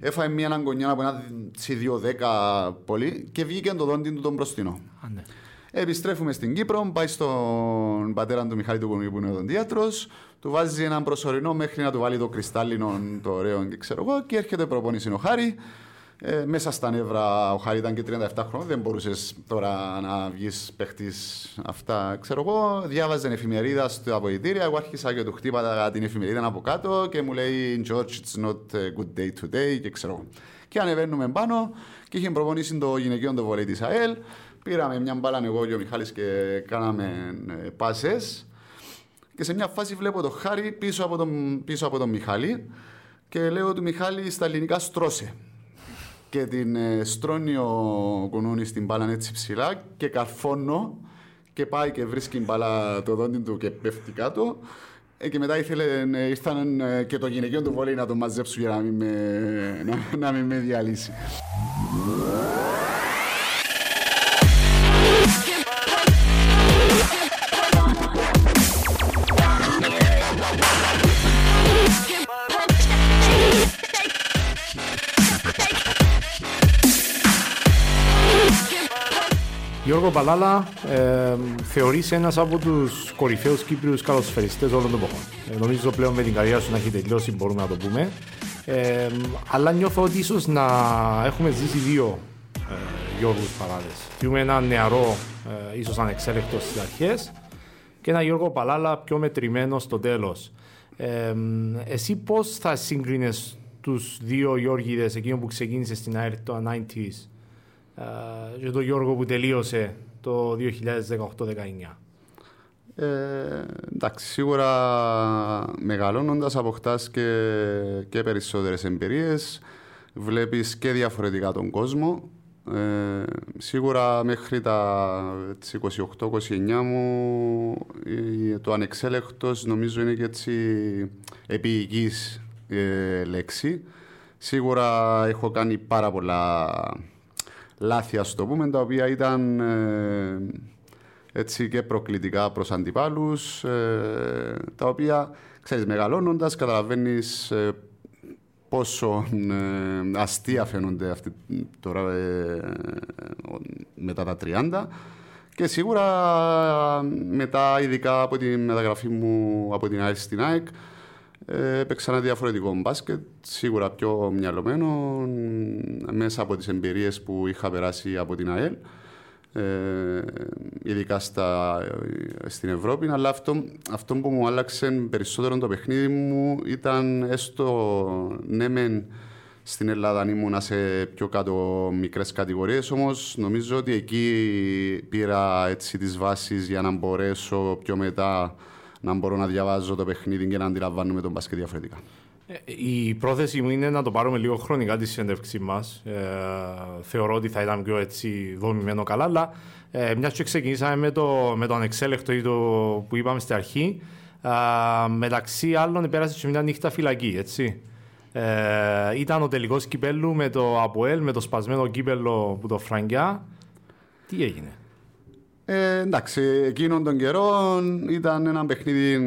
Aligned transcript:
έφαγε 0.00 0.34
μια 0.34 0.46
αναγκονιά 0.46 0.90
από 0.90 1.02
ένα 1.02 1.22
δύο 1.68 1.98
δέκα 1.98 2.28
πολύ 2.84 3.28
και 3.32 3.44
βγήκε 3.44 3.72
το 3.72 3.84
δόντι 3.84 4.10
του 4.10 4.20
τον 4.20 4.34
μπροστινό. 4.34 4.80
ναι. 5.14 5.22
Επιστρέφουμε 5.70 6.32
στην 6.32 6.54
Κύπρο, 6.54 6.90
πάει 6.92 7.06
στον 7.06 8.14
πατέρα 8.14 8.46
του 8.46 8.56
Μιχάλη 8.56 8.78
του 8.78 8.88
Κομικού 8.88 9.12
που 9.12 9.18
είναι 9.18 9.30
ο 9.30 9.34
δοντίατρος, 9.34 10.08
του 10.40 10.50
βάζει 10.50 10.84
έναν 10.84 11.04
προσωρινό 11.04 11.54
μέχρι 11.54 11.82
να 11.82 11.90
του 11.90 11.98
βάλει 11.98 12.18
το 12.18 12.28
κρυστάλλινο 12.28 13.00
το 13.22 13.30
ωραίο 13.30 13.64
και 13.64 13.76
ξέρω 13.76 14.04
εγώ 14.08 14.24
και 14.26 14.36
έρχεται 14.36 14.66
προπόνηση 14.66 15.10
ο 15.10 15.16
Χάρη. 15.16 15.54
Ε, 16.22 16.44
μέσα 16.46 16.70
στα 16.70 16.90
νεύρα 16.90 17.52
ο 17.52 17.56
Χάρη 17.56 17.78
ήταν 17.78 17.94
και 17.94 18.02
37 18.06 18.44
χρόνια, 18.48 18.66
δεν 18.66 18.78
μπορούσες 18.78 19.34
τώρα 19.46 20.00
να 20.00 20.30
βγεις 20.30 20.72
παίχτης 20.76 21.48
αυτά. 21.64 22.16
Ξέρω 22.20 22.40
εγώ, 22.40 22.82
διάβαζε 22.86 23.28
εφημερίδα 23.28 23.88
στο 23.88 24.16
αποδητήρια. 24.16 24.62
Εγώ 24.62 24.76
άρχισα 24.76 25.14
και 25.14 25.24
του 25.24 25.32
χτύπατα 25.32 25.90
την 25.90 26.02
εφημερίδα 26.02 26.44
από 26.44 26.60
κάτω 26.60 27.08
και 27.10 27.22
μου 27.22 27.32
λέει 27.32 27.84
George, 27.88 28.00
it's 28.00 28.44
not 28.44 28.56
a 28.72 29.00
good 29.00 29.20
day 29.20 29.28
today 29.40 29.80
και 29.82 29.90
ξέρω 29.90 30.12
εγώ. 30.12 30.26
Και 30.68 30.80
ανεβαίνουμε 30.80 31.28
πάνω 31.28 31.70
και 32.08 32.18
είχε 32.18 32.30
προπονήσει 32.30 32.78
το 32.78 32.96
γυναικείο 32.96 33.34
το 33.34 33.44
βολέι 33.44 33.64
της 33.64 33.82
ΑΕΛ. 33.82 34.16
Πήραμε 34.64 35.00
μια 35.00 35.14
μπάλα 35.14 35.44
εγώ 35.44 35.66
και 35.66 35.74
ο 35.74 35.78
Μιχάλης 35.78 36.12
και 36.12 36.22
κάναμε 36.68 37.34
ε, 37.64 37.68
πάσες 37.68 38.46
και 39.36 39.44
σε 39.44 39.54
μια 39.54 39.66
φάση 39.66 39.94
βλέπω 39.94 40.22
το 40.22 40.30
Χάρη 40.30 40.72
πίσω 40.72 41.04
από 41.04 41.16
τον, 41.16 41.62
πίσω 41.64 41.86
από 41.86 41.98
τον 41.98 42.08
Μιχάλη 42.08 42.70
και 43.28 43.50
λέω 43.50 43.72
του 43.74 43.82
Μιχάλη 43.82 44.30
στα 44.30 44.44
ελληνικά 44.44 44.78
στρώσε. 44.78 45.34
Και 46.30 46.46
την 46.46 46.76
ε, 46.76 47.04
στρώνει 47.04 47.56
ο 47.56 48.28
κουνούνι 48.30 48.64
στην 48.64 48.84
μπάλα 48.84 49.10
έτσι 49.10 49.32
ψηλά 49.32 49.84
και 49.96 50.08
καρφώνω 50.08 50.98
και 51.52 51.66
πάει 51.66 51.90
και 51.90 52.04
βρίσκει 52.04 52.38
μπάλα 52.38 53.02
το 53.02 53.14
δόντι 53.14 53.38
του 53.38 53.56
και 53.56 53.70
πέφτει 53.70 54.12
κάτω. 54.12 54.58
Ε, 55.18 55.28
και 55.28 55.38
μετά 55.38 55.58
ήθελε, 55.58 55.84
ε, 56.14 56.26
ήρθαν 56.26 56.80
ε, 56.80 57.02
και 57.02 57.18
το 57.18 57.26
γυναικείο 57.26 57.62
του 57.62 57.72
βόλεϊ 57.72 57.94
να 57.94 58.06
τον 58.06 58.16
μαζέψουν 58.16 58.60
για 58.60 58.70
να 58.70 58.76
μην 58.76 58.94
με, 58.94 59.82
να, 59.84 60.16
να 60.16 60.32
μην 60.32 60.44
με 60.44 60.58
διαλύσει. 60.58 61.12
Γιώργο 79.88 80.10
Παλάλα, 80.10 80.68
ε, 80.88 81.36
θεωρείς 81.62 82.12
ένας 82.12 82.38
από 82.38 82.58
τους 82.58 83.12
κορυφαίους 83.16 83.62
Κύπριους 83.62 84.02
καλοσφαιριστές 84.02 84.70
όλων 84.70 84.90
των 84.90 85.00
εποχών. 85.00 85.20
Ε, 85.52 85.58
νομίζω 85.58 85.90
πλέον 85.90 86.14
με 86.14 86.22
την 86.22 86.34
καριέρα 86.34 86.60
σου 86.60 86.70
να 86.70 86.76
έχει 86.76 86.90
τελειώσει, 86.90 87.32
μπορούμε 87.32 87.62
να 87.62 87.68
το 87.68 87.76
πούμε. 87.76 88.10
Ε, 88.64 89.08
αλλά 89.50 89.72
νιώθω 89.72 90.02
ότι 90.02 90.18
ίσως 90.18 90.46
να 90.46 90.66
έχουμε 91.26 91.50
ζήσει 91.50 91.78
δύο 91.78 92.18
ε, 92.56 92.74
Γιώργους 93.18 93.50
Παλάλες. 93.58 93.96
Θυμούμε 94.18 94.40
ένα 94.40 94.60
νεαρό, 94.60 95.16
ε, 95.74 95.78
ίσως 95.78 95.98
ανεξέλεκτος 95.98 96.62
στις 96.62 96.80
αρχές 96.80 97.32
και 98.00 98.10
ένα 98.10 98.22
Γιώργο 98.22 98.50
Παλάλα 98.50 98.98
πιο 98.98 99.18
μετρημένο 99.18 99.78
στο 99.78 99.98
τέλος. 99.98 100.52
Ε, 100.96 101.34
εσύ 101.86 102.16
πώς 102.16 102.56
θα 102.56 102.76
σύγκρινες 102.76 103.58
τους 103.80 104.18
δύο 104.22 104.56
Γιώργιδες, 104.56 105.14
εκείνο 105.14 105.38
που 105.38 105.46
ξεκίνησε 105.46 105.94
στην 105.94 106.16
ΑΕΡ 106.16 106.40
το 106.40 106.56
90s, 106.56 106.76
ε, 106.96 107.37
και 108.60 108.70
τον 108.70 108.82
Γιώργο 108.82 109.14
που 109.14 109.24
τελείωσε 109.24 109.94
το 110.20 110.52
2018-19. 110.52 111.96
Ε, 112.94 113.06
εντάξει, 113.94 114.26
σίγουρα 114.26 114.68
μεγαλώνοντας 115.80 116.56
αποκτάς 116.56 117.10
και, 117.10 117.52
και 118.08 118.22
περισσότερες 118.22 118.84
εμπειρίες, 118.84 119.60
βλέπεις 120.14 120.76
και 120.76 120.92
διαφορετικά 120.92 121.52
τον 121.52 121.70
κόσμο. 121.70 122.30
Ε, 122.74 123.22
σίγουρα 123.58 124.24
μέχρι 124.24 124.60
τα 124.60 125.20
28-29 126.18 126.82
μου 126.84 127.76
το 128.60 128.72
ανεξέλεκτος 128.72 129.64
νομίζω 129.64 130.00
είναι 130.00 130.14
και 130.14 130.24
έτσι 130.24 130.52
επίοικης 131.46 132.42
ε, 132.68 133.24
λέξη. 133.24 133.82
Σίγουρα 134.38 135.26
έχω 135.26 135.50
κάνει 135.50 135.78
πάρα 135.78 136.10
πολλά 136.10 136.66
λάθη, 137.78 138.18
ας 138.18 138.34
το 138.34 138.46
πούμε, 138.46 138.70
τα 138.70 138.80
οποία 138.80 139.06
ήταν 139.08 139.60
ε, 139.60 140.38
έτσι 141.32 141.68
και 141.68 141.82
προκλητικά 141.82 142.50
προς 142.52 142.70
αντιπάλους, 142.70 143.64
ε, 143.64 144.56
τα 144.76 144.86
οποία, 144.86 145.30
ξέρεις, 145.62 145.86
μεγαλώνοντας, 145.86 146.56
καταλαβαίνεις 146.56 147.50
ε, 147.50 147.72
πόσο 148.68 149.24
αστεία 150.14 150.64
φαίνονται 150.64 151.10
αυτή, 151.10 151.32
τώρα 151.80 152.02
μετά 153.94 154.24
τα 154.24 154.36
30 154.44 154.86
και 155.54 155.66
σίγουρα 155.66 156.02
μετά, 157.30 157.80
ειδικά 157.80 158.22
από 158.22 158.36
τη 158.36 158.56
μεταγραφή 158.56 159.08
μου 159.08 159.68
από 159.74 159.88
την 159.88 160.00
ΑΕΚ 160.00 160.16
στην 160.16 160.40
ΑΕΚ, 160.40 160.66
έπαιξα 161.56 162.12
ένα 162.12 162.20
διαφορετικό 162.20 162.74
μπάσκετ, 162.74 163.20
σίγουρα 163.40 163.90
πιο 163.90 164.32
μυαλωμένο, 164.36 164.86
μέσα 166.12 166.42
από 166.42 166.56
τις 166.56 166.68
εμπειρίες 166.68 167.22
που 167.22 167.46
είχα 167.46 167.70
περάσει 167.70 168.16
από 168.16 168.36
την 168.36 168.50
ΑΕΛ, 168.50 168.76
ε, 169.52 170.22
ειδικά 170.82 171.18
στα, 171.18 171.80
στην 172.46 172.68
Ευρώπη, 172.68 173.08
αλλά 173.08 173.28
αυτό, 173.28 173.64
αυτό 173.90 174.14
που 174.14 174.30
μου 174.30 174.46
άλλαξε 174.46 174.90
περισσότερο 174.90 175.58
το 175.58 175.68
παιχνίδι 175.68 176.08
μου 176.08 176.58
ήταν 176.66 177.22
έστω 177.22 178.38
ναι 178.46 178.68
μεν 178.68 179.04
στην 179.62 179.88
Ελλάδα 179.88 180.20
αν 180.20 180.28
ήμουν 180.28 180.60
σε 180.60 181.06
πιο 181.14 181.28
κάτω 181.28 181.90
μικρές 181.94 182.32
κατηγορίες, 182.32 182.90
όμως 182.90 183.34
νομίζω 183.38 183.76
ότι 183.76 183.92
εκεί 183.92 184.32
πήρα 185.08 185.68
έτσι 185.68 185.98
τις 185.98 186.18
βάσεις 186.18 186.68
για 186.68 186.82
να 186.82 186.90
μπορέσω 186.90 187.78
πιο 187.82 187.96
μετά 187.96 188.56
να 189.00 189.14
μπορώ 189.14 189.36
να 189.36 189.46
διαβάζω 189.46 189.94
το 189.94 190.04
παιχνίδι 190.04 190.46
και 190.46 190.58
να 190.58 190.64
αντιλαμβάνομαι 190.64 191.20
τον 191.20 191.30
μπάσκετ 191.30 191.58
διαφορετικά. 191.58 191.96
Ε, 192.46 192.54
η 192.66 193.14
πρόθεση 193.14 193.62
μου 193.62 193.70
είναι 193.70 193.90
να 193.90 194.02
το 194.02 194.10
πάρουμε 194.10 194.38
λίγο 194.38 194.56
χρονικά 194.56 194.96
τη 194.96 195.06
συνέντευξή 195.06 195.58
μας. 195.58 196.02
Ε, 196.04 196.12
θεωρώ 197.02 197.34
ότι 197.34 197.48
θα 197.48 197.62
ήταν 197.62 197.82
πιο 197.82 197.96
έτσι 197.96 198.56
δομημένο 198.58 199.02
καλά, 199.02 199.24
αλλά 199.24 199.52
ε, 199.90 200.14
μιας 200.14 200.32
και 200.32 200.42
ξεκινήσαμε 200.42 200.96
με 200.96 201.10
το, 201.10 201.54
με 201.56 201.66
το 201.66 201.74
ανεξέλεκτο 201.74 202.32
ή 202.32 202.42
το 202.42 202.52
που 203.08 203.16
είπαμε 203.16 203.40
στην 203.40 203.54
αρχή, 203.54 204.00
ε, 204.42 204.50
μεταξύ 205.08 205.74
άλλων 205.74 206.10
πέρασε 206.10 206.38
και 206.38 206.48
μια 206.48 206.62
νύχτα 206.62 206.90
φυλακή, 206.90 207.34
έτσι. 207.38 207.80
Ε, 208.32 209.18
ήταν 209.18 209.42
ο 209.42 209.48
τελικός 209.48 209.86
κυπέλου 209.86 210.34
με 210.34 210.48
το 210.48 210.82
Αποέλ, 210.82 211.20
με 211.22 211.32
το 211.32 211.40
σπασμένο 211.40 211.86
κύπελο 211.86 212.58
που 212.60 212.66
το 212.66 212.78
Φραγκιά. 212.78 213.42
Τι 214.28 214.42
έγινε; 214.42 214.72
Ε, 215.70 215.98
εντάξει, 215.98 216.42
εκείνον 216.64 217.04
τον 217.04 217.18
καιρό 217.18 217.80
ήταν 218.10 218.46
ένα 218.46 218.66
παιχνίδι 218.66 219.18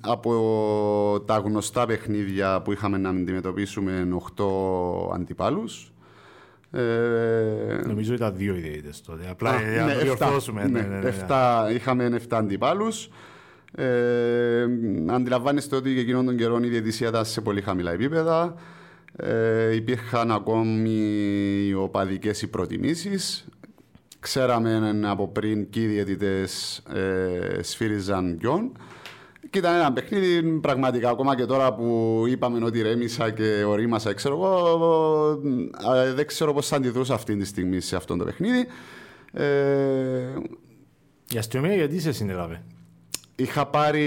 από 0.00 1.22
τα 1.26 1.38
γνωστά 1.38 1.86
παιχνίδια 1.86 2.60
που 2.62 2.72
είχαμε 2.72 2.98
να 2.98 3.08
αντιμετωπίσουμε 3.08 4.08
8 4.36 4.44
αντιπάλους. 5.14 5.92
Ε, 6.72 6.80
Νομίζω 7.86 8.14
ήταν 8.14 8.34
δύο 8.36 8.54
ιδέες 8.54 9.00
τότε. 9.00 9.22
Απλά 9.30 9.50
α, 9.50 9.60
να 9.76 9.84
ναι, 9.84 9.92
το 9.92 10.00
διορθώσουμε. 10.00 10.62
Ναι, 10.62 10.80
ναι, 10.80 10.86
ναι, 10.86 11.10
ναι, 11.68 11.74
είχαμε 11.74 12.20
7 12.28 12.36
αντιπάλους. 12.36 13.08
Ε, 13.74 14.66
αντιλαμβάνεστε 15.06 15.76
ότι 15.76 15.94
και 15.94 16.00
εκείνον 16.00 16.24
τον 16.24 16.36
καιρό 16.36 16.58
η 16.62 16.68
διαιτησία 16.68 17.08
ήταν 17.08 17.24
σε 17.24 17.40
πολύ 17.40 17.60
χαμηλά 17.60 17.92
επίπεδα. 17.92 18.54
Ε, 19.16 19.74
υπήρχαν 19.74 20.30
ακόμη 20.30 21.74
οπαδικές 21.74 22.48
προτιμήσεις. 22.50 23.46
Ξέραμε 24.20 25.00
από 25.04 25.28
πριν 25.28 25.70
και 25.70 25.82
οι 25.82 25.86
διαιτητές 25.86 26.82
ε, 26.94 27.62
σφύριζαν 27.62 28.36
ποιον. 28.38 28.72
Και 29.50 29.58
ήταν 29.58 29.74
ένα 29.74 29.92
παιχνίδι 29.92 30.42
πραγματικά, 30.42 31.10
ακόμα 31.10 31.36
και 31.36 31.44
τώρα 31.44 31.74
που 31.74 32.24
είπαμε 32.28 32.64
ότι 32.64 32.82
ρέμισα 32.82 33.30
και 33.30 33.64
ορίμασα, 33.66 34.12
ξέρω 34.12 34.34
εγώ, 34.34 35.40
δεν 36.14 36.26
ξέρω 36.26 36.52
πώς 36.52 36.68
θα 36.68 36.76
αντιδρούσα 36.76 37.14
αυτή 37.14 37.36
τη 37.36 37.44
στιγμή 37.44 37.80
σε 37.80 37.96
αυτό 37.96 38.16
το 38.16 38.24
παιχνίδι. 38.24 38.66
Ε, 39.32 39.44
η 41.34 41.38
αστυνομία 41.38 41.74
γιατί 41.74 42.00
σε 42.00 42.12
συνέλαβε; 42.12 42.62
Είχα 43.36 43.66
πάρει 43.66 44.06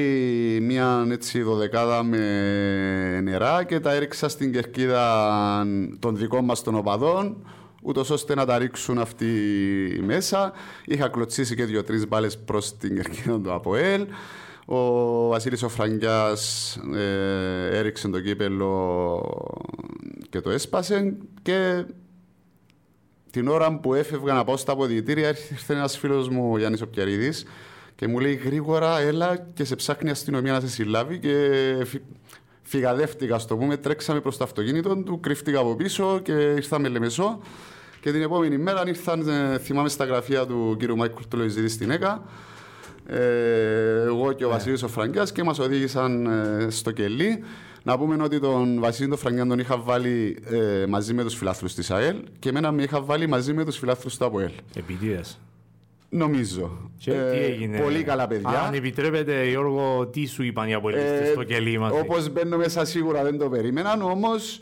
μια 0.62 1.08
έτσι 1.12 1.42
δωδεκάδα 1.42 2.04
με 2.04 3.22
νερά 3.22 3.64
και 3.64 3.80
τα 3.80 3.94
έριξα 3.94 4.30
στην 4.30 4.52
κερκίδα 4.52 5.66
των 6.00 6.18
δικών 6.18 6.46
μας 6.46 6.64
των 6.64 6.76
οπαδών 6.76 7.46
ούτως 7.84 8.10
ώστε 8.10 8.36
να 8.36 8.46
τα 8.46 8.58
ρίξουν 8.58 8.98
αυτοί 9.00 9.26
μέσα. 10.06 10.54
Είχα 10.86 11.08
κλωτσίσει 11.08 11.56
και 11.56 11.66
δύο-τρεις 11.66 12.08
μπάλες 12.08 12.38
προς 12.38 12.78
την 12.78 12.96
κερκίδα 12.96 13.40
του 13.40 13.54
ΑΠΟΕΛ. 13.54 14.06
Ο 14.66 14.78
Βασίλης 15.28 15.64
ο 15.64 15.70
Φραγκιάς 15.70 16.76
ε, 16.96 17.78
έριξε 17.78 18.08
το 18.08 18.20
κύπελο 18.20 19.22
και 20.30 20.42
το 20.42 20.50
έσπασε 20.50 21.18
και 21.42 21.86
την 23.32 23.48
ώρα 23.48 23.80
που 23.80 23.94
έφευγα 23.94 24.34
να 24.34 24.44
πάω 24.44 24.58
στα 24.58 24.72
αποδητήρια 24.72 25.28
ήρθε 25.28 25.74
ένας 25.74 25.98
φίλος 25.98 26.30
μου, 26.30 26.52
ο 26.52 26.58
Γιάννης 26.58 27.46
και 27.96 28.08
μου 28.08 28.20
λέει 28.20 28.34
γρήγορα 28.34 29.00
έλα 29.00 29.48
και 29.54 29.64
σε 29.64 29.76
ψάχνει 29.76 30.10
η 30.10 30.12
αστυνομία 30.12 30.52
να 30.52 30.60
σε 30.60 30.68
συλλάβει 30.68 31.20
και 31.20 31.40
Φυγαδεύτηκα, 32.64 33.40
στο 33.40 33.58
πούμε, 33.58 33.78
τρέξαμε 33.78 34.22
προς 34.22 34.38
το 34.38 34.44
αυτοκίνητο 34.44 34.96
του, 34.96 35.20
κρύφτηκα 35.20 35.60
από 35.60 35.76
πίσω 35.76 36.20
και 36.24 36.32
ήρθαμε 36.32 36.88
λεμεσό. 36.88 37.40
Και 38.04 38.12
την 38.12 38.22
επόμενη 38.22 38.58
μέρα 38.58 38.84
ήρθαν, 38.88 39.28
ε, 39.28 39.58
θυμάμαι, 39.58 39.90
στα 39.90 40.06
γραφεία 40.06 40.46
του 40.46 40.78
κ. 40.80 40.92
Μάικλ 40.92 41.22
του 41.30 41.38
Λοϊζίδη 41.38 41.68
στην 41.68 41.92
ΕΚΑ. 41.92 42.24
Ε, 43.08 44.04
εγώ 44.06 44.32
και 44.32 44.46
ο 44.46 44.48
ναι. 44.48 44.54
Βασίλης 44.54 44.84
ο 44.84 44.88
Φραγκιάς 44.88 45.32
και 45.32 45.44
μας 45.44 45.60
οδήγησαν 45.60 46.26
ε, 46.26 46.70
στο 46.70 46.92
κελί. 46.92 47.44
Να 47.84 47.98
πούμε 47.98 48.24
ότι 48.24 48.40
τον 48.40 48.80
Βασίλη 48.80 49.10
τον 49.10 49.18
Φραγκιάν 49.18 49.48
τον 49.48 49.60
είχα 49.60 49.78
βάλει 49.78 50.38
ε, 50.50 50.86
μαζί 50.88 51.14
με 51.14 51.24
τους 51.24 51.36
φιλάθλους 51.36 51.74
της 51.74 51.92
ΑΕΛ 51.92 52.16
και 52.40 52.50
εμένα 52.50 52.72
με 52.72 52.84
είχα 52.84 53.02
βάλει 53.02 53.28
μαζί 53.28 53.54
με 53.54 53.66
τους 53.66 53.78
φιλάθλους 53.78 54.18
του 54.18 54.26
ΑΠΟΕΛ. 54.26 54.52
Επιτίδες. 54.76 55.40
Νομίζω. 56.10 56.92
Και 56.98 57.12
ε, 57.12 57.32
τι 57.32 57.38
έγινε; 57.38 57.80
Πολύ 57.80 58.04
καλά 58.04 58.28
παιδιά. 58.28 58.62
Αν 58.68 58.74
επιτρέπετε, 58.74 59.50
Γιώργο, 59.50 60.08
τι 60.08 60.26
σου 60.26 60.44
είπαν 60.44 60.70
οι 60.70 60.74
απολύτες 60.74 61.30
ε, 61.30 61.32
στο 61.32 61.44
κελί 61.44 61.78
μας; 61.78 61.92
Όπως 61.92 62.30
μπαίνω 62.30 62.58
μέσα 62.58 62.86
σίγουρα 62.86 63.24
δεν 63.24 63.38
το 63.38 63.50
περίμεναν, 63.50 64.02
όμως 64.02 64.60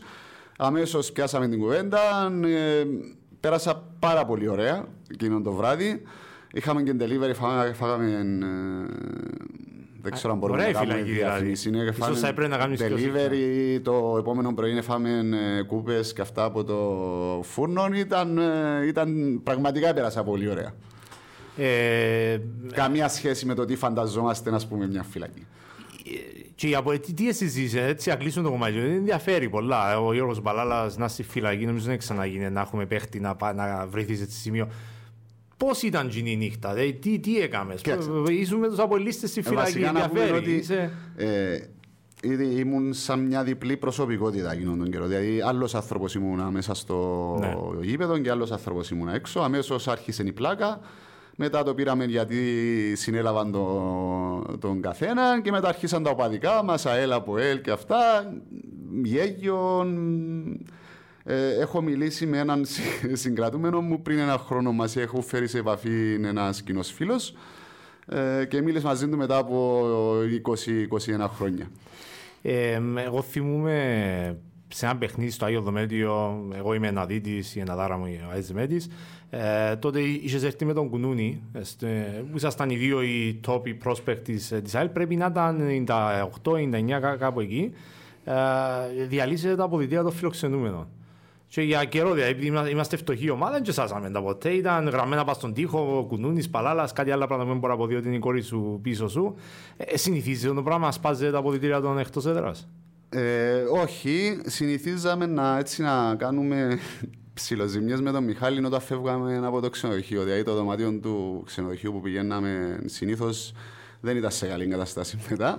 αμέσως 0.58 1.12
πιάσαμε 1.12 1.48
την 1.48 1.58
κουβέντα. 1.58 2.00
Ε, 2.44 2.84
πέρασα 3.42 3.84
πάρα 3.98 4.24
πολύ 4.24 4.48
ωραία 4.48 4.84
εκείνο 5.10 5.40
το 5.40 5.52
βράδυ. 5.52 6.02
Είχαμε 6.52 6.82
και 6.82 6.94
delivery, 6.98 7.34
φάγαμε, 7.34 7.72
φάγαμε 7.72 8.10
ε, 8.10 8.92
δεν 10.02 10.12
ξέρω 10.12 10.32
αν 10.32 10.38
μπορούμε 10.38 10.66
να 10.66 10.72
κάνουμε 10.72 10.94
δηλαδή. 10.94 11.12
διαφήμιση. 11.12 11.70
Ίσως 11.98 12.20
θα 12.20 12.28
έπρεπε 12.28 12.48
να 12.48 12.56
κάνουμε 12.56 12.76
delivery, 12.80 13.80
το 13.82 14.16
επόμενο 14.18 14.54
πρωί 14.54 14.80
φάμε 14.80 15.10
ε, 15.58 15.62
κούπες 15.62 16.12
και 16.12 16.20
αυτά 16.20 16.44
από 16.44 16.64
το 16.64 16.78
φούρνο. 17.42 17.88
Ήταν, 17.94 18.38
ε, 18.38 18.86
ήταν 18.86 19.40
πραγματικά 19.42 19.88
έπερασα 19.88 20.22
πολύ 20.22 20.48
ωραία. 20.48 20.74
Ε, 21.56 22.38
Καμία 22.72 23.08
σχέση 23.08 23.46
με 23.46 23.54
το 23.54 23.64
τι 23.64 23.76
φανταζόμαστε 23.76 24.50
να 24.50 24.60
πούμε 24.68 24.86
μια 24.86 25.02
φυλακή. 25.02 25.46
Και 26.62 26.68
οι 26.68 26.74
απολυτικέ 26.74 27.32
συζήτηση, 27.32 27.78
έτσι, 27.78 28.08
να 28.08 28.16
κλείσουμε 28.16 28.44
το 28.44 28.50
κομμάτι. 28.50 28.80
Δεν 28.80 28.90
ενδιαφέρει 28.90 29.48
πολλά. 29.48 30.00
Ο 30.00 30.12
Γιώργος 30.12 30.40
Μπαλάλας 30.40 30.96
να 30.96 31.08
στη 31.08 31.22
φυλακή, 31.22 31.66
νομίζω 31.66 31.86
δεν 31.86 31.98
ξαναγίνει 31.98 32.50
να 32.50 32.60
έχουμε 32.60 32.86
παίχτη 32.86 33.20
να, 33.20 33.36
να 33.54 33.86
βρεθεί 33.86 34.16
σε 34.16 34.30
σημείο. 34.30 34.68
Πώς 35.56 35.82
ήταν 35.82 36.10
η 36.14 36.36
νύχτα, 36.36 36.74
δε, 36.74 36.92
τι, 36.92 37.18
τι 37.18 37.40
έκαμες, 37.40 37.80
ήσουν 38.28 38.58
με 38.58 38.68
τους 38.68 38.78
απολύστε 38.78 39.26
στη 39.26 39.40
ε, 39.40 39.42
φυλακή, 39.42 39.82
ενδιαφέρει. 39.82 40.36
Ότι, 40.36 40.50
είσαι... 40.50 40.92
ε, 41.16 41.58
ήμουν 42.58 42.92
σαν 42.92 43.20
μια 43.20 43.42
διπλή 43.42 43.76
προσωπικότητα 43.76 44.52
εκείνον 44.52 44.78
τον 44.78 44.90
καιρό. 44.90 45.06
Δηλαδή, 45.06 45.40
άλλος 45.40 45.74
άνθρωπος 45.74 46.14
ήμουν 46.14 46.40
μέσα 46.50 46.74
στο 46.74 47.36
ναι. 47.40 47.54
γήπεδο 47.86 48.18
και 48.18 48.30
άλλος 48.30 48.52
άνθρωπος 48.52 48.90
ήμουν 48.90 49.08
έξω. 49.08 49.40
Αμέσως 49.40 49.88
άρχισε 49.88 50.22
η 50.22 50.32
πλάκα. 50.32 50.80
Μετά 51.36 51.62
το 51.62 51.74
πήραμε 51.74 52.04
γιατί 52.04 52.38
συνέλαβαν 52.96 53.52
το, 53.52 54.56
τον 54.58 54.80
καθένα 54.80 55.40
και 55.40 55.50
μετά 55.50 55.68
αρχίσαν 55.68 56.02
τα 56.02 56.10
οπαδικά 56.10 56.62
μας, 56.62 56.86
ΑΕΛ 56.86 57.12
από 57.12 57.38
ΕΛ 57.38 57.60
και 57.60 57.70
αυτά. 57.70 58.32
Γέγιον. 59.02 59.88
Ε, 61.24 61.54
έχω 61.60 61.80
μιλήσει 61.80 62.26
με 62.26 62.38
έναν 62.38 62.64
συγκρατούμενο 63.12 63.80
μου 63.80 64.02
πριν 64.02 64.18
ένα 64.18 64.38
χρόνο 64.38 64.72
μα. 64.72 64.88
Έχω 64.94 65.20
φέρει 65.20 65.48
σε 65.48 65.58
επαφή 65.58 66.14
ένας 66.24 66.62
κοινός 66.62 66.92
φίλος 66.92 67.34
ε, 68.06 68.44
και 68.44 68.62
μίλησε 68.62 68.86
μαζί 68.86 69.08
του 69.08 69.16
μετά 69.16 69.36
από 69.36 69.86
20-21 71.18 71.28
χρόνια. 71.34 71.70
Ε, 72.42 72.80
εγώ 72.96 73.22
θυμούμαι 73.22 74.36
σε 74.74 74.86
ένα 74.86 74.96
παιχνίδι 74.96 75.30
στο 75.30 75.44
Άγιο 75.44 75.60
Δομέτιο, 75.60 76.44
εγώ 76.54 76.74
είμαι 76.74 76.86
ένα 76.86 77.06
δίτη, 77.06 77.44
η 77.54 77.60
εναδάρα 77.60 77.96
μου 77.96 78.04
ο 78.28 78.32
Άιζ 78.32 78.50
ε, 79.30 79.76
τότε 79.76 80.00
είχες 80.00 80.42
έρθει 80.42 80.64
με 80.64 80.72
τον 80.72 80.88
Κουνούνι, 80.90 81.42
που 82.30 82.36
ήσασταν 82.36 82.70
οι 82.70 82.76
δύο 82.76 83.02
οι 83.02 83.40
top 83.46 83.62
prospect 83.84 84.18
της, 84.22 84.54
της 84.62 84.74
ΑΕΛ, 84.74 84.88
πρέπει 84.88 85.16
να 85.16 85.26
ήταν 85.26 85.84
98-99 86.42 87.16
κάπου 87.18 87.40
εκεί, 87.40 87.72
ε, 88.24 88.32
διαλύσετε 89.06 89.56
τα 89.56 89.64
αποδητήρια 89.64 90.02
των 90.02 90.12
φιλοξενούμενων. 90.12 90.88
Και 91.48 91.62
για 91.62 91.84
καιρό, 91.84 92.12
δηλαδή, 92.12 92.46
είμαστε 92.70 92.96
φτωχοί 92.96 93.30
ομάδα, 93.30 93.52
δεν 93.52 93.62
τσεσάσαμε 93.62 94.10
τα 94.10 94.22
ποτέ. 94.22 94.50
Ήταν 94.50 94.88
γραμμένα 94.88 95.24
πάνω 95.24 95.34
στον 95.34 95.52
τοίχο, 95.52 96.06
κουνούνι, 96.08 96.48
παλάλας, 96.48 96.92
κάτι 96.92 97.10
άλλο 97.10 97.26
πράγμα 97.26 97.44
που 97.44 97.50
δεν 97.50 97.58
μπορώ 97.58 97.72
να 97.72 97.78
αποδείω 97.78 97.98
ότι 97.98 98.06
είναι 98.06 98.16
η 98.16 98.18
κόρη 98.18 98.42
σου 98.42 98.78
πίσω 98.82 99.08
σου. 99.08 99.34
Ε, 99.76 99.96
συνηθίζει 99.96 100.54
το 100.54 100.62
πράγμα 100.62 100.86
να 100.86 100.92
σπάζετε 100.92 101.30
τα 101.30 101.38
αποδητήρια 101.38 101.80
των 101.80 101.98
εκτός 101.98 102.26
έδρας. 102.26 102.68
Ε, 103.14 103.62
όχι, 103.70 104.40
συνηθίζαμε 104.46 105.26
να, 105.26 105.58
έτσι, 105.58 105.82
να 105.82 106.14
κάνουμε 106.14 106.78
ψιλοζημιές 107.34 108.00
με 108.00 108.10
τον 108.10 108.24
Μιχάλη 108.24 108.64
όταν 108.64 108.80
φεύγαμε 108.80 109.40
από 109.44 109.60
το 109.60 109.70
ξενοδοχείο. 109.70 110.22
Δηλαδή 110.22 110.42
το 110.42 110.54
δωμάτιο 110.54 110.98
του 111.02 111.42
ξενοδοχείου 111.46 111.92
που 111.92 112.00
πηγαίναμε 112.00 112.80
συνήθως 112.84 113.54
δεν 114.00 114.16
ήταν 114.16 114.30
σε 114.30 114.46
καλή 114.46 114.66
κατάσταση 114.66 115.18
μετά. 115.30 115.58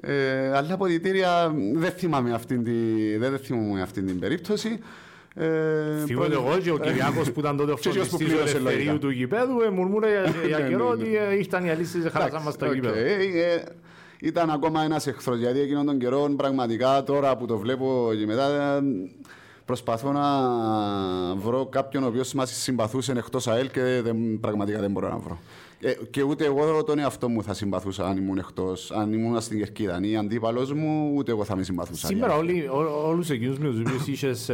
Ε, 0.00 0.56
αλλά 0.56 0.74
αποδητήρια 0.74 1.54
δεν 1.74 1.90
θυμάμαι 1.90 2.34
αυτή, 2.34 2.58
τη, 2.58 3.16
δεν 3.16 3.38
θυμάμαι 3.38 3.82
αυτή 3.82 4.02
την 4.02 4.18
περίπτωση. 4.18 4.78
Ε, 5.34 6.04
Θυμάμαι 6.04 6.34
εγώ 6.34 6.58
και 6.62 6.70
ο 6.70 6.78
Κυριάκος 6.78 7.32
που 7.32 7.40
ήταν 7.40 7.56
τότε 7.56 7.72
ο 7.72 7.76
φροντιστής 7.76 8.28
του 8.28 8.36
ελευθερίου 8.36 8.98
του 8.98 9.10
γηπέδου 9.10 9.60
ε, 9.60 9.70
μουρμούρα 9.70 10.08
για 10.46 10.58
ναι, 10.58 10.68
καιρό 10.68 10.84
ναι, 10.84 10.90
ότι 10.90 11.08
ναι. 11.08 11.34
ήρθαν 11.34 11.64
οι 11.64 11.70
αλήσεις 11.70 12.04
χαλάσαν 12.12 12.42
μας 12.42 12.56
το 12.56 12.72
γηπέδο. 12.72 12.94
Ήταν 14.24 14.50
ακόμα 14.50 14.82
ένας 14.82 15.06
εχθρός, 15.06 15.38
γιατί 15.38 15.60
εκείνον 15.60 15.86
τον 15.86 15.98
καιρό 15.98 16.34
πραγματικά 16.36 17.02
τώρα 17.02 17.36
που 17.36 17.46
το 17.46 17.58
βλέπω 17.58 18.10
και 18.18 18.26
μετά 18.26 18.80
προσπαθώ 19.64 20.12
να 20.12 20.24
βρω 21.34 21.66
κάποιον 21.66 22.02
ο 22.02 22.06
οποίος 22.06 22.32
μας 22.32 22.50
συμπαθούσε 22.50 23.12
εκτός 23.12 23.48
ΑΕΛ 23.48 23.70
και 23.70 24.02
πραγματικά 24.40 24.80
δεν 24.80 24.90
μπορώ 24.90 25.08
να 25.08 25.16
βρω. 25.16 25.38
Ε, 25.84 25.92
και 26.10 26.22
ούτε 26.22 26.44
εγώ 26.44 26.84
τον 26.84 26.98
εαυτό 26.98 27.28
μου 27.28 27.42
θα 27.42 27.54
συμπαθούσα 27.54 28.06
αν 28.06 28.16
ήμουν 28.16 28.38
εκτός, 28.38 28.90
αν 28.90 29.12
ήμουν 29.12 29.40
στην 29.40 29.58
Κερκίδα. 29.58 30.00
Ή 30.02 30.16
αντίπαλος 30.16 30.72
μου, 30.72 31.12
ούτε 31.14 31.30
εγώ 31.30 31.44
θα 31.44 31.56
με 31.56 31.62
συμπαθούσα. 31.62 32.06
Σήμερα 32.06 32.36
όλοι, 32.36 32.68
όλους 33.04 33.30
εκείνους 33.30 33.58
με 33.58 33.68
τους 33.68 33.80
οποίους 33.80 34.06
είχες 34.06 34.50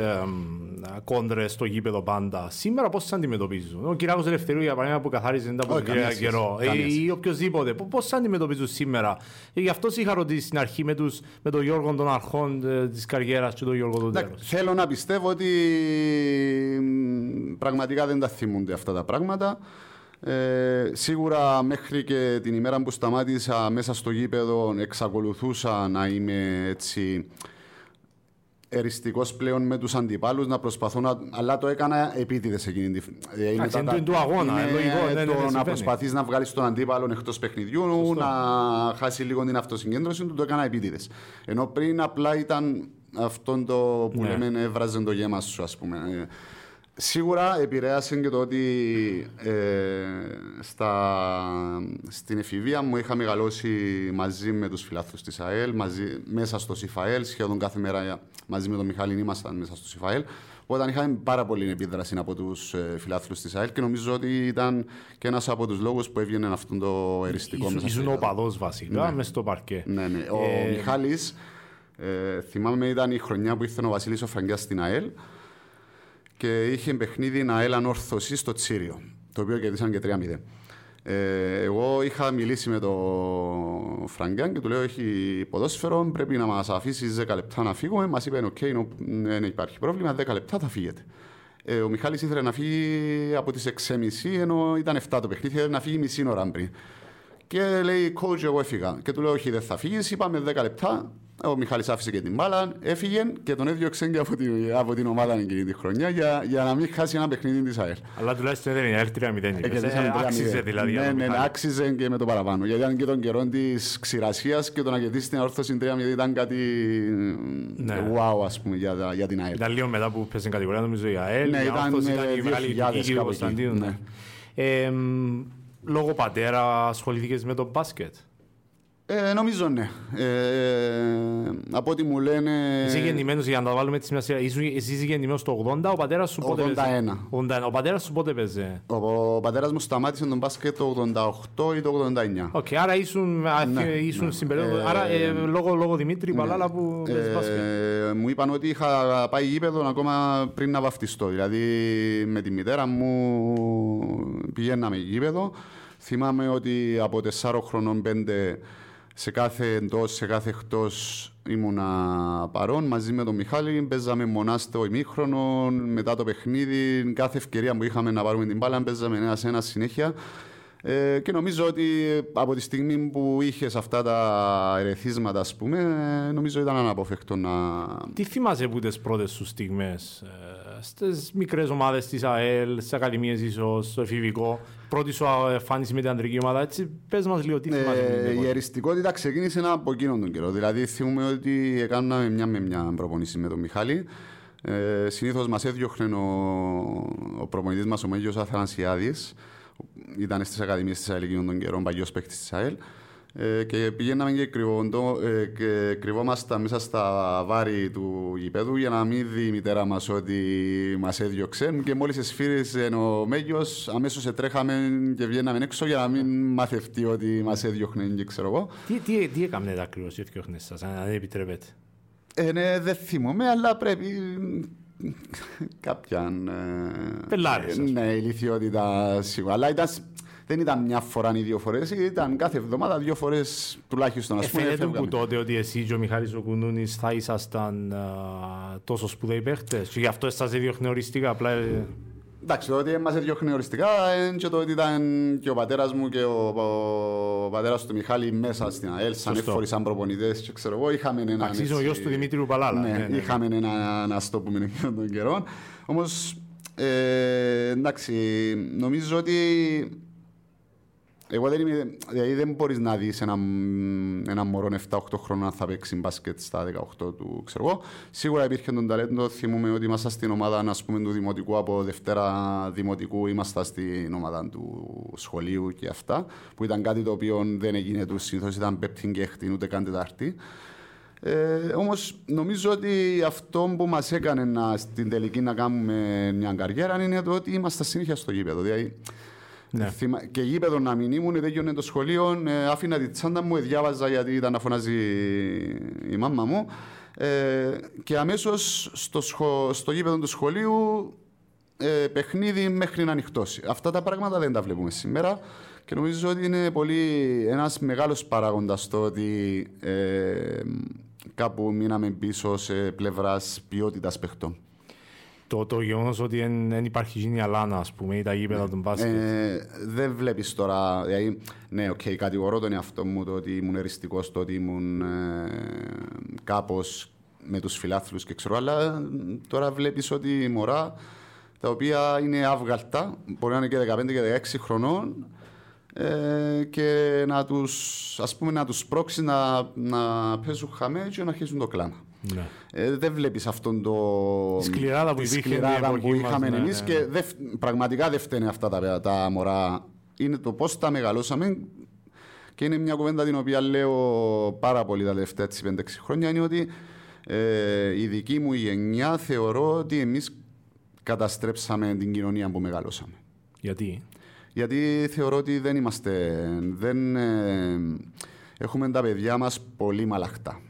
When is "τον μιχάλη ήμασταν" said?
58.76-59.57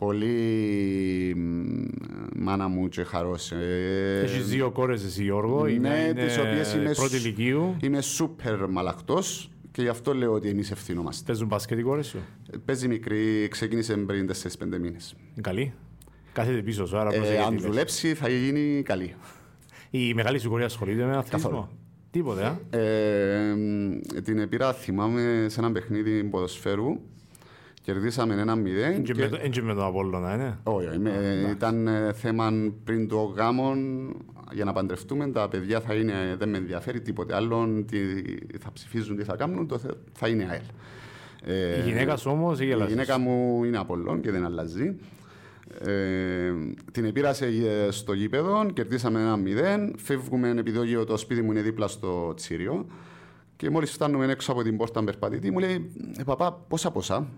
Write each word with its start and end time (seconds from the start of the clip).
Πολύ 0.00 1.34
μ, 1.36 2.42
μάνα 2.42 2.68
μου 2.68 2.88
και 2.88 3.02
χαρός. 3.04 3.52
Ε, 3.52 4.20
Έχεις 4.24 4.46
δύο 4.48 4.70
κόρες 4.70 5.04
εσύ, 5.04 5.22
Γιώργο. 5.22 5.66
η 5.66 5.78
μια 5.78 5.90
ναι, 5.90 5.96
είναι 5.98 6.24
τις 6.26 6.38
οποίες 6.38 6.72
είμαι, 6.74 6.90
πρώτη 6.92 7.16
σ- 7.18 7.24
ηλικίου. 7.24 7.76
είμαι 7.82 8.00
σούπερ 8.00 8.66
μαλαχτός 8.68 9.50
και 9.72 9.82
γι' 9.82 9.88
αυτό 9.88 10.14
λέω 10.14 10.32
ότι 10.32 10.48
εμείς 10.48 10.70
ευθυνόμαστε. 10.70 11.22
Παίζουν 11.26 11.46
μπάσκετ 11.46 11.78
οι 11.78 11.82
κόρε 11.82 12.02
σου. 12.02 12.18
Ε, 12.52 12.56
Παίζει 12.64 12.88
μικρή, 12.88 13.48
ξεκίνησε 13.50 13.96
πριν 13.96 14.26
4-5 14.26 14.78
μήνες. 14.78 15.14
Είναι 15.18 15.40
καλή. 15.40 15.72
Κάθεται 16.32 16.62
πίσω 16.62 16.86
σου, 16.86 16.98
άρα 16.98 17.12
Ε, 17.12 17.16
προσέχει 17.16 17.36
τι 17.38 17.42
αν 17.44 17.52
λες. 17.52 17.62
δουλέψει 17.62 18.14
θα 18.14 18.28
γίνει 18.28 18.82
καλή. 18.82 19.14
Η 19.90 20.14
μεγάλη 20.14 20.38
σου 20.38 20.48
κόρη 20.50 20.64
ασχολείται 20.64 21.04
με 21.04 21.16
αθλητισμό; 21.16 21.50
Καθόλου. 21.50 21.68
Τίποτε, 22.10 22.44
α. 22.44 22.78
Ε, 22.78 23.54
μ, 23.54 24.20
την 24.22 24.48
πήρα, 24.48 24.72
θυμάμαι, 24.72 25.46
σε 25.48 25.60
ένα 25.60 25.72
παιχνίδι 25.72 26.24
ποδοσφαίρου 26.24 26.86
και 26.94 27.00
κερδίσαμε 27.92 28.34
ένα 28.34 28.56
μηδέν. 28.56 29.02
Και, 29.02 29.12
και... 29.12 29.28
με, 29.28 29.62
με 29.62 29.74
τον 29.74 29.84
Απόλλωνα, 29.84 30.34
είναι. 30.34 30.58
Όχι, 30.62 30.86
ήταν 31.50 31.86
ε, 31.86 32.12
θέμα 32.12 32.52
πριν 32.84 33.08
το 33.08 33.16
γάμο 33.16 33.74
για 34.52 34.64
να 34.64 34.72
παντρευτούμε. 34.72 35.28
Τα 35.30 35.48
παιδιά 35.48 35.80
θα 35.80 35.94
είναι, 35.94 36.36
δεν 36.38 36.48
με 36.48 36.56
ενδιαφέρει 36.56 37.00
τίποτε 37.00 37.34
άλλο. 37.34 37.84
Τι, 37.86 37.98
θα 38.58 38.72
ψηφίζουν, 38.72 39.16
τι 39.16 39.24
θα 39.24 39.36
κάνουν, 39.36 39.66
το 39.66 39.80
θα 40.12 40.28
είναι 40.28 40.46
ΑΕΛ. 40.50 40.62
η 41.78 41.88
γυναίκα 41.88 42.16
σου 42.16 42.30
όμως 42.30 42.60
ή 42.60 42.66
Η 42.66 42.84
γυναίκα 42.88 43.18
μου 43.18 43.64
είναι 43.64 43.78
Απόλλων 43.78 44.20
και 44.20 44.30
δεν 44.30 44.44
αλλάζει. 44.44 44.96
Ε, 45.84 46.52
την 46.92 47.04
επήρασε 47.04 47.46
ε, 47.46 47.90
στο 47.90 48.12
γήπεδο, 48.12 48.70
κερδίσαμε 48.72 49.20
ένα 49.20 49.36
μηδέν. 49.36 49.94
Φεύγουμε 49.98 50.50
επειδή 50.50 51.04
το 51.04 51.16
σπίτι 51.16 51.42
μου 51.42 51.50
είναι 51.50 51.60
δίπλα 51.60 51.88
στο 51.88 52.34
Τσίριο. 52.34 52.86
Και 53.56 53.70
μόλις 53.70 53.90
φτάνουμε 53.90 54.26
έξω 54.26 54.52
από 54.52 54.62
την 54.62 54.76
πόρτα 54.76 55.04
περπατητή, 55.04 55.50
μου 55.50 55.58
λέει: 55.58 55.90
ε, 56.18 56.22
Παπά, 56.22 56.52
πόσα 56.52 56.90
πόσα. 56.90 57.28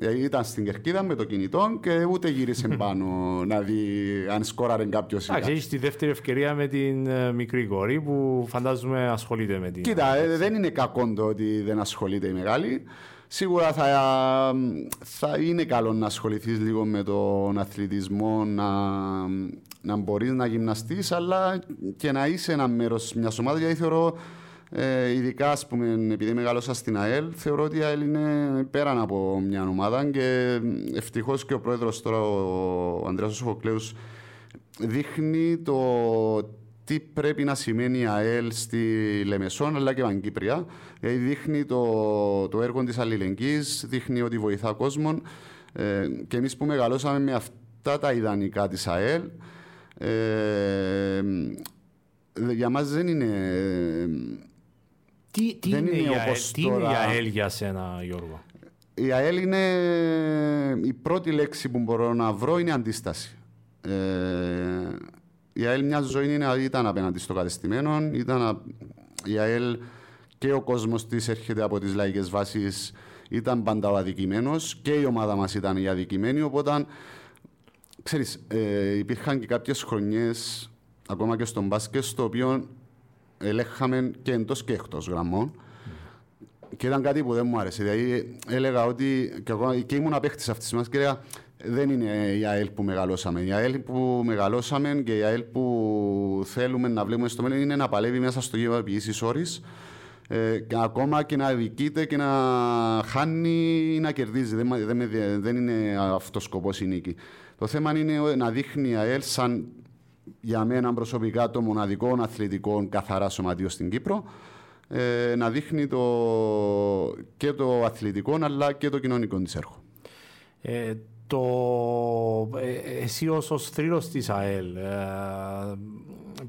Ε, 0.00 0.22
ήταν 0.22 0.44
στην 0.44 0.64
κερκίδα 0.64 1.02
με 1.02 1.14
το 1.14 1.24
κινητό 1.24 1.78
και 1.82 2.04
ούτε 2.10 2.28
γύρισε 2.28 2.68
πάνω 2.68 3.06
να 3.46 3.60
δει 3.60 3.82
αν 4.30 4.44
σκόραρε 4.44 4.84
κάποιος. 4.84 5.28
Εντάξει, 5.28 5.50
έχεις 5.50 5.68
τη 5.68 5.78
δεύτερη 5.78 6.10
ευκαιρία 6.10 6.54
με 6.54 6.66
την 6.66 7.08
μικρή 7.34 7.66
κόρη 7.66 8.00
που 8.00 8.44
φαντάζομαι 8.48 9.08
ασχολείται 9.08 9.58
με 9.58 9.70
την. 9.70 9.82
Κοίτα, 9.82 10.14
δεν 10.36 10.54
είναι 10.54 10.68
κακό 10.68 11.12
το 11.14 11.24
ότι 11.24 11.60
δεν 11.60 11.80
ασχολείται 11.80 12.26
η 12.26 12.32
μεγάλη. 12.32 12.82
Σίγουρα 13.26 13.72
θα, 13.72 13.86
θα 15.04 15.38
είναι 15.38 15.64
καλό 15.64 15.92
να 15.92 16.06
ασχοληθείς 16.06 16.58
λίγο 16.58 16.84
με 16.84 17.02
τον 17.02 17.58
αθλητισμό, 17.58 18.44
να, 18.44 18.70
να 19.80 19.96
μπορείς 19.96 20.32
να 20.32 20.46
γυμναστείς, 20.46 21.12
αλλά 21.12 21.62
και 21.96 22.12
να 22.12 22.26
είσαι 22.26 22.52
ένα 22.52 22.68
μέρος 22.68 23.12
μιας 23.14 23.38
ομάδας. 23.38 23.60
Γιατί 23.60 23.74
θεωρώ, 23.74 24.18
ε, 24.70 25.12
ειδικά 25.12 25.50
ας 25.50 25.66
πούμε, 25.66 26.12
επειδή 26.12 26.34
μεγάλωσα 26.34 26.74
στην 26.74 26.96
ΑΕΛ, 26.96 27.32
θεωρώ 27.34 27.62
ότι 27.62 27.76
η 27.78 27.82
ΑΕΛ 27.82 28.00
είναι 28.00 28.64
πέραν 28.70 28.98
από 28.98 29.42
μια 29.46 29.62
ομάδα 29.62 30.10
και 30.10 30.60
ευτυχώς 30.94 31.46
και 31.46 31.54
ο 31.54 31.60
πρόεδρος 31.60 32.02
τώρα, 32.02 32.20
ο 32.20 33.06
Ανδρέας 33.06 33.34
Σοφοκλέους, 33.34 33.94
δείχνει 34.78 35.56
το 35.56 35.78
τι 36.84 37.00
πρέπει 37.00 37.44
να 37.44 37.54
σημαίνει 37.54 37.98
η 37.98 38.06
ΑΕΛ 38.06 38.52
στη 38.52 39.22
Λεμεσόν 39.26 39.76
αλλά 39.76 39.94
και 39.94 40.02
Παγκύπρια. 40.02 40.66
Δηλαδή 41.00 41.18
δείχνει 41.18 41.64
το, 41.64 42.48
το 42.48 42.62
έργο 42.62 42.84
της 42.84 42.98
αλληλεγγύης, 42.98 43.84
δείχνει 43.88 44.20
ότι 44.20 44.38
βοηθά 44.38 44.72
κόσμο 44.72 45.20
ε, 45.72 46.06
και 46.28 46.36
εμείς 46.36 46.56
που 46.56 46.64
μεγαλώσαμε 46.64 47.18
με 47.18 47.32
αυτά 47.32 47.98
τα 47.98 48.12
ιδανικά 48.12 48.68
της 48.68 48.86
ΑΕΛ 48.86 49.22
ε, 49.98 51.22
για 52.50 52.68
μας 52.68 52.90
δεν 52.90 53.08
είναι... 53.08 53.28
Τι, 55.34 55.54
τι, 55.54 55.68
είναι, 55.68 55.78
είναι, 55.78 55.96
η 55.96 56.06
ΑΕΛ, 56.14 56.36
τι 56.52 56.62
είναι 56.62 56.82
η 56.82 56.94
ΑΕΛ 57.06 57.26
για 57.26 57.48
σένα 57.48 58.00
Γιώργο; 58.04 58.42
Η 58.94 59.12
ΑΕΛ 59.12 59.36
είναι 59.36 59.60
η 60.84 60.92
πρώτη 60.92 61.30
λέξη 61.30 61.68
που 61.68 61.78
μπορώ 61.78 62.14
να 62.14 62.32
βρω 62.32 62.58
είναι 62.58 62.72
αντίσταση. 62.72 63.36
Ε, 63.80 63.90
η 65.52 65.66
ΑΕΛ 65.66 65.84
μια 65.84 66.00
ζωή 66.00 66.34
είναι, 66.34 66.54
ήταν 66.58 66.86
απέναντι 66.86 67.18
στο 67.18 67.34
κατεστημένο, 67.34 68.10
ήταν, 68.12 68.62
η 69.24 69.38
ΑΕΛ 69.38 69.78
και 70.38 70.52
ο 70.52 70.60
κόσμος 70.60 71.06
της 71.06 71.28
έρχεται 71.28 71.62
από 71.62 71.78
τις 71.78 71.94
λαϊκές 71.94 72.30
βάσεις, 72.30 72.92
ήταν 73.30 73.62
πάντα 73.62 73.90
ο 73.90 73.96
αδικημένος 73.96 74.76
και 74.82 74.92
η 74.92 75.04
ομάδα 75.04 75.36
μας 75.36 75.54
ήταν 75.54 75.76
η 75.76 75.88
αδικημένη. 75.88 76.40
Οπότε, 76.40 76.86
ξέρεις, 78.02 78.44
ε, 78.48 78.96
υπήρχαν 78.96 79.40
και 79.40 79.46
κάποιες 79.46 79.82
χρονιές, 79.82 80.70
ακόμα 81.08 81.36
και 81.36 81.44
στον 81.44 81.66
μπάσκετ, 81.66 82.02
στο 82.02 82.24
οποίο 82.24 82.68
ελέγχαμε 83.44 84.10
και 84.22 84.32
εντός 84.32 84.64
και 84.64 84.72
εκτός 84.72 85.08
γραμμών. 85.08 85.52
Και 86.76 86.86
ήταν 86.86 87.02
κάτι 87.02 87.22
που 87.22 87.34
δεν 87.34 87.46
μου 87.46 87.58
άρεσε. 87.58 87.82
Δηλαδή, 87.82 88.36
έλεγα 88.48 88.84
ότι. 88.84 89.40
και, 89.44 89.52
ακόμα, 89.52 89.76
και 89.76 89.94
ήμουν 89.94 90.14
απέχτη 90.14 90.50
αυτής 90.50 90.68
της 90.68 90.72
μα 90.72 90.82
και 90.82 90.96
έλεγα, 90.96 91.20
δεν 91.64 91.90
είναι 91.90 92.36
η 92.38 92.44
ΑΕΛ 92.44 92.70
που 92.70 92.82
μεγαλώσαμε. 92.82 93.40
Η 93.40 93.52
ΑΕΛ 93.52 93.78
που 93.78 94.22
μεγαλώσαμε 94.24 95.02
και 95.04 95.16
η 95.16 95.22
ΑΕΛ 95.22 95.42
που 95.42 96.42
θέλουμε 96.44 96.88
να 96.88 97.04
βλέπουμε 97.04 97.28
στο 97.28 97.42
μέλλον 97.42 97.58
είναι 97.58 97.76
να 97.76 97.88
παλεύει 97.88 98.18
μέσα 98.18 98.40
στο 98.40 98.56
γήπεδο 98.56 98.76
επί 98.76 98.92
ίσης 98.92 99.22
όρης 99.22 99.62
ε, 100.28 100.58
ακόμα 100.74 101.22
και 101.22 101.36
να 101.36 101.54
δικείται 101.54 102.04
και 102.04 102.16
να 102.16 102.26
χάνει 103.06 103.92
ή 103.94 104.00
να 104.00 104.12
κερδίζει. 104.12 104.56
Δεν, 104.56 104.68
δεν, 104.86 105.10
δεν 105.40 105.56
είναι 105.56 105.96
αυτός 105.98 106.42
ο 106.42 106.46
σκοπός 106.46 106.80
η 106.80 106.86
νίκη. 106.86 107.14
Το 107.58 107.66
θέμα 107.66 107.98
είναι 107.98 108.34
να 108.36 108.50
δείχνει 108.50 108.88
η 108.88 108.94
ΑΕΛ 108.94 109.22
σαν 109.22 109.66
για 110.40 110.64
μένα 110.64 110.94
προσωπικά 110.94 111.50
το 111.50 111.60
μοναδικό 111.60 112.16
αθλητικό 112.20 112.86
καθαρά 112.88 113.28
σωματείο 113.28 113.68
στην 113.68 113.90
Κύπρο 113.90 114.24
ε, 114.88 115.34
να 115.36 115.50
δείχνει 115.50 115.86
το, 115.86 116.02
και 117.36 117.52
το 117.52 117.84
αθλητικό 117.84 118.38
αλλά 118.40 118.72
και 118.72 118.88
το 118.88 118.98
κοινωνικό 118.98 119.38
της 119.38 119.54
έργο. 119.54 119.82
Ε, 120.60 120.94
το, 121.26 122.58
ε, 122.58 123.02
εσύ 123.02 123.28
ως, 123.28 123.50
ως 123.50 123.70
θρύλος 123.70 124.08
της 124.08 124.30
ΑΕΛ, 124.30 124.76
ε, 124.76 124.82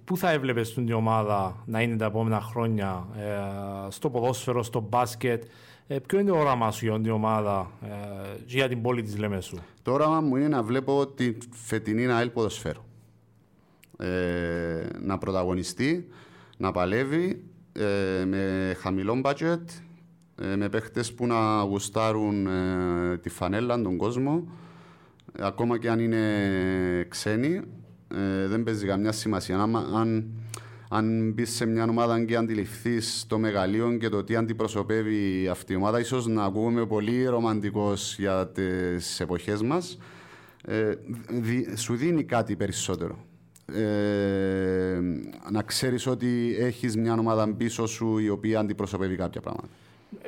πού 0.03 0.17
θα 0.17 0.31
έβλεπες 0.31 0.73
την 0.73 0.93
ομάδα 0.93 1.63
να 1.65 1.81
είναι 1.81 1.95
τα 1.95 2.05
επόμενα 2.05 2.41
χρόνια 2.41 3.07
ε, 3.17 3.89
στο 3.89 4.09
ποδόσφαιρο, 4.09 4.63
στο 4.63 4.79
μπάσκετ, 4.79 5.43
ε, 5.87 5.99
ποιο 5.99 6.19
είναι 6.19 6.31
το 6.31 6.37
όραμα 6.37 6.71
σου 6.71 6.85
για 6.85 6.99
την 7.01 7.11
ομάδα 7.11 7.71
ε, 7.81 7.87
για 8.45 8.67
την 8.67 8.81
πόλη 8.81 9.01
της 9.01 9.17
Λεμεσού. 9.17 9.57
Το 9.81 9.91
όραμα 9.91 10.21
μου 10.21 10.35
είναι 10.35 10.47
να 10.47 10.63
βλέπω 10.63 11.07
τη 11.07 11.37
φετινή 11.51 12.11
ΑΕΛ 12.11 12.29
ποδοσφαίρου. 12.29 12.81
Ε, 13.97 14.87
να 15.01 15.17
πρωταγωνιστεί, 15.17 16.07
να 16.57 16.71
παλεύει 16.71 17.43
με 18.25 18.75
χαμηλό 18.79 19.21
budget, 19.23 19.63
με 20.55 20.69
παίχτες 20.69 21.13
που 21.13 21.27
να 21.27 21.61
γουστάρουν 21.61 22.47
τη 23.21 23.29
φανέλα, 23.29 23.81
τον 23.81 23.97
κόσμο, 23.97 24.47
ακόμα 25.39 25.77
και 25.77 25.89
αν 25.89 25.99
είναι 25.99 26.23
ξένοι, 27.09 27.61
ε, 28.07 28.47
δεν 28.47 28.63
παίζει 28.63 28.85
καμιά 28.85 29.11
σημασία. 29.11 29.59
Αν, 29.59 29.75
αν, 29.75 30.25
αν 30.89 31.31
μπεις 31.31 31.55
σε 31.55 31.65
μια 31.65 31.83
ομάδα 31.83 32.23
και 32.23 32.35
αντιληφθείς 32.35 33.25
το 33.27 33.37
μεγαλείο 33.37 33.97
και 33.97 34.09
το 34.09 34.23
τι 34.23 34.35
αντιπροσωπεύει 34.35 35.47
αυτή 35.47 35.73
η 35.73 35.75
ομάδα, 35.75 35.99
ίσως 35.99 36.27
να 36.27 36.43
ακούγομαι 36.43 36.85
πολύ 36.85 37.25
ρομαντικός 37.25 38.15
για 38.19 38.47
τις 38.47 39.19
εποχές 39.19 39.61
μας, 39.61 39.97
ε, 40.65 40.93
σου 41.75 41.95
δίνει 41.95 42.23
κάτι 42.23 42.55
περισσότερο. 42.55 43.25
Ε, 43.73 44.99
να 45.51 45.61
ξέρεις 45.61 46.07
ότι 46.07 46.55
έχεις 46.59 46.97
μια 46.97 47.13
ομάδα 47.13 47.53
πίσω 47.53 47.85
σου 47.85 48.17
η 48.17 48.29
οποία 48.29 48.59
αντιπροσωπεύει 48.59 49.15
κάποια 49.15 49.41
πράγματα. 49.41 49.67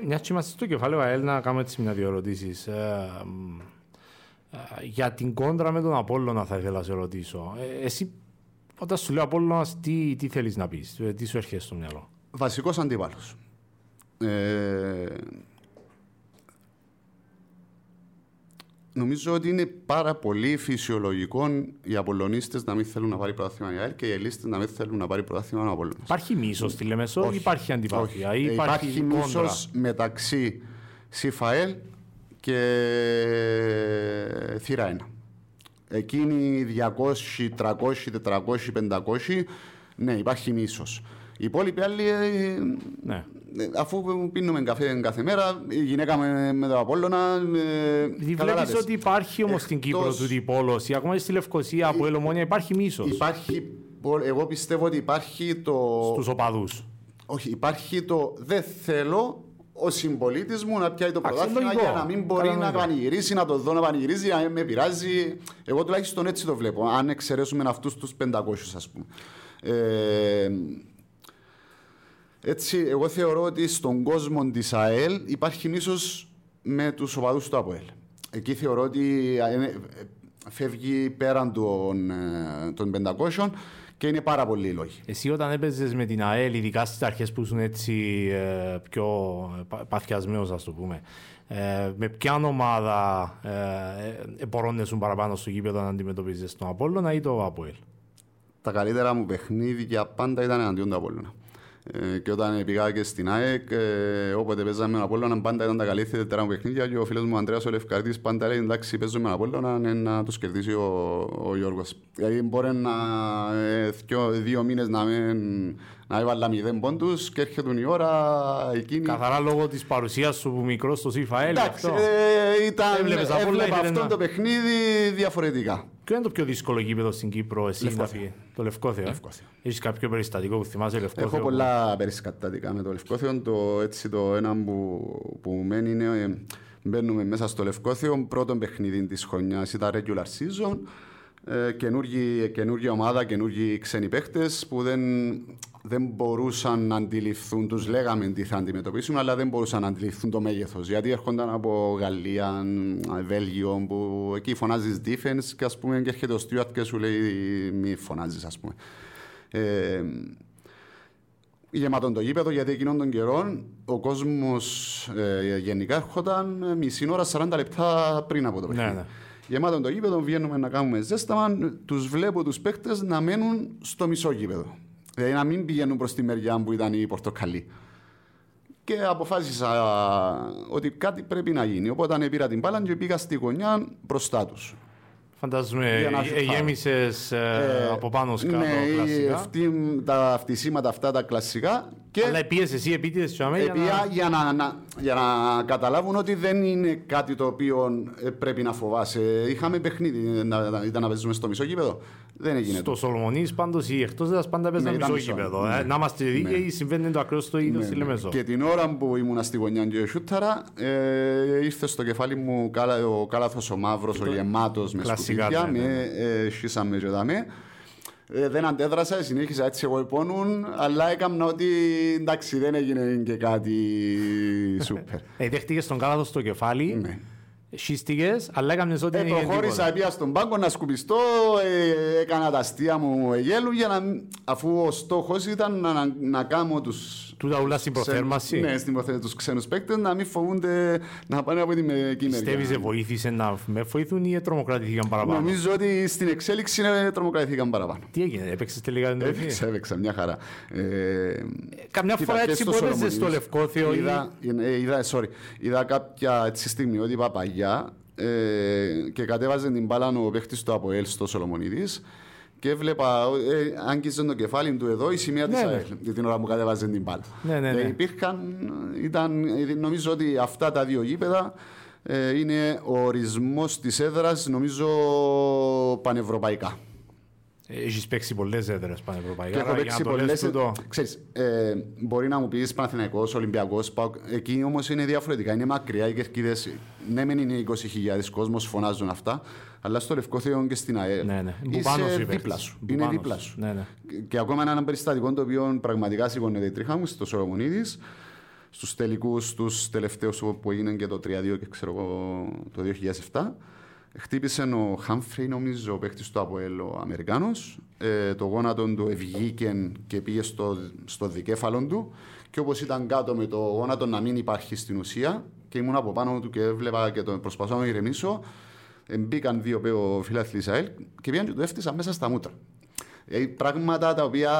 Μιας 0.06 0.22
και 0.22 0.34
είμαστε 0.34 0.52
στο 0.52 0.66
κεφάλαιο 0.66 1.00
ΑΕΛ 1.00 1.24
να 1.24 1.42
κάνουμε 1.42 1.62
έτσι 1.62 1.82
μια 1.82 1.94
δύο 1.94 2.08
ερωτήσεις. 2.08 2.68
Ε, 2.68 3.10
για 4.82 5.14
την 5.14 5.34
κόντρα 5.34 5.72
με 5.72 5.82
τον 5.82 5.96
Απόλλωνα 5.96 6.46
θα 6.46 6.58
ήθελα 6.58 6.78
να 6.78 6.84
σε 6.84 6.94
ρωτήσω. 6.94 7.56
Ε, 7.60 7.86
εσύ 7.86 8.12
όταν 8.80 8.98
σου 8.98 9.14
λέω 9.14 9.24
Απόλλωνας 9.24 9.80
τι, 9.80 10.16
τι 10.16 10.28
θέλεις 10.28 10.58
να 10.58 10.68
πεις, 10.68 11.00
ε, 11.00 11.14
τι 11.14 11.26
σου 11.26 11.38
έρχεται 11.38 11.62
στο 11.62 11.76
μυαλό; 11.76 12.10
Βασικός 12.32 12.80
αντίπαλος. 12.80 13.36
Ε, 14.20 15.06
νομίζω 18.98 19.34
ότι 19.34 19.50
είναι 19.50 19.66
πάρα 19.66 20.16
πολύ 20.16 20.58
φυσιολογικό 20.58 21.48
οι 21.84 21.96
Απολλωνίστες 21.96 22.64
να 22.64 22.76
μην 22.76 22.86
θέλουν 22.86 23.10
να 23.10 23.18
πάρει 23.18 23.34
πρωτάθλημα 23.34 23.74
η 23.74 23.78
ΑΕΛ 23.78 23.96
και 23.96 24.06
οι 24.06 24.12
Ελίστες 24.12 24.44
να 24.44 24.58
μην 24.58 24.68
θέλουν 24.68 24.98
να 24.98 25.08
πάρει 25.08 25.24
πρωτάθλημα 25.24 25.70
ο 25.70 25.72
Απόλλωνας. 25.72 26.02
Υπάρχει 26.04 26.36
μίσος 26.36 26.72
στη 26.72 26.84
Λεμεσό 26.84 27.30
ή 27.32 27.36
υπάρχει 27.36 27.72
αντιπάθεια. 27.72 28.36
Ή 28.36 28.44
υπάρχει, 28.44 28.86
υπάρχει 28.86 29.02
μίσος 29.02 29.70
μεταξύ 29.72 30.62
ΣΥΦΑΕΛ 31.10 31.76
και 32.40 32.60
θύρα 34.60 34.96
1. 35.00 35.06
Εκείνοι 35.90 36.64
200, 36.64 37.50
300, 37.56 37.74
400, 38.24 38.72
500, 38.74 39.44
ναι, 39.96 40.14
υπάρχει 40.14 40.52
μίσος. 40.54 41.02
Οι 41.38 41.46
υπόλοιποι 41.46 41.82
άλλοι, 41.82 42.08
ε, 42.08 42.58
ναι. 43.04 43.26
Ε, 43.60 43.70
αφού 43.76 44.30
πίνουμε 44.32 44.62
καφέ 44.62 45.00
κάθε 45.02 45.24
μέρα, 45.24 45.62
η 45.70 45.84
γυναίκα 45.84 46.18
με, 46.18 46.54
με 46.54 46.68
το 46.68 46.80
Απόλλωνα. 46.80 47.42
Ε, 47.56 48.08
Βλέπεις 48.36 48.76
ότι 48.76 48.92
υπάρχει 48.92 49.44
όμως 49.44 49.62
στην 49.62 49.80
Κύπρο 49.80 50.14
του 50.16 50.34
η 50.34 50.42
πόλωση, 50.42 50.94
ακόμα 50.94 51.18
στη 51.18 51.32
Λευκοσία, 51.32 51.88
από 51.88 52.06
Ελομόνια 52.06 52.42
υπάρχει 52.42 52.76
μίσος. 52.76 53.10
Υπάρχει, 53.10 53.64
εγώ 54.24 54.46
πιστεύω 54.46 54.86
ότι 54.86 54.98
υπάρχει 54.98 55.56
το. 55.56 56.02
Στους 56.14 56.28
οπαδούς. 56.28 56.84
Όχι, 57.26 57.50
υπάρχει 57.50 58.02
το 58.02 58.34
δεν 58.38 58.64
θέλω 58.84 59.42
ο 59.74 59.90
συμπολίτης 59.90 60.64
μου 60.64 60.80
να 60.80 60.92
πιάει 60.92 61.12
το 61.12 61.22
πρωτάθλημα 61.22 61.74
για 61.74 61.92
να 61.92 62.06
μην 62.06 62.24
μπορεί 62.24 62.50
να 62.50 62.72
πανηγυρίσει, 62.72 63.34
να 63.34 63.46
το 63.46 63.58
δω 63.58 63.74
να 63.74 63.82
πανηγυρίζει, 63.82 64.30
να 64.30 64.50
με 64.50 64.64
πειράζει. 64.64 65.38
Εγώ 65.66 65.84
τουλάχιστον 65.84 66.28
έτσι 66.28 66.46
το 66.46 66.56
βλέπω. 66.56 66.88
Αν 66.88 67.10
εξαιρέσουμε 67.10 67.64
αυτούς 67.68 67.96
τους 67.96 68.14
500, 68.18 68.76
ας 68.76 68.90
πούμε. 68.90 69.06
Ε, 69.62 70.50
έτσι, 72.50 72.78
εγώ 72.78 73.08
θεωρώ 73.08 73.42
ότι 73.42 73.68
στον 73.68 74.04
κόσμο 74.04 74.52
της 74.52 74.74
ΑΕΛ 74.74 75.22
υπάρχει 75.26 75.70
μίσο 75.70 75.94
με 76.62 76.92
τους 76.92 77.18
οπαδού 77.18 77.50
του 77.50 77.58
ΑΠΟΕΛ. 77.58 77.84
Εκεί 78.32 78.54
θεωρώ 78.54 78.82
ότι 78.82 79.38
ε, 79.38 79.74
φεύγει 80.50 81.10
πέραν 81.10 81.54
των, 81.54 82.12
ε, 82.12 82.72
των 82.74 82.92
500 83.38 83.50
Και 83.98 84.08
είναι 84.08 84.22
πάρα 84.22 84.46
πολλοί 84.46 84.68
οι 84.68 84.72
λόγοι. 84.72 85.00
Εσύ 85.06 85.30
όταν 85.30 85.52
έπαιζες 85.52 85.94
με 85.94 86.06
την 86.06 86.24
ΑΕΛ, 86.24 86.54
ειδικά 86.54 86.86
στις 86.86 87.02
αρχές 87.02 87.32
που 87.32 87.42
ήσουν 87.42 87.60
έτσι 87.60 88.28
ε, 88.32 88.78
πιο 88.90 89.06
παθιασμένος, 89.88 90.52
ας 90.52 90.64
το 90.64 90.72
πούμε, 90.72 91.02
ε, 91.48 91.92
με 91.98 92.10
ποια 92.10 92.36
ομάδα 92.36 93.34
ε, 94.38 94.46
μπορούν 94.46 94.98
παραπάνω 95.00 95.36
στο 95.36 95.50
γήπεδο 95.50 95.82
να 95.82 95.88
αντιμετωπίζεις 95.88 96.56
τον 96.56 96.68
Απόλλωνα 96.68 97.14
ή 97.14 97.20
το 97.20 97.46
Απόελ. 97.46 97.76
Τα 98.62 98.72
καλύτερα 98.72 99.14
μου 99.14 99.26
παιχνίδια 99.26 100.06
πάντα 100.06 100.44
ήταν 100.44 100.60
εναντίον 100.60 100.90
του 100.90 100.96
Απόλλωνα. 100.96 101.34
Ε, 101.92 102.18
και 102.18 102.32
όταν 102.32 102.64
πήγα 102.66 102.92
και 102.92 103.04
στην 103.04 103.30
ΑΕΚ, 103.30 103.72
ε, 103.72 104.34
όποτε 104.34 104.64
παίζαμε 104.64 104.88
με 104.88 104.94
τον 104.94 105.04
Απόλλωνα, 105.04 105.42
πάντα 105.42 105.64
ήταν 105.64 105.78
τα 105.78 105.86
καλύτερα 105.86 106.24
τετρά 106.24 106.42
μου 106.42 106.48
παιχνίδια 106.48 106.88
και 106.88 106.98
ο 106.98 107.06
φίλος 107.06 107.24
μου 107.24 107.32
ο 107.34 107.38
Ανδρέας 107.38 107.66
ο 107.66 107.70
Λευκαρτής 107.70 108.20
πάντα 108.20 108.48
λέει 108.48 108.58
εντάξει 108.58 108.98
παίζω 108.98 109.20
με 109.20 109.24
τον 109.24 109.34
Απόλλωνα 109.34 109.94
να 109.94 110.24
τους 110.24 110.38
κερδίσει 110.38 110.74
ο, 110.74 111.20
ο 111.44 111.56
Γιώργος. 111.56 111.96
Δηλαδή 112.16 112.42
μπορεί 112.42 112.74
να 112.74 112.92
ε, 113.56 113.90
δύο, 114.08 114.30
δύο 114.30 114.64
μήνες 114.64 114.88
να 114.88 115.04
μην 115.04 115.38
να 116.08 116.20
έβαλα 116.20 116.50
μηδέν 116.50 116.80
πόντους 116.80 117.30
και 117.30 117.42
έρχεται 117.42 117.80
η 117.80 117.84
ώρα 117.84 118.72
εκείνη. 118.74 119.06
Καθαρά 119.06 119.40
λόγω 119.40 119.68
της 119.68 119.86
παρουσίας 119.86 120.36
σου 120.36 120.52
που 120.52 120.64
μικρό 120.64 120.96
στο 120.96 121.12
ΣΥΦΑ 121.12 121.44
Εντάξει, 121.44 121.88
ε, 121.88 122.66
ήταν, 122.66 122.88
έβλεπα 123.40 123.80
αυτό 123.80 124.02
να... 124.02 124.08
το 124.08 124.18
παιχνίδι 124.18 125.10
διαφορετικά. 125.16 125.86
Ποιο 126.04 126.16
είναι 126.16 126.24
το 126.24 126.30
πιο 126.32 126.46
δύσκολο 126.46 126.80
γήπεδο 126.80 127.12
στην 127.12 127.30
Κύπρο, 127.30 127.68
εσύ 127.68 127.84
Λευκόθεο. 127.84 128.32
Το 128.56 128.64
Λευκόθεο. 128.64 129.08
Ε; 129.08 129.14
Έχεις 129.62 129.80
κάποιο 129.80 130.10
περιστατικό 130.10 130.58
που 130.58 130.66
θυμάσαι 130.66 131.00
Λευκόθεο. 131.00 131.28
Έχω 131.28 131.40
πολλά 131.40 131.96
περιστατικά 131.98 132.74
με 132.74 132.82
το 132.82 132.92
Λευκόθεο. 132.92 133.42
Το, 133.42 133.82
έτσι, 133.82 134.10
το 134.10 134.36
ένα 134.36 134.56
που, 134.66 135.02
που 135.42 135.52
μένει 135.52 135.90
είναι 135.90 136.04
ε, 136.04 136.38
μπαίνουμε 136.82 137.24
μέσα 137.24 137.48
στο 137.48 137.64
Λευκόθεο. 137.64 138.26
Πρώτο 138.26 138.56
παιχνίδι 138.56 139.06
της 139.06 139.26
χρονιάς 139.26 139.74
ήταν 139.74 139.92
regular 139.94 140.24
season. 140.24 140.78
Ε, 141.46 141.72
καινούργια 142.52 142.92
ομάδα, 142.92 143.24
καινούργιοι 143.24 143.78
ξένοι 143.78 144.10
παίχτες 144.10 144.66
που 144.70 144.82
δεν, 144.82 145.02
δεν 145.88 146.06
μπορούσαν 146.16 146.88
να 146.88 146.96
αντιληφθούν, 146.96 147.68
τους 147.68 147.88
λέγαμε 147.88 148.28
τι 148.28 148.44
θα 148.44 148.58
αντιμετωπίσουν, 148.58 149.18
αλλά 149.18 149.36
δεν 149.36 149.48
μπορούσαν 149.48 149.82
να 149.82 149.88
αντιληφθούν 149.88 150.32
το 150.32 150.42
μέγεθος. 150.42 150.88
Γιατί 150.90 151.10
έρχονταν 151.12 151.50
από 151.50 151.98
Γαλλία, 152.00 152.66
Βέλγιο, 153.28 153.86
που 153.88 154.34
εκεί 154.36 154.56
φωνάζεις 154.56 155.02
defense 155.06 155.44
και 155.58 155.66
ας 155.66 155.78
πούμε 155.78 156.02
και 156.02 156.10
έρχεται 156.10 156.34
ο 156.34 156.38
Στιούαρτ 156.38 156.74
και 156.74 156.84
σου 156.84 156.98
λέει 156.98 157.20
μη 157.74 157.96
φωνάζεις 157.96 158.46
ας 158.46 158.60
πούμε. 158.60 158.74
Ε, 159.50 160.04
γεμάτον 161.72 162.14
το 162.14 162.20
γήπεδο, 162.20 162.50
γιατί 162.50 162.72
εκείνον 162.72 162.98
τον 162.98 163.10
καιρό 163.10 163.64
ο 163.86 164.00
κόσμος 164.00 165.08
ε, 165.18 165.58
γενικά 165.58 165.96
έρχονταν 165.96 166.78
μισή 166.78 167.10
ώρα 167.10 167.26
40 167.32 167.48
λεπτά 167.56 168.26
πριν 168.28 168.46
από 168.46 168.62
το 168.62 168.68
παιχνίδι. 168.68 168.90
Ναι, 168.90 168.94
ναι 168.96 169.06
γεμάτο 169.48 169.82
το 169.82 169.90
γήπεδο, 169.90 170.22
βγαίνουμε 170.22 170.58
να 170.58 170.70
κάνουμε 170.70 171.02
ζέσταμα, 171.02 171.58
τους 171.86 172.08
βλέπω 172.08 172.44
τους 172.44 172.60
παίκτες 172.60 173.02
να 173.02 173.22
μένουν 173.22 173.70
στο 173.82 174.08
μισό 174.08 174.32
γήπεδο. 174.32 174.78
Δηλαδή 175.18 175.36
να 175.36 175.44
μην 175.44 175.66
πηγαίνουν 175.66 175.98
προς 175.98 176.14
τη 176.14 176.24
μεριά 176.24 176.60
που 176.60 176.74
ήταν 176.74 176.94
η 176.94 177.08
Πορτοκαλί. 177.08 177.68
Και 178.84 179.04
αποφάσισα 179.10 179.70
ότι 180.70 180.92
κάτι 180.92 181.24
πρέπει 181.24 181.52
να 181.52 181.64
γίνει. 181.64 181.90
Οπότε 181.90 182.30
πήρα 182.30 182.48
την 182.48 182.60
μπάλα 182.60 182.82
και 182.82 182.96
πήγα 182.96 183.18
στη 183.18 183.36
γωνιά 183.36 183.88
μπροστά 184.02 184.46
τους. 184.46 184.76
Φαντάζομαι 185.40 186.10
γέμισες 186.50 187.32
ε, 187.32 187.90
από 187.92 188.10
πάνω 188.10 188.38
σκάτω 188.38 188.58
ναι, 188.58 188.66
κλασικά. 188.96 189.50
τα 190.06 190.38
φτισήματα 190.40 190.90
αυτά 190.90 191.12
τα 191.12 191.22
κλασικά. 191.22 191.90
Και 192.22 192.28
Αλλά 192.28 192.46
πίεσε 192.46 192.76
εσύ 192.76 192.92
επίτηδες 192.92 193.32
τη 193.32 193.36
για, 193.36 194.08
για, 194.10 194.30
να, 194.30 194.54
να, 194.54 194.76
για 195.00 195.14
να 195.14 195.64
καταλάβουν 195.64 196.16
ότι 196.16 196.34
δεν 196.34 196.64
είναι 196.64 196.94
κάτι 197.06 197.36
το 197.36 197.46
οποίο 197.46 198.04
ε, 198.24 198.30
πρέπει 198.30 198.64
να 198.64 198.74
φοβάσαι. 198.74 199.22
Είχαμε 199.50 199.80
παιχνίδι, 199.80 200.44
να, 200.44 200.82
ήταν 200.86 201.02
να 201.02 201.08
παίζουμε 201.08 201.34
στο 201.34 201.48
μισό 201.48 201.64
γήπεδο. 201.64 202.02
Δεν 202.34 202.56
έγινε. 202.56 202.78
Στο 202.78 202.96
Σολομονής 202.96 203.54
πάντως 203.54 203.90
ή 203.90 204.02
εκτός 204.02 204.30
δεν 204.30 204.44
πάντα 204.50 204.72
παίζαμε 204.72 204.98
ναι, 204.98 205.04
μισό 205.04 205.16
γήπεδο. 205.16 205.66
Ε. 205.66 205.70
Ναι. 205.70 205.84
Να 205.84 205.96
είμαστε 205.96 206.26
δίκαιοι, 206.26 206.64
ναι. 206.64 206.70
συμβαίνει 206.70 207.12
το 207.12 207.20
ακριβώ 207.20 207.42
το 207.52 207.58
ίδιο 207.58 207.80
ναι, 207.80 207.86
στη 207.86 207.96
ναι. 207.96 208.04
Λεμεζό. 208.04 208.30
Και 208.30 208.44
την 208.44 208.62
ώρα 208.62 208.90
που 208.90 209.16
ήμουν 209.16 209.44
στη 209.44 209.58
γωνιά 209.58 209.86
και 209.86 210.06
σούταρα, 210.06 210.64
ε, 210.76 211.64
ήρθε 211.64 211.88
στο 211.88 212.04
κεφάλι 212.04 212.36
μου 212.36 212.72
ο 213.22 213.28
κάλαθο 213.28 213.74
ο 213.74 213.78
μαύρος, 213.78 214.20
ο 214.20 214.26
γεμάτος 214.26 214.94
με 214.94 215.04
σκουπίδια. 215.04 215.70
Με 215.72 216.10
σχίσαμε 216.50 216.98
και 216.98 217.08
δάμε. 217.08 217.46
Ε, 218.34 218.48
δεν 218.48 218.66
αντέδρασα, 218.66 219.24
συνέχισα 219.24 219.66
έτσι 219.66 219.86
εγώ 219.86 220.00
υπόνουν, 220.00 220.66
αλλά 220.76 221.10
έκανα 221.10 221.46
ότι 221.46 221.66
εντάξει 222.20 222.58
δεν 222.58 222.76
έγινε 222.76 223.22
και 223.26 223.36
κάτι 223.36 223.74
σούπερ. 224.84 225.20
Ε, 225.38 225.50
δέχτηκες 225.50 225.88
τον 225.88 225.98
κάλαθο 225.98 226.24
στο 226.24 226.42
κεφάλι. 226.42 227.00
Ναι. 227.02 227.20
Σύστηκες, 227.76 228.50
αλλά 228.54 228.74
έκανες 228.74 229.02
ό,τι 229.02 229.18
ε, 229.18 229.24
προχώρησα, 229.24 229.92
πήγα 229.94 230.10
στον 230.10 230.34
πάγκο 230.34 230.58
να 230.58 230.70
σκουπιστώ, 230.70 231.18
ε, 231.64 232.20
έκανα 232.20 232.52
τα 232.52 232.58
αστεία 232.58 232.98
μου 232.98 233.34
γέλου, 233.34 233.72
για 233.72 233.88
να, 233.88 234.02
αφού 234.44 234.84
ο 234.86 234.92
στόχος 234.92 235.46
ήταν 235.46 235.80
να, 235.80 235.94
να, 235.94 236.14
να 236.20 236.44
κάνω 236.44 236.82
τους 236.82 237.34
του 237.38 237.50
τα 237.50 237.62
ούλα 237.62 237.78
στην 237.78 237.94
προθέρμαση. 237.94 238.60
Ναι, 238.60 238.78
στην 238.78 238.94
προθέρμαση 238.94 239.26
τους 239.26 239.36
ξένους 239.36 239.68
παίκτες 239.68 239.98
να 239.98 240.14
μην 240.14 240.26
φοβούνται 240.26 241.02
να 241.28 241.44
πάνε 241.44 241.62
από 241.62 241.74
την 241.74 241.86
μερική 241.86 242.30
μεριά. 242.30 242.52
Πιστεύεις 242.52 242.78
βοήθησε 242.78 243.30
να 243.30 243.58
με 243.66 243.82
βοηθούν 243.82 244.26
ή 244.26 244.42
τρομοκρατήθηκαν 244.42 245.10
παραπάνω; 245.10 245.40
Νομίζω 245.40 245.72
ότι 245.72 246.08
στην 246.08 246.28
εξέλιξη 246.28 246.82
τρομοκρατήθηκαν 247.14 247.70
παραπάνω. 247.70 248.00
Τι 248.12 248.22
έγινε, 248.22 248.50
έπαιξες 248.50 248.82
τελικά 248.82 249.12
την 249.12 249.22
Έπαιξα, 249.22 249.68
έπαιξα, 249.68 249.96
μια 249.98 250.14
χαρά. 250.14 250.38
Ε, 250.70 251.44
καμιά 251.92 252.18
φορά 252.18 252.42
έτσι 252.42 252.64
που 252.64 252.74
έπαιζες 252.82 253.14
στο 253.14 253.28
Λευκόθεο. 253.28 253.94
Είδα, 253.94 254.32
ε, 254.60 254.80
είδα, 254.80 255.04
sorry, 255.12 255.28
είδα 255.60 255.84
κάποια 255.84 256.44
έτσι 256.46 256.70
στιγμή 256.70 257.00
ότι 257.00 257.16
παπαγιά 257.16 257.94
ε, 258.16 259.10
και 259.14 259.26
κατέβαζε 259.26 259.72
την 259.72 259.86
μπάλα 259.86 260.08
ο 260.08 260.30
παίχτης 260.30 260.64
του 260.64 260.74
Αποέλ 260.74 261.06
στο 261.06 261.28
Σολομονίδης 261.28 262.02
και 262.60 262.70
έβλεπα, 262.70 263.28
ε, 263.52 263.90
άγγιζε 263.90 264.24
το 264.24 264.34
κεφάλι 264.34 264.76
του 264.76 264.88
εδώ 264.88 265.12
η 265.12 265.18
σημαία 265.18 265.48
ναι, 265.48 265.54
της 265.54 265.64
ΑΕΛ 265.64 265.84
ναι. 266.04 266.14
την 266.14 266.26
ώρα 266.26 266.40
που 266.40 266.46
κατέβαζε 266.46 266.88
την 266.88 267.02
μπάλα. 267.02 267.24
Ναι, 267.42 267.60
ναι, 267.60 267.72
ναι. 267.72 267.82
Και 267.82 267.88
υπήρχαν, 267.88 268.56
ήταν, 269.04 269.44
νομίζω 269.78 270.12
ότι 270.12 270.38
αυτά 270.38 270.72
τα 270.72 270.86
δύο 270.86 271.02
γήπεδα 271.02 271.54
ε, 272.04 272.38
είναι 272.38 272.80
ο 272.84 273.00
ορισμός 273.00 273.80
της 273.80 274.00
έδρας 274.00 274.48
νομίζω 274.48 274.88
πανευρωπαϊκά. 276.02 276.78
Έχεις 277.70 278.08
παίξει 278.08 278.36
πολλές 278.36 278.70
έδρες 278.70 279.02
πανευρωπαϊκά. 279.02 279.60
Έχω 279.60 279.74
παίξει 279.74 280.04
πολλές. 280.04 280.52
Ξέρεις, 280.88 281.20
ε, 281.32 281.74
μπορεί 282.02 282.28
να 282.28 282.40
μου 282.40 282.48
πεις 282.48 282.74
Παναθηναϊκός, 282.74 283.36
Ολυμπιακός, 283.36 283.94
εκεί 284.32 284.64
όμως 284.66 284.90
είναι 284.90 285.06
διαφορετικά. 285.06 285.54
Είναι 285.54 285.66
μακριά 285.66 286.08
οι 286.08 286.14
κερκίδες. 286.14 286.70
Ναι, 287.14 287.26
μεν 287.26 287.38
είναι 287.38 287.54
20.000 287.54 288.30
κόσμος, 288.32 288.66
φωνάζουν 288.66 289.10
αυτά, 289.10 289.42
αλλά 289.82 290.00
στο 290.00 290.16
Λευκό 290.16 290.40
Θεό 290.40 290.68
και 290.68 290.76
στην 290.76 290.98
ΑΕΛ. 290.98 291.26
Ναι, 291.26 291.42
ναι. 291.42 291.56
Είσαι 291.70 292.26
δίπλα 292.28 292.58
σου. 292.58 292.78
Είναι 292.86 293.08
δίπλα 293.08 293.38
σου. 293.38 293.60
Ναι, 293.60 293.74
ναι. 293.74 293.86
Και 294.28 294.40
ακόμα 294.40 294.62
ένα 294.62 294.84
περιστατικό 294.84 295.34
το 295.34 295.42
οποίο 295.42 295.78
πραγματικά 295.82 296.30
σηκώνεται 296.30 296.66
η 296.66 296.72
τρίχα 296.72 296.98
μου 296.98 297.06
στο 297.06 297.26
Σολομονίδης. 297.26 298.00
Στους 298.70 298.96
τελικούς, 298.96 299.54
τους 299.54 299.90
τελευταίους 299.90 300.44
που 300.62 300.72
έγιναν 300.72 300.98
και 300.98 301.08
το 301.08 301.16
3-2 301.16 301.20
και 301.60 301.68
ξέρω 301.70 301.92
εγώ 301.92 302.48
το 302.72 302.84
2007 303.32 303.42
Χτύπησε 304.20 304.62
ο 304.62 304.96
Χάμφρι, 305.00 305.48
νομίζω, 305.48 305.94
ο 305.94 305.98
παίχτη 305.98 306.32
του 306.32 306.40
Αποέλ, 306.40 306.80
ο 306.80 307.00
Αμερικάνος. 307.02 307.80
Ε, 307.98 308.36
το 308.36 308.46
γόνατο 308.46 308.94
του 308.96 309.08
ευγήκε 309.10 309.92
και 310.08 310.22
πήγε 310.22 310.42
στο, 310.42 310.78
στο 311.06 311.28
δικέφαλο 311.28 311.86
του. 311.86 312.14
Και 312.50 312.60
όπως 312.60 312.82
ήταν 312.82 313.08
κάτω 313.08 313.36
με 313.36 313.46
το 313.46 313.58
γόνατο 313.58 314.06
να 314.06 314.22
μην 314.22 314.36
υπάρχει 314.36 314.76
στην 314.76 314.98
ουσία, 314.98 315.46
και 315.70 315.78
ήμουν 315.78 315.96
από 315.96 316.12
πάνω 316.12 316.40
του 316.40 316.50
και 316.50 316.62
έβλεπα 316.62 317.12
και 317.12 317.24
τον 317.24 317.40
προσπαθώ 317.40 317.78
να 317.78 317.86
ηρεμήσω, 317.86 318.40
ε, 318.44 318.48
μπήκαν 319.20 319.62
δύο 319.62 319.82
ο 320.18 320.22
φίλαθλοι 320.22 320.60
Ισραήλ 320.60 320.90
και 321.22 321.32
πήγαν 321.32 321.46
και 321.46 321.54
το 321.54 321.62
έφτιασαν 321.62 321.96
μέσα 321.96 322.14
στα 322.14 322.30
μούτρα. 322.30 322.52
Ε, 323.26 323.46
πράγματα 323.46 324.14
τα 324.14 324.24
οποία, 324.24 324.54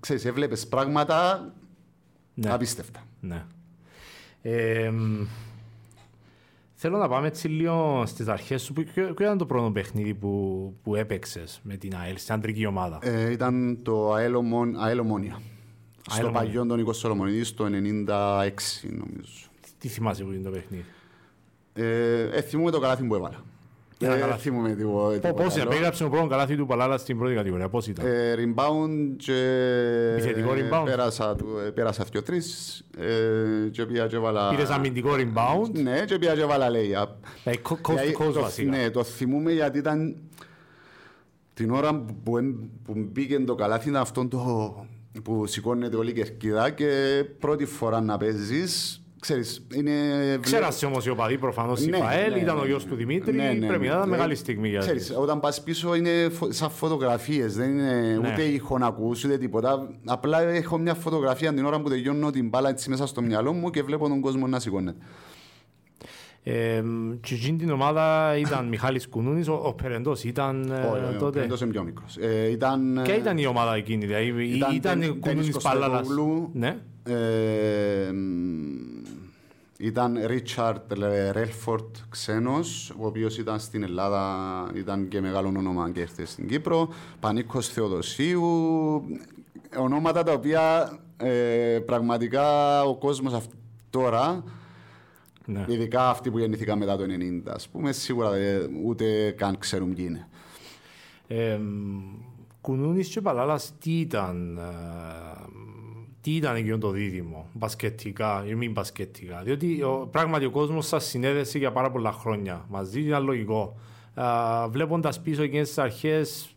ξέρεις, 0.00 0.24
έβλεπες 0.24 0.66
πράγματα 0.66 1.52
ναι. 2.34 2.50
απίστευτα. 2.50 3.06
Ναι. 3.20 3.44
Ε, 4.42 4.92
Θέλω 6.80 6.98
να 6.98 7.08
πάμε 7.08 7.26
έτσι 7.26 7.48
λίγο 7.48 8.02
στις 8.06 8.28
αρχές 8.28 8.62
σου. 8.62 8.72
Ποιο 8.72 9.14
ήταν 9.20 9.38
το 9.38 9.46
πρώτο 9.46 9.70
παιχνίδι 9.70 10.14
που, 10.14 10.74
που 10.82 10.94
έπαιξες 10.94 11.60
με 11.62 11.76
την 11.76 11.96
ΑΕΛ, 11.96 12.16
στην 12.16 12.34
αντρική 12.34 12.66
ομάδα; 12.66 12.98
Ε, 13.02 13.30
ήταν 13.30 13.78
το 13.82 14.12
ΑΕΛ 14.12 14.34
Ομόνια. 14.34 15.40
Στο 16.10 16.30
παλιό 16.30 16.66
τον 16.66 16.78
Νίκο 16.78 16.92
Σολομονίδη 16.92 17.52
το 17.52 17.64
96, 17.64 17.68
νομίζω. 18.90 19.48
Τι 19.78 19.88
θυμάσαι 19.88 20.24
που 20.24 20.32
είναι 20.32 20.42
το 20.42 20.50
παιχνίδι; 20.50 20.84
Ε, 21.78 22.28
ε, 22.32 22.40
θυμούμαι 22.40 22.70
το 22.70 22.78
καλάθι 22.78 23.04
που 23.04 23.14
έβαλα. 23.14 23.44
Ένα 24.00 24.14
ε, 24.14 24.18
καλάθι; 24.18 24.50
μου 24.50 24.60
με 24.60 24.74
τίποτα. 24.74 25.34
Πώς 25.34 25.56
επέγραψε 25.56 26.04
ο 26.04 26.08
πρώτος 26.08 26.28
καλάθι 26.28 26.56
του 26.56 26.66
Παλάλα 26.66 26.98
στην 26.98 27.18
πρώτη 27.18 27.34
κατηγορία, 27.34 27.68
πώς 27.68 27.86
ήταν; 27.86 28.06
Ε, 28.06 28.34
rebound 28.36 29.16
και... 29.16 29.32
Επιθετικό 30.12 30.50
rebound; 30.50 30.84
Πέρασα, 30.84 31.36
πέρασα 31.74 32.04
δύο-τρεις 32.10 32.84
ε, 32.98 33.68
και 33.68 33.84
πήγα 33.84 34.06
και 34.06 34.16
έβαλα... 34.16 34.48
Πήρες 34.48 34.68
αμυντικό 34.68 35.10
rebound; 35.14 35.70
Ναι, 35.82 36.04
και 36.04 36.18
πήγα 36.18 36.34
και 36.34 36.40
έβαλα 36.40 36.68
layup. 36.70 37.08
Like 37.50 37.52
coast 37.52 38.22
to 38.22 38.26
coast 38.26 38.32
βασικά. 38.32 38.70
Ναι, 38.70 38.90
το 38.90 39.04
θυμούμαι 39.04 39.52
γιατί 39.52 39.78
ήταν 39.78 40.16
την 41.54 41.70
ώρα 41.70 42.04
που, 42.24 42.32
που 42.84 42.92
μπήκε 42.96 43.38
το 43.38 43.54
καλάθι 43.54 43.88
ήταν 43.88 44.00
αυτό 44.00 44.28
το 44.28 44.86
που 45.22 45.46
σηκώνεται 45.46 45.96
όλη 45.96 46.10
η 46.10 46.12
κερκίδα 46.12 46.70
και 46.70 47.24
πρώτη 47.38 47.64
φορά 47.64 48.00
να 48.00 48.16
παίζεις 48.16 48.97
ξέρεις, 49.20 49.66
είναι... 49.74 49.92
Ξέρασες 50.40 50.82
όμως 50.82 51.06
οι 51.06 51.10
οπαδοί 51.10 51.38
προφανώς 51.38 51.84
η 51.84 51.88
Ναι, 51.90 51.96
ΦΑΕΛ, 51.96 52.32
ναι, 52.32 52.38
ήταν 52.38 52.54
ναι, 52.56 52.60
ο 52.62 52.66
γιος 52.66 52.84
ναι. 52.84 52.90
του 52.90 52.96
Δημήτρη, 52.96 53.36
Ναι, 53.36 53.42
ναι, 53.52 53.66
πρέπει 53.66 53.86
να 53.86 53.92
ναι. 53.92 53.98
ήταν 53.98 54.02
Ε, 54.12 54.16
μεγάλη 54.16 54.34
στιγμή 54.34 54.68
για 54.68 54.78
Ξέρεις, 54.80 55.06
τις. 55.06 55.16
όταν 55.18 55.40
πας 55.40 55.62
πίσω 55.62 55.94
είναι 55.94 56.28
φω- 56.32 56.52
σαν 56.52 56.70
φωτογραφίες, 56.70 57.54
δεν 57.56 57.70
είναι 57.70 58.18
Ναι. 58.22 58.28
ούτε 58.32 58.42
ήχο 58.42 58.78
να 58.78 58.86
ακούς, 58.86 59.24
ούτε 59.24 59.38
τίποτα. 59.38 59.88
Απλά 60.04 60.40
έχω 60.42 60.78
μια 60.78 60.94
φωτογραφία 60.94 61.54
την 61.54 61.64
ώρα 61.64 61.80
που 61.80 61.88
τελειώνω 61.88 62.30
την 62.30 62.48
μπάλα 62.48 62.68
έτσι 62.68 62.90
μέσα 62.90 63.06
στο 63.06 63.22
μυαλό 63.22 63.52
μου 63.52 63.70
και 63.70 63.82
βλέπω 63.82 64.08
τον 64.08 64.20
κόσμο 64.20 64.46
να 64.46 64.60
σηκώνεται. 64.60 64.98
Ε, 66.42 66.82
και 67.20 67.34
εκείνη 67.34 67.58
την 67.58 67.70
ομάδα 67.70 68.36
ήταν 68.38 68.66
Μιχάλης 68.72 69.08
Κουνούνης, 69.08 69.48
ο, 69.48 69.60
ο 69.64 69.72
Περεντός 69.72 70.24
ήταν 70.24 70.70
ε, 70.70 70.74
Όχι, 70.86 71.04
όχι, 71.04 71.16
ο 71.16 71.18
τότε; 71.18 71.40
Πέντος 71.40 71.60
είναι 71.60 71.70
πιο 71.70 71.82
μικρός. 71.82 72.16
Ε, 72.16 72.50
ήταν, 72.50 73.00
Ποια 73.04 73.16
ήταν 73.16 73.38
η 73.38 73.46
ομάδα 73.46 73.74
εκείνη, 73.74 74.06
δηλαδή 74.06 74.26
Ήταν 74.26 74.50
ήταν, 74.54 74.74
ήταν 74.74 75.00
Τεν- 75.00 75.14
η 75.14 75.18
Κουνούνης 75.18 75.46
Τένις 75.50 75.62
Παλάλας; 75.64 75.90
Κωστοπούλου. 76.06 76.50
Ναι. 76.52 76.76
Ε, 77.08 78.12
μ, 78.12 78.97
ήταν 79.80 80.18
Ρίτσαρτ 80.26 80.92
Ρέλφορτ 81.32 81.96
ξένος, 82.08 82.90
ο 82.98 83.06
οποίος 83.06 83.38
ήταν 83.38 83.58
στην 83.60 83.82
Ελλάδα, 83.82 84.70
ήταν 84.74 85.08
και 85.08 85.20
μεγάλο 85.20 85.48
όνομα 85.48 85.90
και 85.90 86.00
ήρθε 86.00 86.24
στην 86.26 86.48
Κύπρο. 86.48 86.88
Πανίκος 87.20 87.68
Θεοδοσίου, 87.68 88.42
ονόματα 89.78 90.22
τα 90.22 90.32
οποία 90.32 90.92
ε, 91.16 91.78
πραγματικά 91.86 92.82
ο 92.82 92.96
κόσμος 92.96 93.32
αυ- 93.32 93.50
τώρα, 93.90 94.44
ναι. 95.44 95.64
ειδικά 95.68 96.10
αυτοί 96.10 96.30
που 96.30 96.38
γεννήθηκαν 96.38 96.78
μετά 96.78 96.96
το 96.96 97.04
90, 97.04 97.42
ας 97.54 97.68
πούμε, 97.68 97.92
σίγουρα 97.92 98.30
δεν- 98.30 98.70
ούτε 98.84 99.30
καν 99.30 99.58
ξέρουν 99.58 99.94
ποιοι 99.94 100.04
είναι. 100.08 100.28
Ε, 101.26 101.58
Κουνούνης 102.60 103.08
και 103.08 103.20
Παλάλας 103.20 103.72
τι 103.78 104.00
ήταν, 104.00 104.56
ε, 104.56 104.62
τι 106.20 106.36
ήταν 106.36 106.56
εκείνο 106.56 106.78
το 106.78 106.90
δίδυμο, 106.90 107.48
μπασκετικά 107.52 108.44
ή 108.46 108.54
μη 108.54 108.68
μπασκετικά. 108.68 109.42
Διότι 109.44 109.82
ο, 109.82 110.08
πράγματι 110.10 110.44
ο 110.44 110.50
κόσμος 110.50 110.86
σας 110.86 111.04
συνέδεσε 111.04 111.58
για 111.58 111.72
πάρα 111.72 111.90
πολλά 111.90 112.12
χρόνια 112.12 112.64
μαζί, 112.68 113.00
ήταν 113.00 113.24
λογικό. 113.24 113.78
Ε, 114.14 114.22
βλέποντας 114.70 115.20
πίσω 115.20 115.42
εκείνες 115.42 115.68
τις 115.68 115.78
αρχές, 115.78 116.56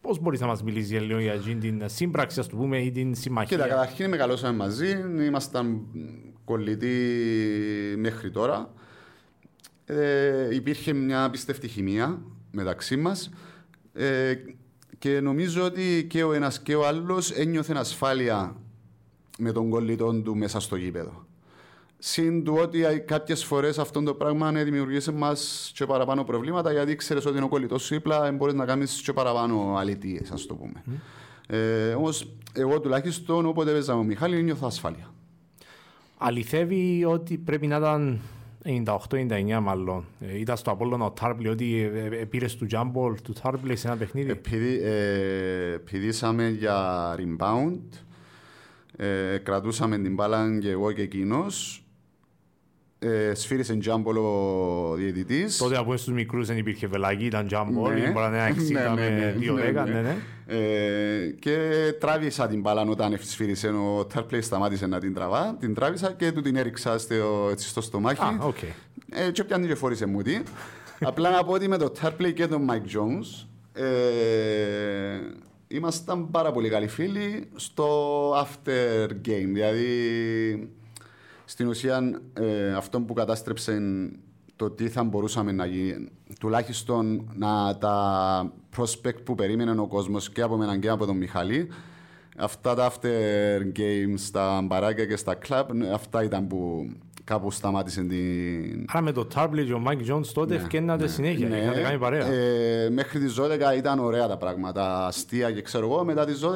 πώς 0.00 0.18
μπορείς 0.20 0.40
να 0.40 0.46
μας 0.46 0.62
μιλήσεις 0.62 1.00
λίγο 1.00 1.18
για 1.18 1.32
εκείνη 1.32 1.60
την 1.60 1.82
σύμπραξη, 1.86 2.40
ας 2.40 2.48
το 2.48 2.56
πούμε, 2.56 2.78
ή 2.78 2.90
την 2.90 3.14
συμμαχία; 3.14 3.56
Κοίτα, 3.56 3.68
καταρχήν 3.68 4.08
μεγαλώσαμε 4.08 4.56
μαζί, 4.56 4.90
ήμασταν 5.26 5.86
κολλητοί 6.44 6.96
μέχρι 7.96 8.30
τώρα. 8.30 8.72
Ε, 9.84 10.54
υπήρχε 10.54 10.92
μια 10.92 11.30
πιστευτή 11.30 11.68
χημεία 11.68 12.22
μεταξύ 12.50 12.96
μας 12.96 13.30
ε, 13.92 14.34
και 14.98 15.20
νομίζω 15.20 15.64
ότι 15.64 16.06
και 16.08 16.22
ο 16.22 16.32
ένας 16.32 16.60
και 16.60 16.74
ο 16.74 16.86
άλλος 16.86 17.30
ένιωθε 17.30 17.74
ασφάλεια 17.76 18.56
με 19.38 19.52
τον 19.52 19.70
κολλητό 19.70 20.12
του 20.12 20.36
μέσα 20.36 20.60
στο 20.60 20.76
γήπεδο. 20.76 21.24
Συν 21.98 22.44
του 22.44 22.58
ότι 22.60 22.80
κάποιες 23.06 23.44
φορές 23.44 23.78
αυτό 23.78 24.02
το 24.02 24.14
πράγμα 24.14 24.50
ναι, 24.50 24.64
δημιουργήσε 24.64 25.12
μας 25.12 25.70
και 25.74 25.86
παραπάνω 25.86 26.24
προβλήματα 26.24 26.72
γιατί 26.72 26.96
ξέρεις 26.96 27.26
ότι 27.26 27.36
είναι 27.36 27.44
ο 27.44 27.48
κολλητός 27.48 27.82
σου 27.82 27.94
δίπλα, 27.94 28.32
μπορείς 28.32 28.54
να 28.54 28.64
κάνεις 28.64 29.02
και 29.02 29.12
παραπάνω 29.12 29.74
αλητίες, 29.76 30.30
ας 30.30 30.46
το 30.46 30.54
πούμε. 30.54 30.82
Ε, 31.46 31.94
Όμως, 31.94 32.28
εγώ 32.52 32.80
τουλάχιστον 32.80 33.46
όποτε 33.46 33.70
έπαιζα 33.70 33.92
με 33.92 33.98
τον 33.98 34.06
Μιχάλη 34.06 34.42
νιώθω 34.42 34.66
ασφάλεια. 34.66 35.12
Αληθεύει 36.18 37.04
ότι 37.04 37.38
πρέπει 37.38 37.66
να 37.66 37.76
ήταν 37.76 38.20
98-99 38.64 39.58
μάλλον. 39.62 40.04
Ε, 40.20 40.38
ήταν 40.38 40.56
στο 40.56 40.70
Απόλλωνα 40.70 41.04
ο 41.04 41.10
Τάρπλη 41.10 41.48
ότι 41.48 41.90
ε, 41.94 42.04
ε, 42.04 42.24
πήρες 42.24 42.56
του 42.56 42.66
τζάμπολ 42.66 43.14
του 43.22 43.32
Τάρπλη 43.42 43.76
σε 43.76 43.86
ένα 43.86 43.96
παιχνίδι. 43.96 44.30
Επειδή 44.30 44.80
ε, 44.82 45.76
πηδήσαμε 45.90 46.48
για 46.48 47.14
rebound, 47.18 47.80
ε, 48.96 49.38
κρατούσαμε 49.42 49.98
την 49.98 50.14
μπάλα 50.14 50.58
και 50.60 50.70
εγώ 50.70 50.92
και 50.92 51.02
εκείνος. 51.02 51.76
Ε, 52.98 53.34
σφύρισε 53.34 53.76
τζάμπολ 53.76 54.16
ο 54.16 54.94
διαιτητής. 54.96 55.56
Τότε 55.56 55.76
από 55.78 55.96
στους 55.96 56.12
μικρούς 56.14 56.46
δεν 56.46 56.56
υπήρχε 56.58 56.86
βελάκι, 56.86 57.24
ήταν 57.24 57.46
τζάμπολ, 57.46 57.92
Ναι. 57.94 58.10
μπορεί 58.10 58.30
να 58.30 58.48
είναι 58.48 58.56
60 58.58 58.72
Ναι, 58.72 58.80
ναι, 58.80 59.08
ναι, 59.08 59.34
με 59.52 59.70
2-10, 59.70 59.72
ναι, 59.74 59.82
ναι, 59.82 59.90
ναι. 59.92 60.00
ναι. 60.00 60.16
Ε, 60.46 61.26
και 61.38 61.56
τράβησα 62.00 62.48
την 62.48 62.60
μπάλα 62.60 62.82
όταν 62.82 63.18
σφύρισε 63.20 63.68
ο 63.68 64.06
Τάρπλεϊ 64.14 64.40
σταμάτησε 64.40 64.86
να 64.86 64.98
την 64.98 65.14
τραβά. 65.14 65.56
Την 65.60 65.74
τράβησα 65.74 66.12
και 66.12 66.32
του 66.32 66.40
την 66.40 66.56
έριξα 66.56 66.98
στο, 66.98 67.48
έτσι 67.50 67.68
στο 67.68 67.80
στομάχι. 67.80 68.20
Α, 68.22 68.38
οκ. 68.40 68.56
Ε, 69.10 69.30
και 69.30 69.44
πιάνει 69.44 69.66
και 69.66 69.74
φόρησέ 69.74 70.06
μου 70.06 70.22
την. 70.22 70.38
Απλά 71.00 71.30
να 71.30 71.44
πω 71.44 71.52
ότι 71.52 71.68
με 71.68 71.76
το 71.76 71.92
Tarpley 72.02 72.32
και 72.34 72.46
τον 72.46 72.68
Mike 72.70 72.96
Jones 72.96 73.46
ε, 73.82 73.84
ήμασταν 75.72 76.30
πάρα 76.30 76.52
πολύ 76.52 76.68
καλοί 76.68 76.88
φίλοι 76.88 77.48
στο 77.54 78.30
after 78.32 79.10
game. 79.10 79.48
Δηλαδή, 79.52 79.88
στην 81.44 81.68
ουσία, 81.68 82.20
ε, 82.32 82.72
αυτό 82.72 83.00
που 83.00 83.12
κατάστρεψε 83.12 83.80
το 84.56 84.70
τι 84.70 84.88
θα 84.88 85.04
μπορούσαμε 85.04 85.52
να 85.52 85.66
γίνει, 85.66 86.08
τουλάχιστον 86.40 87.30
να 87.34 87.78
τα 87.78 88.52
prospect 88.76 89.24
που 89.24 89.34
περίμενε 89.34 89.80
ο 89.80 89.86
κόσμος 89.86 90.30
και 90.30 90.42
από 90.42 90.56
μένα 90.56 90.78
και 90.78 90.88
από 90.88 91.06
τον 91.06 91.16
Μιχαλή, 91.16 91.68
αυτά 92.36 92.74
τα 92.74 92.92
after 92.92 93.78
games 93.78 94.14
στα 94.16 94.60
μπαράκια 94.62 95.06
και 95.06 95.16
στα 95.16 95.38
club, 95.48 95.64
αυτά 95.92 96.22
ήταν 96.22 96.46
που 96.46 96.90
κάπου 97.24 97.50
σταμάτησε 97.50 98.00
την, 98.00 98.84
Άρα 98.88 99.00
με 99.00 99.12
το 99.12 99.24
Τάρπλεϊ 99.24 99.64
και 99.64 99.72
ο 99.72 99.78
Μάικ 99.78 100.02
Τζόουνς 100.02 100.32
τότε 100.32 100.54
εφκαίνατε 100.54 101.08
συνέχεια, 101.08 101.48
ναι, 101.48 101.56
είχατε 101.56 101.80
κάνει 101.80 101.98
παρέα. 101.98 102.26
ε, 102.26 102.90
μέχρι 102.90 103.18
τις 103.18 103.36
12 103.40 103.76
ήταν 103.76 103.98
ωραία 103.98 104.28
τα 104.28 104.36
πράγματα, 104.36 105.06
αστεία 105.06 105.50
και 105.52 105.62
ξέρω 105.62 105.86
εγώ. 105.86 106.04
Μετά 106.04 106.24
τις 106.24 106.40
12 106.44 106.48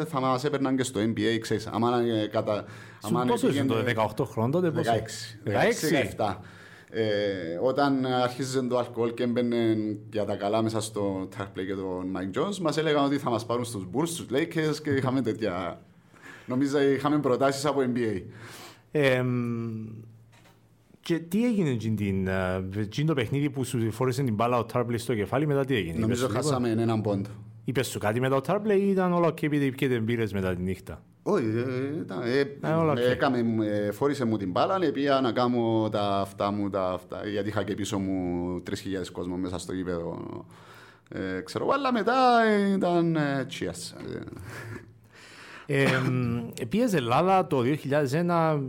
ε, 0.00 0.04
θα 0.04 0.20
μας 0.20 0.44
έπαιρναν 0.44 0.76
και 0.76 0.82
στο 0.82 1.00
NBA, 1.00 1.38
ξέρεις. 1.40 1.66
Άμα, 1.66 2.00
ε, 2.00 2.26
κατα... 2.26 2.64
Σου 3.06 3.24
πόσο 3.26 3.48
ήσουν 3.48 3.66
τότε, 3.66 3.94
18 4.16 4.24
χρόνια 4.24 4.52
τότε, 4.52 4.70
πόσο. 4.70 4.92
16. 4.92 6.18
16. 6.18 6.36
Ε, 6.94 7.04
όταν 7.62 8.06
αρχίζε 8.06 8.62
το 8.62 8.78
αλκοόλ 8.78 9.14
και 9.14 9.22
έμπαινε 9.22 9.76
για 10.12 10.24
τα 10.24 10.36
καλά 10.36 10.62
μέσα 10.62 10.80
στο 10.80 11.28
Tarplay 11.36 11.66
και 11.66 11.74
τον 11.74 12.16
Mike 12.16 12.38
Jones, 12.38 12.56
μας 12.56 12.76
έλεγαν 12.76 13.04
ότι 13.04 13.18
θα 13.18 13.30
μας 13.30 13.46
πάρουν 13.46 13.64
στους 13.64 13.86
Bulls, 13.92 14.06
στους 14.06 14.26
Lakers 14.32 14.76
και 14.82 14.90
είχαμε 14.90 15.22
τέτοια... 15.22 15.80
Νομίζω 16.46 16.80
είχαμε 16.80 17.18
προτάσεις 17.18 17.64
από 17.64 17.80
NBA. 17.94 18.22
Ε, 18.92 19.24
και 21.00 21.18
τι 21.18 21.44
έγινε 21.46 21.70
εκείνη 21.70 21.96
την, 21.96 22.26
ε, 22.26 22.68
εκείνη 22.76 23.06
το 23.06 23.14
παιχνίδι 23.14 23.50
που 23.50 23.64
σου 23.64 23.92
φόρεσε 23.92 24.22
την 24.22 24.34
μπάλα 24.34 24.58
ο 24.58 24.64
Τάρπλη 24.64 24.98
στο 24.98 25.14
κεφάλι, 25.14 25.46
μετά 25.46 25.64
τι 25.64 25.74
έγινε. 25.76 25.98
Νομίζω 25.98 26.24
Είπες 26.26 26.36
σου 26.36 26.42
χάσαμε 26.42 26.70
έναν 26.70 27.00
πόντο. 27.00 27.28
Είπες 27.64 27.86
σου 27.86 27.98
κάτι 27.98 28.20
μετά 28.20 28.36
ο 28.36 28.40
Τάρπλη 28.40 28.74
ή 28.74 28.88
ήταν 28.90 29.12
όλα 29.12 29.32
και 29.32 29.46
επειδή 29.46 29.72
πιέτε 29.72 29.98
μπύρες 30.00 30.32
μετά 30.32 30.54
τη 30.54 30.62
νύχτα; 30.62 31.02
Όχι, 31.22 31.44
ε, 31.44 31.98
ήταν, 32.00 32.22
ε, 32.22 32.40
Ε, 32.68 32.72
όλα 32.72 32.92
ε, 33.00 33.04
οκ. 33.04 33.10
έκαμε, 33.10 33.66
ε, 33.66 33.90
φόρησε 33.90 34.24
μου 34.24 34.36
την 34.36 34.50
μπάλα, 34.50 34.78
ε, 34.82 34.90
πήγα 34.90 35.20
να 35.20 35.32
κάνω 35.32 35.88
τα 35.92 36.20
αυτά 36.20 36.50
μου, 36.50 36.70
τα 36.70 36.90
αυτά, 36.90 37.26
γιατί 37.28 37.48
είχα 37.48 37.62
και 37.62 37.74
πίσω 37.74 37.98
μου 37.98 38.62
3.000 38.70 38.74
κόσμο 39.12 39.36
μέσα 39.36 39.58
στο 39.58 39.72
γήπεδο. 39.72 40.44
Ε, 41.08 41.40
ξέρω, 41.40 41.64
εγώ, 41.64 41.72
αλλά 41.74 41.92
μετά 41.92 42.42
ε, 42.48 42.72
ήταν 42.72 43.16
ε, 43.16 43.46
cheers. 43.50 43.96
Ε, 45.66 45.86
Ε, 46.60 46.64
πήγες 46.64 46.92
Ελλάδα 46.92 47.46
το 47.46 47.62
2001 47.62 48.60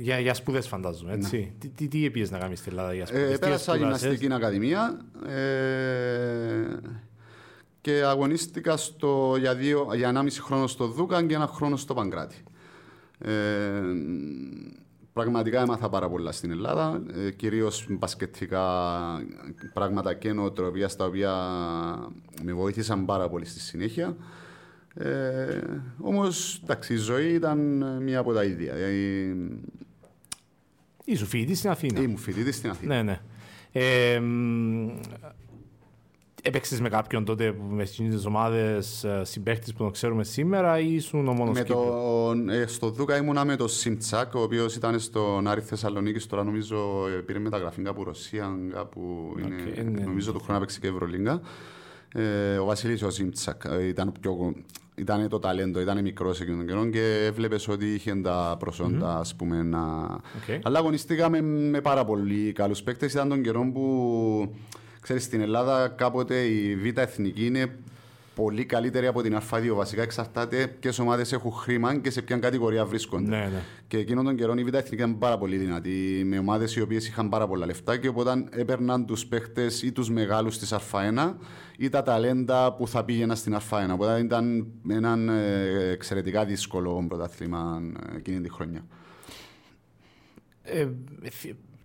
για, 0.00 0.18
για 0.18 0.34
σπουδές 0.34 0.68
φαντάζομαι, 0.68 1.12
έτσι. 1.12 1.54
Τι, 1.58 1.68
τι, 1.68 1.88
τι 1.88 2.10
πήγες 2.10 2.30
να 2.30 2.38
κάνεις 2.38 2.58
στην 2.58 2.72
Ελλάδα 2.72 2.94
για 2.94 3.06
σπουδές, 3.06 3.28
Ε, 3.28 3.32
τι 3.32 3.38
πέρασα 3.38 3.74
σπουδάσες; 3.74 4.02
γυμναστική 4.02 4.32
ακαδημία 4.32 5.00
ε, 5.26 6.76
και 7.80 8.02
αγωνίστηκα 8.04 8.76
στο, 8.76 9.36
για, 9.38 9.54
δύο, 9.54 9.88
για 9.94 10.12
1,5 10.14 10.26
χρόνο 10.40 10.66
στο 10.66 10.86
Δούκαν 10.86 11.26
και 11.26 11.34
ένα 11.34 11.46
χρόνο 11.46 11.76
στο 11.76 11.94
Παγκράτη. 11.94 12.36
Ε, 13.18 13.30
πραγματικά 15.12 15.60
έμαθα 15.60 15.88
πάρα 15.88 16.08
πολλά 16.08 16.32
στην 16.32 16.50
Ελλάδα, 16.50 17.02
ε, 17.26 17.30
κυρίως 17.30 17.86
μπασκετικά 17.88 18.62
πράγματα 19.72 20.14
και 20.14 20.32
νοοτροπία 20.32 20.88
στα 20.88 21.04
οποία 21.04 21.32
με 22.42 22.52
βοήθησαν 22.52 23.04
πάρα 23.04 23.28
πολύ 23.28 23.44
στη 23.44 23.60
συνέχεια. 23.60 24.16
Ε, 24.94 25.60
όμως, 26.00 26.60
εντάξει, 26.62 26.92
η 26.92 26.96
ζωή 26.96 27.32
ήταν 27.32 27.58
μία 28.02 28.18
από 28.18 28.32
τα 28.32 28.44
ίδια. 28.44 28.74
Δηλαδή, 28.74 29.34
Ήσου 31.04 31.26
φοιτητής 31.26 31.58
στην 31.58 31.70
Αθήνα. 31.70 32.00
ήμουν 32.00 32.16
φοιτητής 32.16 32.56
στην 32.56 32.70
Αθήνα. 32.70 32.94
Ναι, 32.94 33.02
ναι. 33.02 33.20
Ε, 33.72 34.20
μ, 34.20 34.88
έπαιξες 36.42 36.80
με 36.80 36.88
κάποιον 36.88 37.24
τότε 37.24 37.52
που 37.52 37.64
με 37.64 37.84
στις 37.84 38.14
τις 38.14 38.24
ομάδες 38.24 39.04
ε, 39.04 39.22
συμπαίχτης 39.24 39.72
που 39.72 39.82
τον 39.82 39.92
ξέρουμε 39.92 40.24
σήμερα 40.24 40.78
ή 40.78 40.94
ήσουν 40.94 41.28
ο 41.28 41.32
μόνος 41.32 41.54
Με 41.54 41.62
Κύπρος; 41.64 41.84
το, 41.84 42.52
ε, 42.52 42.66
στο 42.66 42.90
Δούκα 42.90 43.16
ήμουνα 43.16 43.44
με 43.44 43.56
τον 43.56 43.68
Σιμτσάκ, 43.68 44.34
ο 44.34 44.42
οποίος 44.42 44.76
ήταν 44.76 45.00
στον 45.00 45.48
Άρη 45.48 45.60
Θεσσαλονίκης. 45.60 46.26
Τώρα 46.26 46.44
νομίζω 46.44 47.08
ε, 47.08 47.20
πήρε 47.20 47.38
μεταγραφή 47.38 47.82
κάπου 47.82 48.04
Ρωσία, 48.04 48.58
κάπου 48.72 49.34
είναι, 49.38 49.72
ε, 49.74 49.82
ναι, 49.82 50.00
νομίζω 50.04 50.32
το 50.32 50.38
χρόνο 50.38 50.56
έπαιξε 50.56 50.80
και 50.80 50.86
Ευρωλίγκα. 50.86 51.40
Ε, 52.14 52.56
ο 52.56 52.64
Βασίλης 52.64 53.02
ο 53.02 53.10
Σιμτσάκ 53.10 53.64
ε, 53.64 53.86
ήταν, 53.86 54.12
πιο, 54.20 54.54
ήταν 54.94 55.28
το 55.28 55.38
ταλέντο, 55.38 55.80
ήταν 55.80 56.02
μικρός 56.02 56.40
εκείνον 56.40 56.58
τον 56.58 56.66
καιρό 56.66 56.86
και 56.86 57.24
έβλεπε 57.24 57.56
ότι 57.68 57.94
είχε 57.94 58.14
τα 58.14 58.56
προσόντα, 58.58 59.18
ας 59.18 59.34
πούμε, 59.34 59.62
να... 59.62 60.02
Οκ. 60.12 60.60
Αλλά 60.62 60.78
αγωνιστήκαμε 60.78 61.40
με 61.40 61.80
πάρα 61.80 62.04
πολύ 62.04 62.52
καλούς 62.52 62.82
παίκτες. 62.82 63.12
Ήταν 63.12 63.28
τον 63.28 63.42
καιρό 63.42 63.70
που, 63.72 64.54
ξέρεις, 65.00 65.24
στην 65.24 65.40
Ελλάδα 65.40 65.88
κάποτε 65.88 66.40
η 66.40 66.76
Β' 66.76 66.98
Εθνική 66.98 67.46
είναι 67.46 67.78
πολύ 68.34 68.64
καλύτερη 68.64 69.06
από 69.06 69.22
την 69.22 69.38
Α2. 69.50 69.74
Βασικά 69.74 70.02
εξαρτάται 70.02 70.66
ποιες 70.66 70.98
ομάδες 70.98 71.32
έχουν 71.32 71.52
χρήμα 71.52 71.96
και 71.96 72.10
σε 72.10 72.22
ποια 72.22 72.36
κατηγορία 72.36 72.84
βρίσκονται. 72.84 73.28
Ναι, 73.28 73.36
ναι. 73.36 73.62
Και 73.86 73.98
εκείνον 73.98 74.24
τον 74.24 74.36
καιρό 74.36 74.54
η 74.56 74.64
Β' 74.64 74.74
Εθνική 74.74 74.94
ήταν 74.94 75.18
πάρα 75.18 75.38
πολύ 75.38 75.56
δυνατή, 75.56 76.22
με 76.24 76.38
ομάδες 76.38 76.76
οι 76.76 76.80
οποίες 76.80 77.08
είχαν 77.08 77.28
πάρα 77.28 77.46
πολλά 77.46 77.66
λεφτά 77.66 77.96
και 77.96 78.08
οπότε 78.08 78.44
έπαιρναν 78.50 79.06
τους 79.06 79.26
παίχτες 79.26 79.82
ή 79.82 79.92
τους 79.92 80.10
μεγάλους 80.10 80.58
της 80.58 80.74
Α1 80.74 81.34
ή 81.78 81.88
τα 81.88 82.02
ταλέντα 82.02 82.72
που 82.72 82.88
θα 82.88 83.04
πήγαιναν 83.04 83.36
στην 83.36 83.56
Α1. 83.56 83.92
Οπότε 83.92 84.18
ήταν 84.18 84.66
ένα 84.88 85.32
ε, 85.32 85.90
εξαιρετικά 85.90 86.44
δύσκολο 86.44 87.04
πρωτάθλημα 87.08 87.82
ε, 88.12 88.16
εκείνη 88.16 88.40
τη 88.40 88.50
χρονιά. 88.50 88.84
Ε, 90.62 90.88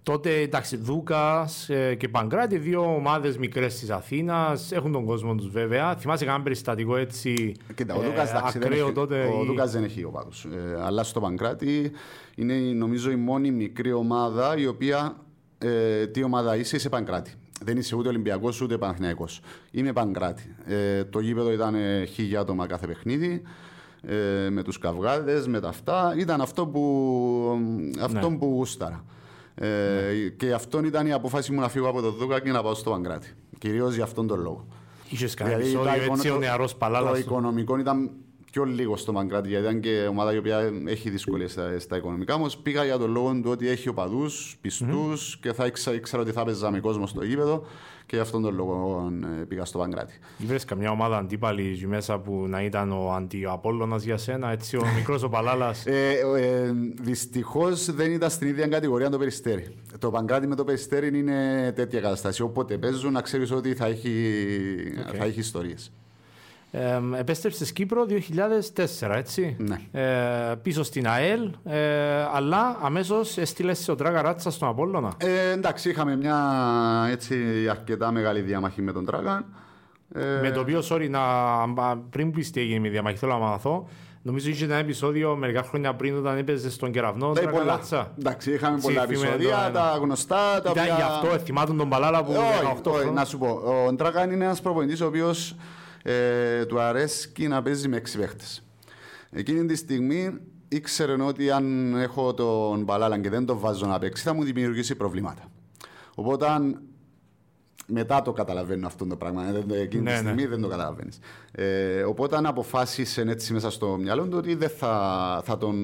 τότε 0.07 0.39
εντάξει, 0.41 0.77
Δούκας 0.77 1.69
ε, 1.69 1.95
και 1.95 2.07
Παγκράτη, 2.07 2.57
δύο 2.57 2.95
ομάδες 2.95 3.37
μικρές 3.37 3.79
της 3.79 3.89
Αθήνας, 3.89 4.71
έχουν 4.71 4.91
τον 4.91 5.05
κόσμο 5.05 5.35
τους 5.35 5.49
βέβαια. 5.49 5.95
Θυμάσαι 5.95 6.25
κανένα 6.25 6.43
περιστατικό 6.43 6.95
έτσι. 6.95 7.55
Κοίτα, 7.75 7.95
ο 7.95 7.99
Δούκας 8.01 8.31
ε, 8.31 8.59
δεν, 8.59 8.71
έχει, 8.71 8.91
τότε, 8.91 9.25
ο 9.39 9.43
Δούκας 9.43 9.71
δεν 9.71 9.83
έχει 9.83 10.03
οπαδούς. 10.03 10.43
Ε, 10.43 10.81
αλλά 10.81 11.03
στο 11.03 11.19
Παγκράτη 11.19 11.91
είναι 12.35 12.53
νομίζω 12.53 13.11
η 13.11 13.15
μόνη 13.15 13.51
μικρή 13.51 13.93
ομάδα 13.93 14.57
η 14.57 14.67
οποία. 14.67 15.15
Ε, 15.57 16.07
τι 16.07 16.23
ομάδα 16.23 16.55
είσαι, 16.55 16.75
είσαι 16.75 16.89
Παγκράτη. 16.89 17.33
Δεν 17.61 17.77
είσαι 17.77 17.95
ούτε 17.95 18.07
Ολυμπιακός 18.07 18.61
ούτε 18.61 18.77
Παναθυναϊκό. 18.77 19.25
Είμαι 19.71 19.93
Παγκράτη. 19.93 20.55
Ε, 20.65 21.03
το 21.03 21.19
γήπεδο 21.19 21.51
ήταν 21.51 21.75
χίλια 22.13 22.39
άτομα 22.39 22.65
κάθε 22.65 22.87
παιχνίδι. 22.87 23.41
Ε, 24.01 24.49
με 24.49 24.63
τους 24.63 24.77
καυγάδες, 24.77 25.47
με 25.47 25.59
τα 25.59 25.67
αυτά. 25.67 26.15
Ήταν 26.17 26.41
αυτό 26.41 26.67
που, 26.67 26.83
αυτό 28.01 28.29
ναι. 28.29 28.37
που 28.37 28.45
γούσταρα. 28.45 29.03
Ε, 29.59 29.67
ναι. 29.67 30.29
Και 30.29 30.53
αυτό 30.53 30.85
ήταν 30.85 31.07
η 31.07 31.11
απόφαση 31.11 31.51
μου 31.51 31.59
να 31.59 31.69
φύγω 31.69 31.89
από 31.89 32.01
το 32.01 32.11
Δούκα 32.11 32.41
και 32.41 32.51
να 32.51 32.63
πάω 32.63 32.73
στο 32.73 32.89
Παγκράτη. 32.89 33.33
Κυρίως 33.57 33.95
για 33.95 34.03
αυτόν 34.03 34.27
τον 34.27 34.41
λόγο. 34.41 34.67
Είχες 35.09 35.33
κάνει 35.33 35.53
επεισόδιο 35.53 35.91
έτσι 36.13 36.29
ο 36.29 36.37
νεαρός 36.37 36.75
Παλάλας. 36.75 37.11
Το 37.11 37.17
οικονομικό 37.17 37.77
ήταν 37.77 38.11
πιο 38.51 38.63
λίγο 38.63 38.97
στο 38.97 39.11
Παγκράτη, 39.13 39.49
γιατί 39.49 39.63
ήταν 39.63 39.79
και 39.79 40.07
ομάδα 40.09 40.33
η 40.33 40.37
οποία 40.37 40.71
έχει 40.85 41.09
δυσκολίες 41.09 41.51
στα, 41.51 41.79
στα, 41.79 41.97
οικονομικά. 41.97 42.33
Όμως 42.33 42.57
πήγα 42.57 42.83
για 42.83 42.97
τον 42.97 43.11
λόγο 43.11 43.39
του 43.41 43.49
ότι 43.49 43.67
έχει 43.67 43.89
οπαδούς, 43.89 44.57
πιστούς 44.61 45.35
mm-hmm. 45.35 45.39
και 45.41 45.53
θα 45.53 45.65
ήξερα, 45.65 45.95
ήξερα 45.95 46.21
ότι 46.21 46.31
θα 46.31 46.43
παίζα 46.43 46.71
με 46.71 46.79
κόσμο 46.79 47.07
στο 47.07 47.23
γήπεδο 47.23 47.65
και 48.07 48.15
γι' 48.15 48.21
αυτόν 48.21 48.41
τον 48.41 48.55
λόγο 48.55 49.07
ε, 49.41 49.43
πήγα 49.43 49.65
στο 49.65 49.77
Παγκράτη. 49.77 50.13
Βρες 50.37 50.65
καμιά 50.65 50.91
ομάδα 50.91 51.17
αντίπαλης 51.17 51.85
μέσα 51.85 52.19
που 52.19 52.45
να 52.47 52.63
ήταν 52.63 52.91
ο 52.91 53.11
αντιαπόλλωνας 53.11 54.03
για 54.03 54.17
σένα, 54.17 54.51
έτσι 54.51 54.77
ο 54.77 54.81
μικρός 54.97 55.23
ο 55.23 55.29
Παλάλας. 55.29 55.85
ε, 55.85 56.19
ε, 56.37 56.71
δυστυχώς 57.01 57.91
δεν 57.91 58.11
ήταν 58.11 58.29
στην 58.29 58.47
ίδια 58.47 58.67
κατηγορία 58.67 59.09
το 59.09 59.17
Περιστέρι. 59.17 59.75
Το 59.99 60.11
Παγκράτη 60.11 60.47
με 60.47 60.55
το 60.55 60.63
Περιστέρι 60.63 61.17
είναι 61.19 61.71
τέτοια 61.75 62.01
κατάσταση. 62.01 62.41
Όποτε 62.41 62.77
παίζουν 62.77 63.11
να 63.11 63.21
ξέρεις 63.21 63.51
ότι 63.51 63.73
θα 63.73 63.85
έχει, 63.85 64.33
okay. 65.09 65.15
θα 65.15 65.23
έχει 65.25 65.39
ιστορίες. 65.39 65.91
Ε, 66.71 66.99
επέστρεψε 67.17 67.63
στην 67.63 67.75
Κύπρο 67.75 68.05
2004, 68.09 69.09
έτσι. 69.15 69.55
Ναι. 69.59 70.01
Ε, 70.01 70.55
πίσω 70.61 70.83
στην 70.83 71.07
ΑΕΛ, 71.07 71.51
ε, 71.63 71.79
αλλά 72.33 72.77
αμέσως 72.81 73.37
έστειλες 73.37 73.79
σε 73.79 73.91
ο 73.91 73.95
Τράγκα 73.95 74.21
Ράτσα 74.21 74.51
στον 74.51 74.67
Απόλλωνα. 74.67 75.13
Ε, 75.17 75.51
εντάξει, 75.51 75.89
είχαμε 75.89 76.15
μια 76.15 76.37
έτσι, 77.11 77.35
αρκετά 77.69 78.11
μεγάλη 78.11 78.41
διαμάχη 78.41 78.81
με 78.81 78.91
τον 78.91 79.05
Τράγκα. 79.05 79.45
Ε, 80.13 80.39
με 80.41 80.51
το 80.51 80.59
οποίο, 80.59 80.81
sorry, 80.89 81.09
να, 81.09 81.21
πριν 82.09 82.31
πεις 82.31 82.51
τι 82.51 82.59
έγινε 82.59 82.79
με 82.79 82.89
διαμάχη, 82.89 83.17
θέλω 83.17 83.31
να 83.31 83.39
μάθω. 83.39 83.87
Νομίζω 84.21 84.49
είχε 84.49 84.65
ένα 84.65 84.75
επεισόδιο 84.75 85.35
μερικά 85.35 85.63
χρόνια 85.63 85.93
πριν 85.93 86.17
όταν 86.17 86.37
έπαιζε 86.37 86.69
στον 86.69 86.91
κεραυνό. 86.91 87.33
Δεν 87.33 87.49
πολλά. 87.49 87.63
Ράτσα. 87.63 88.13
Εντάξει, 88.19 88.53
είχαμε 88.53 88.79
πολλά 88.81 89.03
επεισόδια, 89.03 89.71
τα 89.73 89.97
γνωστά. 90.01 90.35
Τα 90.35 90.57
Ήταν 90.57 90.71
οποία... 90.71 90.95
γι' 90.95 91.01
αυτό, 91.01 91.39
θυμάτων 91.39 91.77
τον 91.77 91.89
Παλάλα 91.89 92.23
που. 92.23 92.33
Όχι, 92.85 93.09
να 93.09 93.25
σου 93.25 93.37
πω. 93.37 93.61
Ο 93.87 93.95
Τράγκα 93.95 94.23
είναι 94.23 94.45
ένας 94.45 94.61
προπονητής 94.61 95.01
ο 95.01 95.05
οποίος 95.05 95.55
ε, 96.03 96.65
του 96.65 96.79
αρέσει 96.79 97.47
να 97.47 97.61
παίζει 97.61 97.87
με 97.87 97.97
έξι 97.97 98.17
παίχτες. 98.17 98.63
Εκείνη 99.29 99.65
τη 99.65 99.75
στιγμή 99.75 100.37
ήξερε 100.67 101.21
ότι 101.21 101.51
αν 101.51 101.95
έχω 101.95 102.33
τον 102.33 102.83
Μπαλάλαν 102.83 103.21
και 103.21 103.29
δεν 103.29 103.45
τον 103.45 103.59
βάζω 103.59 103.85
να 103.85 103.99
παίξει 103.99 104.23
θα 104.23 104.33
μου 104.33 104.43
δημιουργήσει 104.43 104.95
προβλήματα. 104.95 105.51
Οπότε 106.15 106.45
μετά 107.87 108.21
το 108.21 108.31
καταλαβαίνω 108.31 108.87
αυτό 108.87 109.05
το 109.05 109.15
πράγμα. 109.15 109.43
Ε, 109.47 109.81
εκείνη 109.81 110.03
ναι, 110.03 110.11
τη 110.11 110.17
στιγμή 110.17 110.41
ναι. 110.41 110.47
δεν 110.47 110.61
το 110.61 110.67
καταλαβαίνεις. 110.67 111.19
Ε, 111.51 112.01
οπότε 112.01 112.35
αν 112.35 112.45
αποφάσισε 112.45 113.21
έτσι 113.21 113.53
μέσα 113.53 113.71
στο 113.71 113.97
μυαλό 113.97 114.27
του 114.27 114.37
ότι 114.37 114.55
δεν 114.55 114.69
θα, 114.69 115.41
θα, 115.43 115.57
τον, 115.57 115.75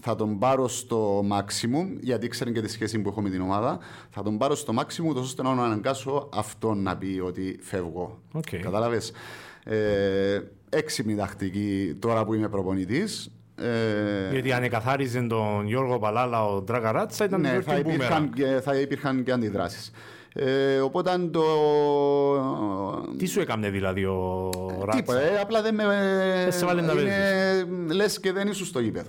θα 0.00 0.14
τον 0.14 0.38
πάρω 0.38 0.68
στο 0.68 1.24
maximum, 1.32 1.96
γιατί 2.00 2.26
ήξερε 2.26 2.50
και 2.50 2.60
τη 2.60 2.70
σχέση 2.70 2.98
που 2.98 3.08
έχω 3.08 3.22
με 3.22 3.30
την 3.30 3.40
ομάδα, 3.40 3.78
θα 4.10 4.22
τον 4.22 4.38
πάρω 4.38 4.54
στο 4.54 4.74
maximum, 4.76 5.14
ώστε 5.14 5.42
να 5.42 5.50
αναγκάσω 5.50 6.28
αυτόν 6.32 6.82
να 6.82 6.96
πει 6.96 7.20
ότι 7.24 7.58
φεύγω. 7.62 8.20
Okay. 8.34 8.56
Κατάλαβες; 8.62 9.12
Ε, 9.64 10.40
έξυπνη 10.68 11.16
τακτική 11.16 11.96
τώρα 11.98 12.24
που 12.24 12.34
είμαι 12.34 12.48
προπονητής. 12.48 13.30
Ε, 13.56 14.30
Γιατί 14.30 14.52
αν 14.52 14.62
εκαθάριζε 14.62 15.20
τον 15.20 15.66
Γιώργο 15.66 15.98
Παλάλα 15.98 16.44
ο 16.44 16.60
Ντραγαράτσα 16.60 17.24
ήταν 17.24 17.40
ναι, 17.40 17.60
θα 17.60 17.76
υπήρχαν, 17.76 18.32
και, 18.32 18.60
θα 18.62 18.80
υπήρχαν 18.80 19.22
και 19.22 19.32
αντιδράσεις. 19.32 19.90
Ε, 20.34 20.78
οπότε 20.78 21.18
το. 21.30 21.42
Τι 23.18 23.26
σου 23.26 23.40
έκανε 23.40 23.70
δηλαδή 23.70 24.04
ο 24.04 24.50
Ράτσα; 24.84 24.96
Τίποτα, 24.96 25.20
ε, 25.20 25.38
απλά 25.40 25.62
δεν 25.62 25.74
με. 25.74 25.84
Δεν 26.44 26.52
σε 26.52 26.66
βάλει 26.66 26.82
να 26.82 26.94
Λες 27.94 28.20
και 28.20 28.32
δεν 28.32 28.48
ήσουν 28.48 28.66
στο 28.66 28.80
γήπεδο. 28.80 29.08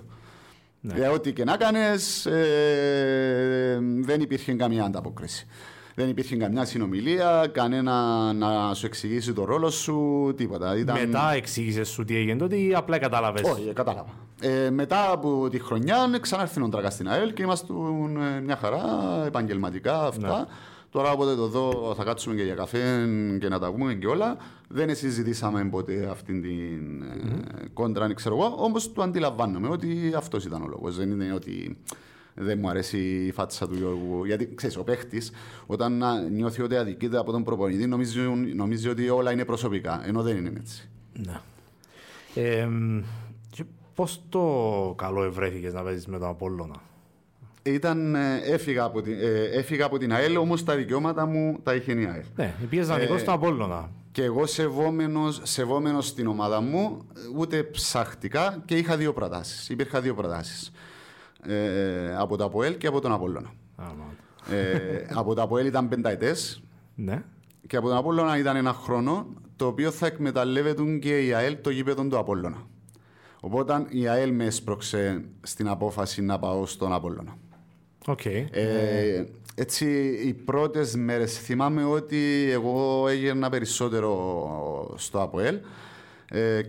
Ναι. 0.80 0.94
Ε, 0.94 1.08
ό,τι 1.08 1.32
και 1.32 1.44
να 1.44 1.56
κάνεις, 1.56 2.26
ε, 2.26 3.78
δεν 4.00 4.20
υπήρχε 4.20 4.52
καμία 4.52 4.84
ανταπόκριση. 4.84 5.46
Δεν 5.94 6.08
υπήρχε 6.08 6.36
καμιά 6.36 6.64
συνομιλία, 6.64 7.50
κανένα 7.52 7.92
να 8.32 8.74
σου 8.74 8.86
εξηγήσει 8.86 9.32
το 9.32 9.44
ρόλο 9.44 9.70
σου, 9.70 10.32
τίποτα. 10.36 10.76
Ήταν... 10.76 10.98
Μετά 10.98 11.32
εξήγησες 11.34 11.88
σου 11.88 12.04
τι 12.04 12.16
έγινε 12.16 12.38
τότε 12.38 12.56
ή 12.56 12.74
απλά 12.74 12.98
κατάλαβες; 12.98 13.50
Όχι, 13.50 13.72
κατάλαβα. 13.72 14.10
Ε, 14.40 14.70
μετά 14.70 15.10
από 15.10 15.48
τη 15.48 15.58
χρονιά 15.58 16.18
ξανάρθει 16.20 16.62
ο 16.62 16.68
Τραγκα 16.68 16.90
στην 16.90 17.08
ΑΕΛ 17.08 17.32
και 17.32 17.42
είμαστε 17.42 17.72
μια 18.44 18.56
χαρά 18.56 18.82
επαγγελματικά 19.26 20.06
αυτά. 20.06 20.38
Ναι. 20.38 20.44
Τώρα 20.92 21.12
όποτε 21.12 21.34
το 21.34 21.46
δω 21.46 21.94
θα 21.96 22.04
κάτσουμε 22.04 22.34
και 22.34 22.42
για 22.42 22.54
καφέ 22.54 23.08
και 23.40 23.48
να 23.48 23.58
τα 23.58 23.72
πούμε 23.72 23.94
και 23.94 24.06
όλα. 24.06 24.36
Δεν 24.68 24.94
συζητήσαμε 24.94 25.64
ποτέ 25.64 26.08
αυτήν 26.10 26.42
την 26.42 27.04
mm-hmm. 27.04 27.66
κόντρα, 27.72 28.14
ξέρω 28.14 28.36
εγώ. 28.36 28.54
Όμως 28.58 28.92
το 28.92 29.02
αντιλαμβάνομαι 29.02 29.68
ότι 29.68 30.12
αυτός 30.16 30.44
ήταν 30.44 30.62
ο 30.62 30.66
λόγος. 30.66 30.96
Δεν 30.96 31.10
είναι 31.10 31.32
ότι 31.32 31.78
δεν 32.34 32.58
μου 32.58 32.68
αρέσει 32.68 32.98
η 32.98 33.32
φάτσα 33.32 33.68
του 33.68 33.74
Γιώργου. 33.74 34.24
Γιατί 34.24 34.54
ξέρεις, 34.54 34.76
ο 34.76 34.84
παίχτης, 34.84 35.30
όταν 35.66 36.02
νιώθει 36.32 36.62
ότι 36.62 36.76
αδικείται 36.76 37.18
από 37.18 37.32
τον 37.32 37.44
προπονητή, 37.44 37.86
νομίζει, 37.86 38.20
νομίζει 38.54 38.88
ότι 38.88 39.08
όλα 39.08 39.32
είναι 39.32 39.44
προσωπικά. 39.44 40.02
Ενώ 40.06 40.22
δεν 40.22 40.36
είναι 40.36 40.52
έτσι. 40.56 40.88
Ναι. 41.12 41.40
Ε, 42.34 42.68
Πώς 43.94 44.22
το 44.28 44.94
καλό 44.96 45.22
ευρέθηκες 45.22 45.72
να 45.72 45.82
παίζεις 45.82 46.06
με 46.06 46.18
τον 46.18 46.28
Απόλλωνα; 46.28 46.82
Ήταν, 47.62 48.14
ε, 48.14 48.40
έφυγα, 48.44 48.84
από 48.84 49.02
την, 49.02 49.12
ε, 49.20 49.42
έφυγα 49.42 49.84
από 49.84 49.98
την 49.98 50.12
ΑΕΛ, 50.12 50.36
όμως 50.36 50.64
τα 50.64 50.76
δικαιώματα 50.76 51.26
μου 51.26 51.58
τα 51.62 51.74
είχε 51.74 51.92
η 51.92 52.04
ΑΕΛ. 52.04 52.24
Ναι, 52.36 52.54
πήγε 52.70 52.82
να 52.82 52.96
ε, 52.96 53.18
στον 53.18 53.34
Απόλλωνα. 53.34 53.90
Και 54.12 54.24
εγώ 54.24 54.46
σεβόμενος, 54.46 55.40
σεβόμενος 55.42 56.06
στην 56.06 56.26
ομάδα 56.26 56.60
μου, 56.60 57.06
ούτε 57.36 57.62
ψάχτηκα 57.62 58.62
και 58.64 58.76
είχα 58.76 58.96
δύο 58.96 59.12
προτάσεις. 59.12 59.68
Υπήρχαν 59.68 60.02
δύο 60.02 60.14
προτάσεις. 60.14 60.72
Ε, 61.46 62.16
από 62.16 62.36
το 62.36 62.44
ΑΠΟΕΛ 62.44 62.76
και 62.76 62.86
από 62.86 63.00
τον 63.00 63.12
Απόλλωνα. 63.12 63.52
ε, 64.50 65.06
από 65.14 65.34
το 65.34 65.42
ΑΠΟΕΛ 65.42 65.66
ήταν 65.66 65.88
πενταετές 65.88 66.62
ναι. 66.94 67.22
και 67.66 67.76
από 67.76 67.88
τον 67.88 67.96
Απόλλωνα 67.96 68.38
ήταν 68.38 68.56
ένα 68.56 68.72
χρόνο 68.72 69.26
το 69.56 69.66
οποίο 69.66 69.90
θα 69.90 70.06
εκμεταλλεύεται 70.06 70.82
και 71.00 71.26
η 71.26 71.34
ΑΕΛ 71.34 71.56
το 71.60 71.70
γήπεδο 71.70 72.04
του 72.04 72.18
Απόλλωνα. 72.18 72.66
Οπότε 73.40 73.86
η 73.88 74.08
ΑΕΛ 74.08 74.32
με 74.32 74.44
έσπρωξε 74.44 75.24
στην 75.42 75.68
απόφαση 75.68 76.22
να 76.22 76.38
πάω 76.38 76.66
στον 76.66 76.92
Απόλλωνα. 76.92 77.36
Okay. 78.06 78.46
Ε, 78.50 79.24
έτσι, 79.54 79.86
οι 80.26 80.32
πρώτες 80.32 80.94
μέρες 80.96 81.38
θυμάμαι 81.38 81.84
ότι 81.84 82.48
εγώ 82.50 83.08
έγινα 83.08 83.50
περισσότερο 83.50 84.94
στο 84.96 85.22
ΑΠΟΕΛ. 85.22 85.58
Ε, 86.28 86.60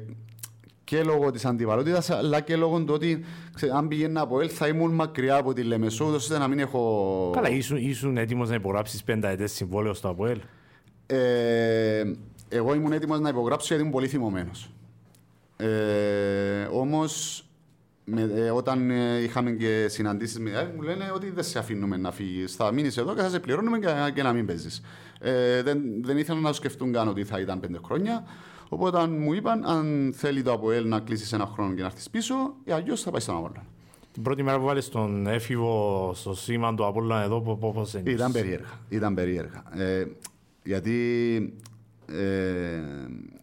και 0.84 1.04
λόγω 1.04 1.32
της 1.32 1.46
αντιπαλότητα, 1.46 2.17
αλλά 2.17 2.39
και 2.39 2.56
λόγω 2.56 2.84
του 2.84 2.93
ότι 2.93 3.26
ξέρετε, 3.54 3.78
αν 3.78 3.88
πηγαίνα 3.88 4.22
από 4.22 4.41
ΕΛ 4.41 4.50
θα 4.54 4.67
ήμουν 4.67 4.91
μακριά 4.91 5.36
από 5.36 5.54
τη 5.54 5.63
Λεμεσό, 5.63 6.13
ώστε 6.13 6.38
να 6.38 6.48
μην 6.48 6.60
έχω. 6.60 7.32
Καλά, 7.34 7.50
ήσουν, 7.50 7.78
ήσουν 7.78 8.17
έτοιμος 8.17 8.50
να 8.50 8.56
υπογράψεις 8.56 9.04
πέντα 9.04 9.48
συμβόλαιο 9.48 9.93
στο 9.93 10.10
ΑΠΟΕΛ. 10.10 10.39
Ε, 11.06 12.04
εγώ 12.50 12.74
ήμουν 12.74 12.91
έτοιμος 12.91 13.19
να 13.19 13.30
υπογράψω 13.30 13.65
γιατί 13.67 13.82
ήμουν 13.82 13.93
πολύ 13.93 14.08
θυμωμένος. 14.08 14.69
Ε, 15.58 16.67
Όμως 16.72 17.43
με, 18.06 18.32
ε, 18.36 18.50
όταν 18.50 18.89
ε, 18.89 19.22
είχαμε 19.22 19.52
και 19.52 19.86
συναντήσεις 19.89 20.39
με 20.39 20.52
ΑΕΛ, 20.58 20.68
μου 20.76 20.82
λένε 20.82 21.12
ότι 21.16 21.30
δεν 21.30 21.44
σε 21.44 21.60
αφήνουμε 21.60 21.98
να 21.98 22.12
φύγεις. 22.12 22.56
Θα 22.56 22.72
μείνεις 22.72 22.98
εδώ 22.98 23.16
και 23.16 23.22
θα 23.22 23.30
σε 23.30 23.39
πληρώνουμε 23.39 23.80
και, 23.80 23.88
και 24.13 24.24
να 24.24 24.34
μην 24.34 24.46
παίζεις. 24.46 24.82
Ε, 25.20 25.62
δεν, 25.62 25.82
δεν 26.04 26.18
ήθελαν 26.18 26.42
να 26.42 26.54
σκεφτούν 26.54 26.92
καν 26.92 27.08
ότι 27.08 27.24
θα 27.24 27.39
ήταν 27.39 27.60
πέντε 27.60 27.80
χρόνια. 27.86 28.24
Οπότε 28.70 29.08
μου 29.08 29.34
είπαν, 29.34 29.66
αν 29.66 30.13
θέλει 30.16 30.42
το 30.42 30.54
ΑΠΟΕΛ 30.54 30.88
να 30.88 31.00
κλείσεις 31.00 31.34
ένα 31.34 31.46
χρόνο 31.46 31.74
και 31.74 31.82
να 31.82 31.88
έρθεις 31.88 32.10
πίσω, 32.10 32.56
ή 32.63 32.72
αλλιώς 32.72 33.02
θα 33.02 33.12
πάει 33.12 33.22
στον 33.22 33.36
Απόλλωνα. 33.36 33.66
Την 34.12 34.24
πρώτη 34.24 34.44
μέρα 34.44 34.60
που 34.60 34.66
βάλει 34.66 34.84
τον 34.84 35.28
έφηβο 35.28 36.12
στο 36.16 36.34
σήμα 36.34 36.76
του 36.76 36.86
Απόλλωνα 36.86 37.22
εδώ, 37.22 37.42
πώς 37.74 37.94
Ήταν 37.94 38.32
περίεργα. 38.32 38.80
Ήταν 38.89 39.14
περίεργα. 39.14 39.64
Ε, 39.72 40.08
γιατί 40.64 41.38
ε, 42.08 42.82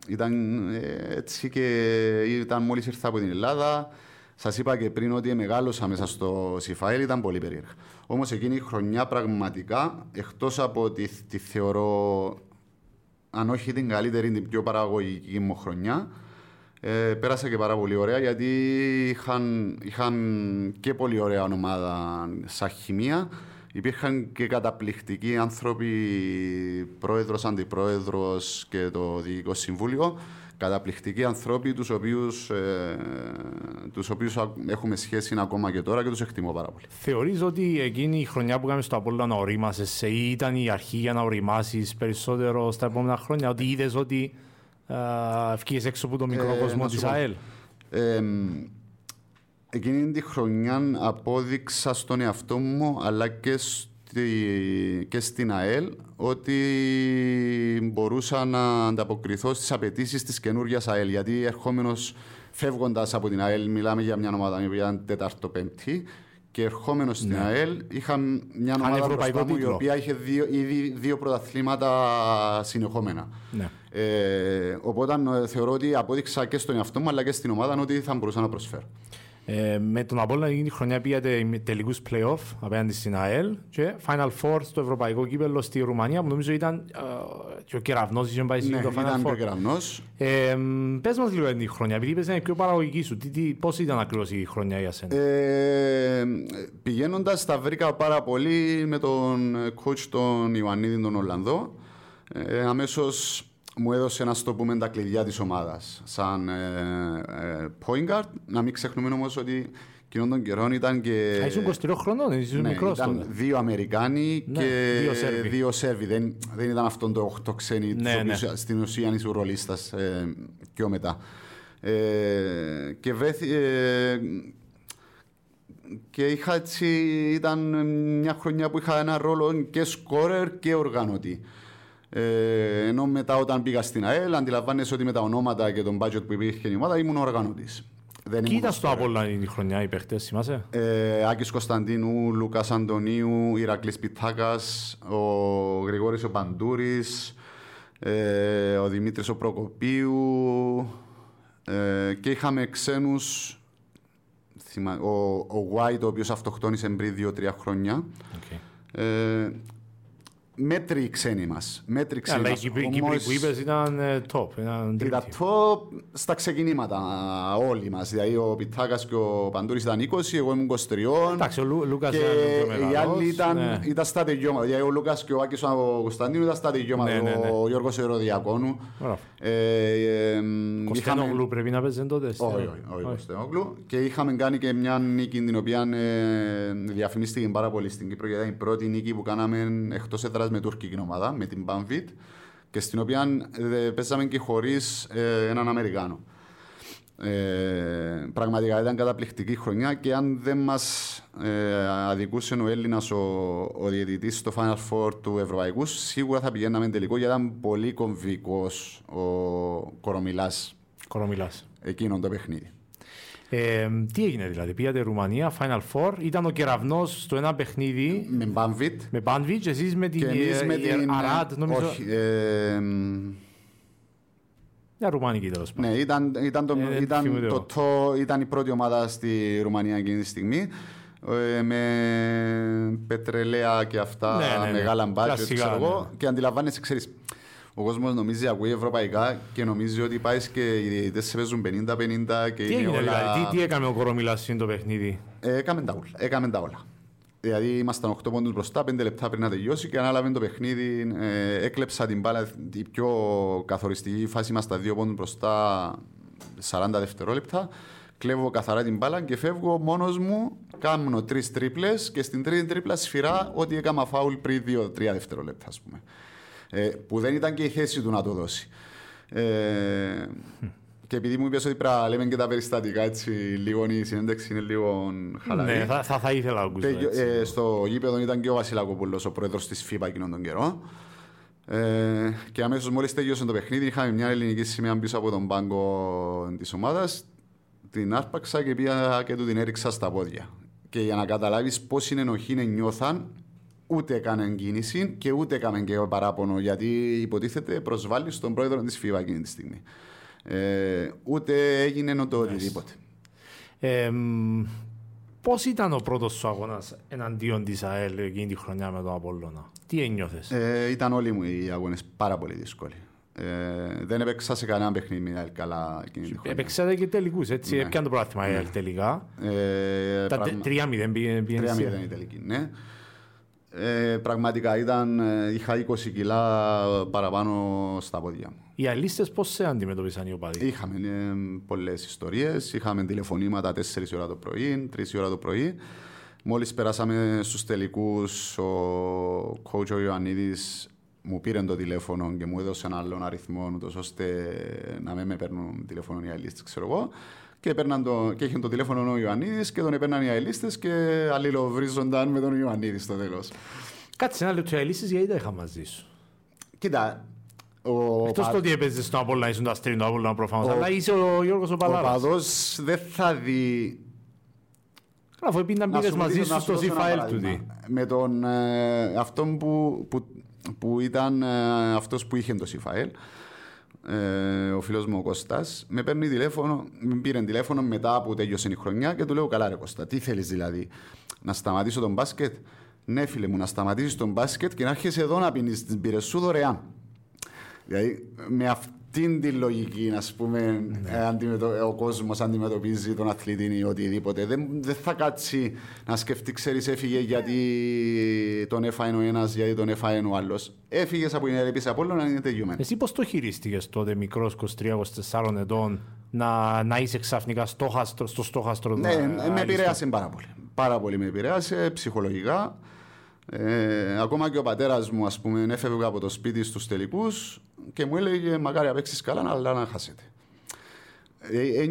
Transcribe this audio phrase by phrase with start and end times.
[0.06, 3.90] Ήταν ε, έτσι και ήταν μόλις ήρθα από την Ελλάδα.
[4.42, 7.68] Σας είπα και πριν ότι μεγάλωσα μέσα στο Σιφαέλ, ήταν πολύ περίεργα.
[8.06, 12.38] Όμως εκείνη η χρονιά πραγματικά, εκτός από ότι τη θεωρώ,
[13.30, 16.10] αν όχι την καλύτερη, την πιο παραγωγική μου χρονιά,
[16.80, 18.46] ε, πέρασα και πάρα πολύ ωραία γιατί
[19.08, 23.28] είχαν, είχαν και πολύ ωραία ομάδα σαν χημεία.
[23.72, 25.94] Υπήρχαν και καταπληκτικοί άνθρωποι,
[26.98, 30.18] πρόεδρος, αντιπρόεδρος και το Διοικητικό Συμβούλιο.
[30.60, 32.96] Καταπληκτικοί άνθρωποι, τους οποίους, ε,
[33.92, 34.36] τους οποίους
[34.66, 36.84] έχουμε σχέση ακόμα και τώρα και τους εκτιμώ πάρα πολύ.
[36.88, 40.96] Θεωρείς ότι εκείνη η χρονιά που κάνουμε στο Απόλλωνα να ορίμασες ή ήταν η αρχή
[40.96, 44.34] για να οριμάσεις περισσότερο στα επόμενα χρόνια, ότι είδες ότι
[45.56, 47.10] βγήκες έξω από το μικρό Ε, κόσμο να σου της πω.
[47.10, 47.34] ΑΕΛ;
[47.90, 48.20] Ε,
[49.70, 53.58] εκείνη τη χρονιά απόδειξα στον εαυτό μου αλλά και,
[54.10, 56.54] στη, και στην ΑΕΛ ότι
[57.92, 62.14] μπορούσα να ανταποκριθώ στις απαιτήσεις της καινούργιας ΑΕΛ γιατί ερχόμενος
[62.50, 66.04] φεύγοντας από την ΑΕΛ μιλάμε για μια ομάδα που ήταν τέταρτο-πέμπτη
[66.50, 68.16] και ερχόμενος στην ΑΕΛ είχα
[68.58, 69.74] μια ομάδα ευρωπαϊκό μπροστά μου η τίτλο.
[69.74, 73.28] οποία είχε δύο, ήδη δύο πρωταθλήματα συνεχόμενα.
[73.50, 73.70] Ναι.
[73.90, 78.00] Ε, οπότε ε, θεωρώ ότι απόδειξα και στον εαυτό μου αλλά και στην ομάδα ότι
[78.00, 78.88] θα μπορούσα να προσφέρω.
[79.52, 83.94] Ε, με τον Απόλλωνα εκείνη τη χρονιά πήγατε με τελικούς play-off απέναντι στην ΑΕΛ και
[84.06, 86.98] Final Four στο Ευρωπαϊκό Κύπελλο στη Ρουμανία που νομίζω ήταν ε,
[87.64, 89.24] και ο κεραυνός είχε πάει Ναι, στο Final ήταν Four.
[89.24, 90.02] πιο κεραυνός.
[90.16, 90.56] Ε,
[91.00, 93.16] πες μας λίγο για την χρονιά, επειδή είπες να είναι πιο παραγωγική σου.
[93.16, 96.24] Τι, τι, πώς ήταν ακριβώς η χρονιά για σένα; Ε,
[96.82, 101.74] πηγαίνοντας τα βρήκα πάρα πολύ με τον coach τον Ιωαννίδη τον Ολλανδό.
[102.34, 103.44] Ε, αμέσως
[103.80, 108.28] μου έδωσε να στο πούμε τα κλειδιά της ομάδας σαν ε, ε, point guard.
[108.46, 109.70] Να μην ξεχνούμε όμως ότι
[110.06, 111.40] εκείνον τον καιρό ήταν και...
[111.42, 113.26] Α, Ήσουν 23 χρονών, ήσουν Ναι, μικρός ήταν τότε.
[113.30, 115.48] δύο Αμερικάνοι Ναι, και δύο Σέρβοι.
[115.48, 116.06] δύο Σέρβοι.
[116.06, 118.20] Δεν, δεν ήταν αυτόν το 8 ξένοι, Ναι, τους ναι.
[118.20, 120.34] οποίους στην ουσία ήσουν ρολίστας ε,
[120.74, 121.18] πιο μετά.
[121.80, 121.92] Ε,
[123.00, 124.20] και βρέθη, ε,
[126.10, 126.86] και είχα έτσι,
[127.34, 127.58] ήταν
[128.20, 131.40] μια χρονιά που είχα ένα ρόλο και σκόρερ και οργανωτή.
[132.12, 136.22] Ε, ενώ μετά όταν πήγα στην ΑΕΛ, αντιλαμβάνεσαι ότι με τα ονόματα και τον budget
[136.26, 137.84] που υπήρχε η ομάδα ήμουν οργανωτής.
[138.24, 138.92] Δεν Ποιοι ήμουν ήταν στο scorer.
[138.92, 145.16] Απόλλωνα η χρονιά, οι παίχτες, θυμάσαι; Ε, Άκης Κωνσταντίνου, Λούκας Αντωνίου, Ηρακλής Πιτάκας, ο
[145.80, 147.34] Γρηγόρης ο Παντούρης,
[147.98, 150.20] ε, ο Δημήτρης ο Προκοπίου
[151.64, 153.54] ε, και είχαμε ξένους,
[154.58, 158.04] θυμα- ο, ο White ο οποίος αυτοκτόνησε πριν δύο-τρία χρόνια.
[158.32, 158.56] Okay.
[159.00, 159.50] Ε,
[160.62, 161.82] μέτροι οι ξένοι μας.
[161.86, 162.60] Μέτροι οι ξένοι Αλλά οι μας.
[162.60, 164.48] Κύπροι οι Κύπροι Όμως- που είπες ήταν ε, top.
[164.58, 165.36] Ήταν ήταν τρίτη.
[165.38, 165.78] top
[166.12, 166.98] στα ξεκινήματα
[167.68, 168.10] όλοι μας.
[168.10, 171.32] Δηλαδή ο Πιτάκας και ο Παντούρης ήταν 20, εγώ ήμουν 23.
[171.32, 172.30] Εντάξει, ο Λου- Λούκας και ήταν
[172.68, 173.78] πιο οι μεγάλος, άλλοι ήταν, ναι.
[173.84, 174.64] ήταν στα τελειώματα.
[174.66, 177.10] Δηλαδή ο Λούκας και ο Άκης ο Κωνσταντίνου ήταν στα τελειώματα.
[177.14, 177.50] Ναι, ναι, ναι.
[177.62, 178.78] Ο Γιώργος Ερωδιακόνου.
[179.00, 179.18] Μπράβο.
[179.40, 182.26] Ε, ε, ε, είχαμε- Κωνσταντινόγλου πρέπει να παίζει τότε.
[182.26, 183.76] όχι, όχι, όχι, Κωνσταντινόγλου.
[183.86, 188.42] Και είχαμε κάνει και μια νίκη την οποία ε, διαφημίστηκε πάρα πολύ στην Κύπρο γιατί
[188.42, 192.04] ήταν η πρώτη νίκη που κάναμε εκτός έδρας με τουρκική ομάδα, με την Banvit
[192.70, 195.08] και στην οποία ε, παίζαμε και χωρίς
[195.50, 196.20] έναν Αμερικάνο.
[197.22, 203.16] Ε, πραγματικά ήταν καταπληκτική χρονιά και αν δεν μας ε, αδικούσε ο Έλληνας ο,
[203.74, 209.02] ο διαιτητής στο Final Four του Ευρωπαϊκού, σίγουρα θα πηγαίναμε τελικό γιατί ήταν πολύ κομβικός
[209.06, 209.20] ο
[210.00, 210.74] Κορομιλάς
[211.08, 211.66] Κορομιλάς.
[211.80, 212.72] εκείνον το παιχνίδι.
[213.52, 218.46] Ε, τι έγινε δηλαδή, πήγατε Ρουμανία, Final Four, ήταν ο κεραυνός στο ένα παιχνίδι Με
[218.46, 221.10] Μπάμβιτ με Πάντβιτς, εσείς με την και εμείς ε, με ε, την...
[221.10, 221.86] Αράτ, νομίζω.
[221.86, 222.78] Όχι, ε,
[224.98, 225.90] Μια ρουμάνικη τέλος πάντων.
[225.90, 227.66] ναι, ήταν, ήταν, το, Ε, δεν ήταν, θυμούμαι το, εγώ.
[227.74, 230.68] το, ήταν η πρώτη ομάδα στη Ρουμανία εκείνη τη στιγμή.
[231.58, 234.78] ε, με πετρελαία και αυτά, Ναι, ναι, ναι.
[234.78, 236.00] μεγάλα μπάτζετ, Κλασικά, ξέρω εγώ.
[236.10, 236.16] ναι.
[236.16, 237.08] Και αντιλαμβάνεσαι, ξέρεις,
[237.74, 241.66] ο κόσμος νομίζει, ακούει ευρωπαϊκά και νομίζει ότι πάεις και οι διαιτητές σε παίζουν 50-50
[241.66, 243.00] και Τι είναι έγινε όλα...
[243.00, 246.10] δηλαδή, τι, τι έκανε ο Κορομιλάς στο παιχνίδι; Ε, έκαμε τα όλα.
[246.16, 246.84] Έκαμε τα όλα.
[247.40, 251.14] Δηλαδή ήμασταν 8 πόντους μπροστά, 5 λεπτά πριν να τελειώσει και ανάλαβε το παιχνίδι.
[251.20, 252.48] Ε, έκλεψα την μπάλα.
[252.72, 253.08] Η πιο
[253.66, 255.94] καθοριστική φάση ήμασταν 2 πόντους μπροστά
[256.70, 257.68] 40 δευτερόλεπτα.
[258.18, 260.56] Κλέβω καθαρά την μπάλα και φεύγω μόνος μου.
[260.78, 265.80] Κάνω τρεις τρίπλες και στην τρίτη τρίπλα σφυρά ότι έκανα φάουλ πριν 2-3 δευτερόλεπτα, ας
[265.80, 266.02] πούμε.
[266.70, 268.68] Ε, που δεν ήταν και η θέση του να το δώσει.
[269.28, 269.42] Ε,
[271.06, 273.30] και επειδή μου είπες ότι πρέπει να λέμε και τα περιστατικά έτσι,
[273.64, 275.78] λίγο η συνέντευξη είναι λίγο χαλαρή.
[275.78, 277.22] Ναι, θα, θα, θα ήθελα να ακούσω Τέλειο- έτσι.
[277.22, 280.82] ε, στο γήπεδο ήταν και ο Βασιλακόπουλος, ο πρόεδρος της FIBA εκείνον τον καιρό.
[281.66, 286.54] Ε, και αμέσως μόλις τέλειωσε το παιχνίδι, είχαμε μια ελληνική σημαία πίσω από τον πάγκο
[286.58, 287.24] της ομάδας.
[287.90, 290.48] Την άρπαξα και πήγα και του την έριξα στα πόδια.
[290.88, 293.26] Και για να καταλάβεις πόση ενοχή νιώθαν
[293.90, 299.18] ούτε έκανε κίνηση και ούτε έκαμε και παράπονο γιατί υποτίθεται προσβάλλει στον πρόεδρο της ΦΥΒΑ
[299.18, 299.82] εκείνη τη στιγμή.
[300.44, 302.92] Ε, ούτε έγινε το οτιδήποτε.
[303.80, 304.10] Ε,
[305.42, 309.70] Πώς ήταν ο πρώτος σου αγώνας εναντίον της ΑΕΛ εκείνη τη χρονιά με τον Απόλλωνα,
[309.86, 312.94] Τι ένιωθες; Ε, ήταν όλοι μου οι αγώνες πάρα πολύ δύσκολοι.
[313.32, 316.50] Ε, δεν έπαιξα σε κανένα παιχνίδι με καλά εκείνη τη χρονιά.
[316.50, 317.76] Έπαιξατε και τελικούς, έτσι.
[317.76, 317.82] Ναι.
[317.82, 318.62] Έπιανε το πρόθυμα ναι.
[318.72, 319.26] τελικά.
[319.42, 320.60] Ε, Τα πραγμα...
[320.64, 321.44] 3-0 πήγαινε.
[321.48, 322.70] 3-0 η τελική, ναι.
[323.72, 328.56] Ε, πραγματικά ήταν, ε, είχα 20 κιλά παραπάνω στα πόδια μου.
[328.74, 331.34] Οι αλίστες πώς σε αντιμετωπίσαν οι οπαδοί; Είχαμε ε,
[331.66, 332.72] πολλές ιστορίες.
[332.72, 333.80] Είχαμε τηλεφωνήματα 4
[334.14, 335.74] ώρα το πρωί, 3 ώρα το πρωί.
[336.44, 340.88] Μόλις περάσαμε στους τελικούς, ο coach ο Ιωαννίδης
[341.22, 344.54] μου πήρε το τηλέφωνο και μου έδωσε ένα άλλο αριθμό, ώστε
[345.04, 347.10] να μην με παίρνουν τηλέφωνο οι αλίστες, ξέρω εγώ.
[347.60, 350.90] Και, το, και είχε το τηλέφωνο ο Ιωαννίδης και τον έπαιρναν οι αελίστες και
[351.32, 353.50] αλληλοβρίζονταν με τον Ιωαννίδη στο τέλος.
[354.16, 356.04] Κάτσε ένα λεπτό, οι αελίστες γιατί τα είχα μαζί σου.
[356.78, 357.24] Κοίτα,
[357.82, 360.70] ο Εκτός το ότι έπαιζες στον Απόλλωνα, ήσουν τα στρίνο Απόλλωνα προφανώς, ο...
[360.70, 362.08] αλλά είσαι ο Γιώργος ο Παλάρας.
[362.08, 363.98] Ο παδός δεν θα δει...
[365.42, 367.66] Αφού επειδή να μπήκες μαζί σου στο Z-File του δει.
[367.86, 370.26] Με τον ε, αυτόν που, που,
[370.78, 373.10] που ήταν ε, αυτός που είχε το C-File,
[374.08, 378.68] ε, ο φίλος μου ο Κώστας, με παίρνει τηλέφωνο, με πήρε τηλέφωνο μετά που τέλειωσε
[378.68, 380.88] η χρονιά και του λέω καλά ρε Κώστα, τι θέλεις δηλαδή,
[381.42, 382.54] να σταματήσω τον μπάσκετ;
[383.04, 386.24] Ναι φίλε μου, να σταματήσεις τον μπάσκετ και να έρχεσαι εδώ να πίνεις τις μπύρες
[386.24, 386.80] σου δωρεάν.
[387.86, 388.68] Δηλαδή, με
[389.12, 391.10] αυτήν τη λογική, ας πούμε, ναι.
[391.76, 394.46] ε, ο κόσμος αντιμετωπίζει τον αθλητή ή οτιδήποτε.
[394.46, 397.56] Δεν, δεν θα κάτσει να σκεφτεί, ξέρεις, έφυγε γιατί
[398.68, 400.72] τον έφαγε ο ένας, γιατί τον έφαγε ο άλλος.
[400.88, 402.80] Έφυγες από την ερεπή από όλο να είναι τελειωμένος.
[402.80, 404.56] Εσύ πώς το χειρίστηκες τότε, μικρός
[405.30, 406.00] 23-24 ετών,
[406.30, 409.16] να, να είσαι ξαφνικά στόχαστρο, στο στόχαστρο Ναι,
[409.54, 410.46] με επηρέασε πάρα πολύ.
[410.74, 412.76] Πάρα πολύ με επηρέασε ψυχολογικά.
[413.52, 417.60] Ε, ακόμα και ο πατέρας μου, ας πούμε, έφευγε από το σπίτι στους τελικούς
[417.92, 420.22] και μου έλεγε Μακάρι να παίξεις καλά, αλλά να χάσετε.
[421.40, 421.86] Ε,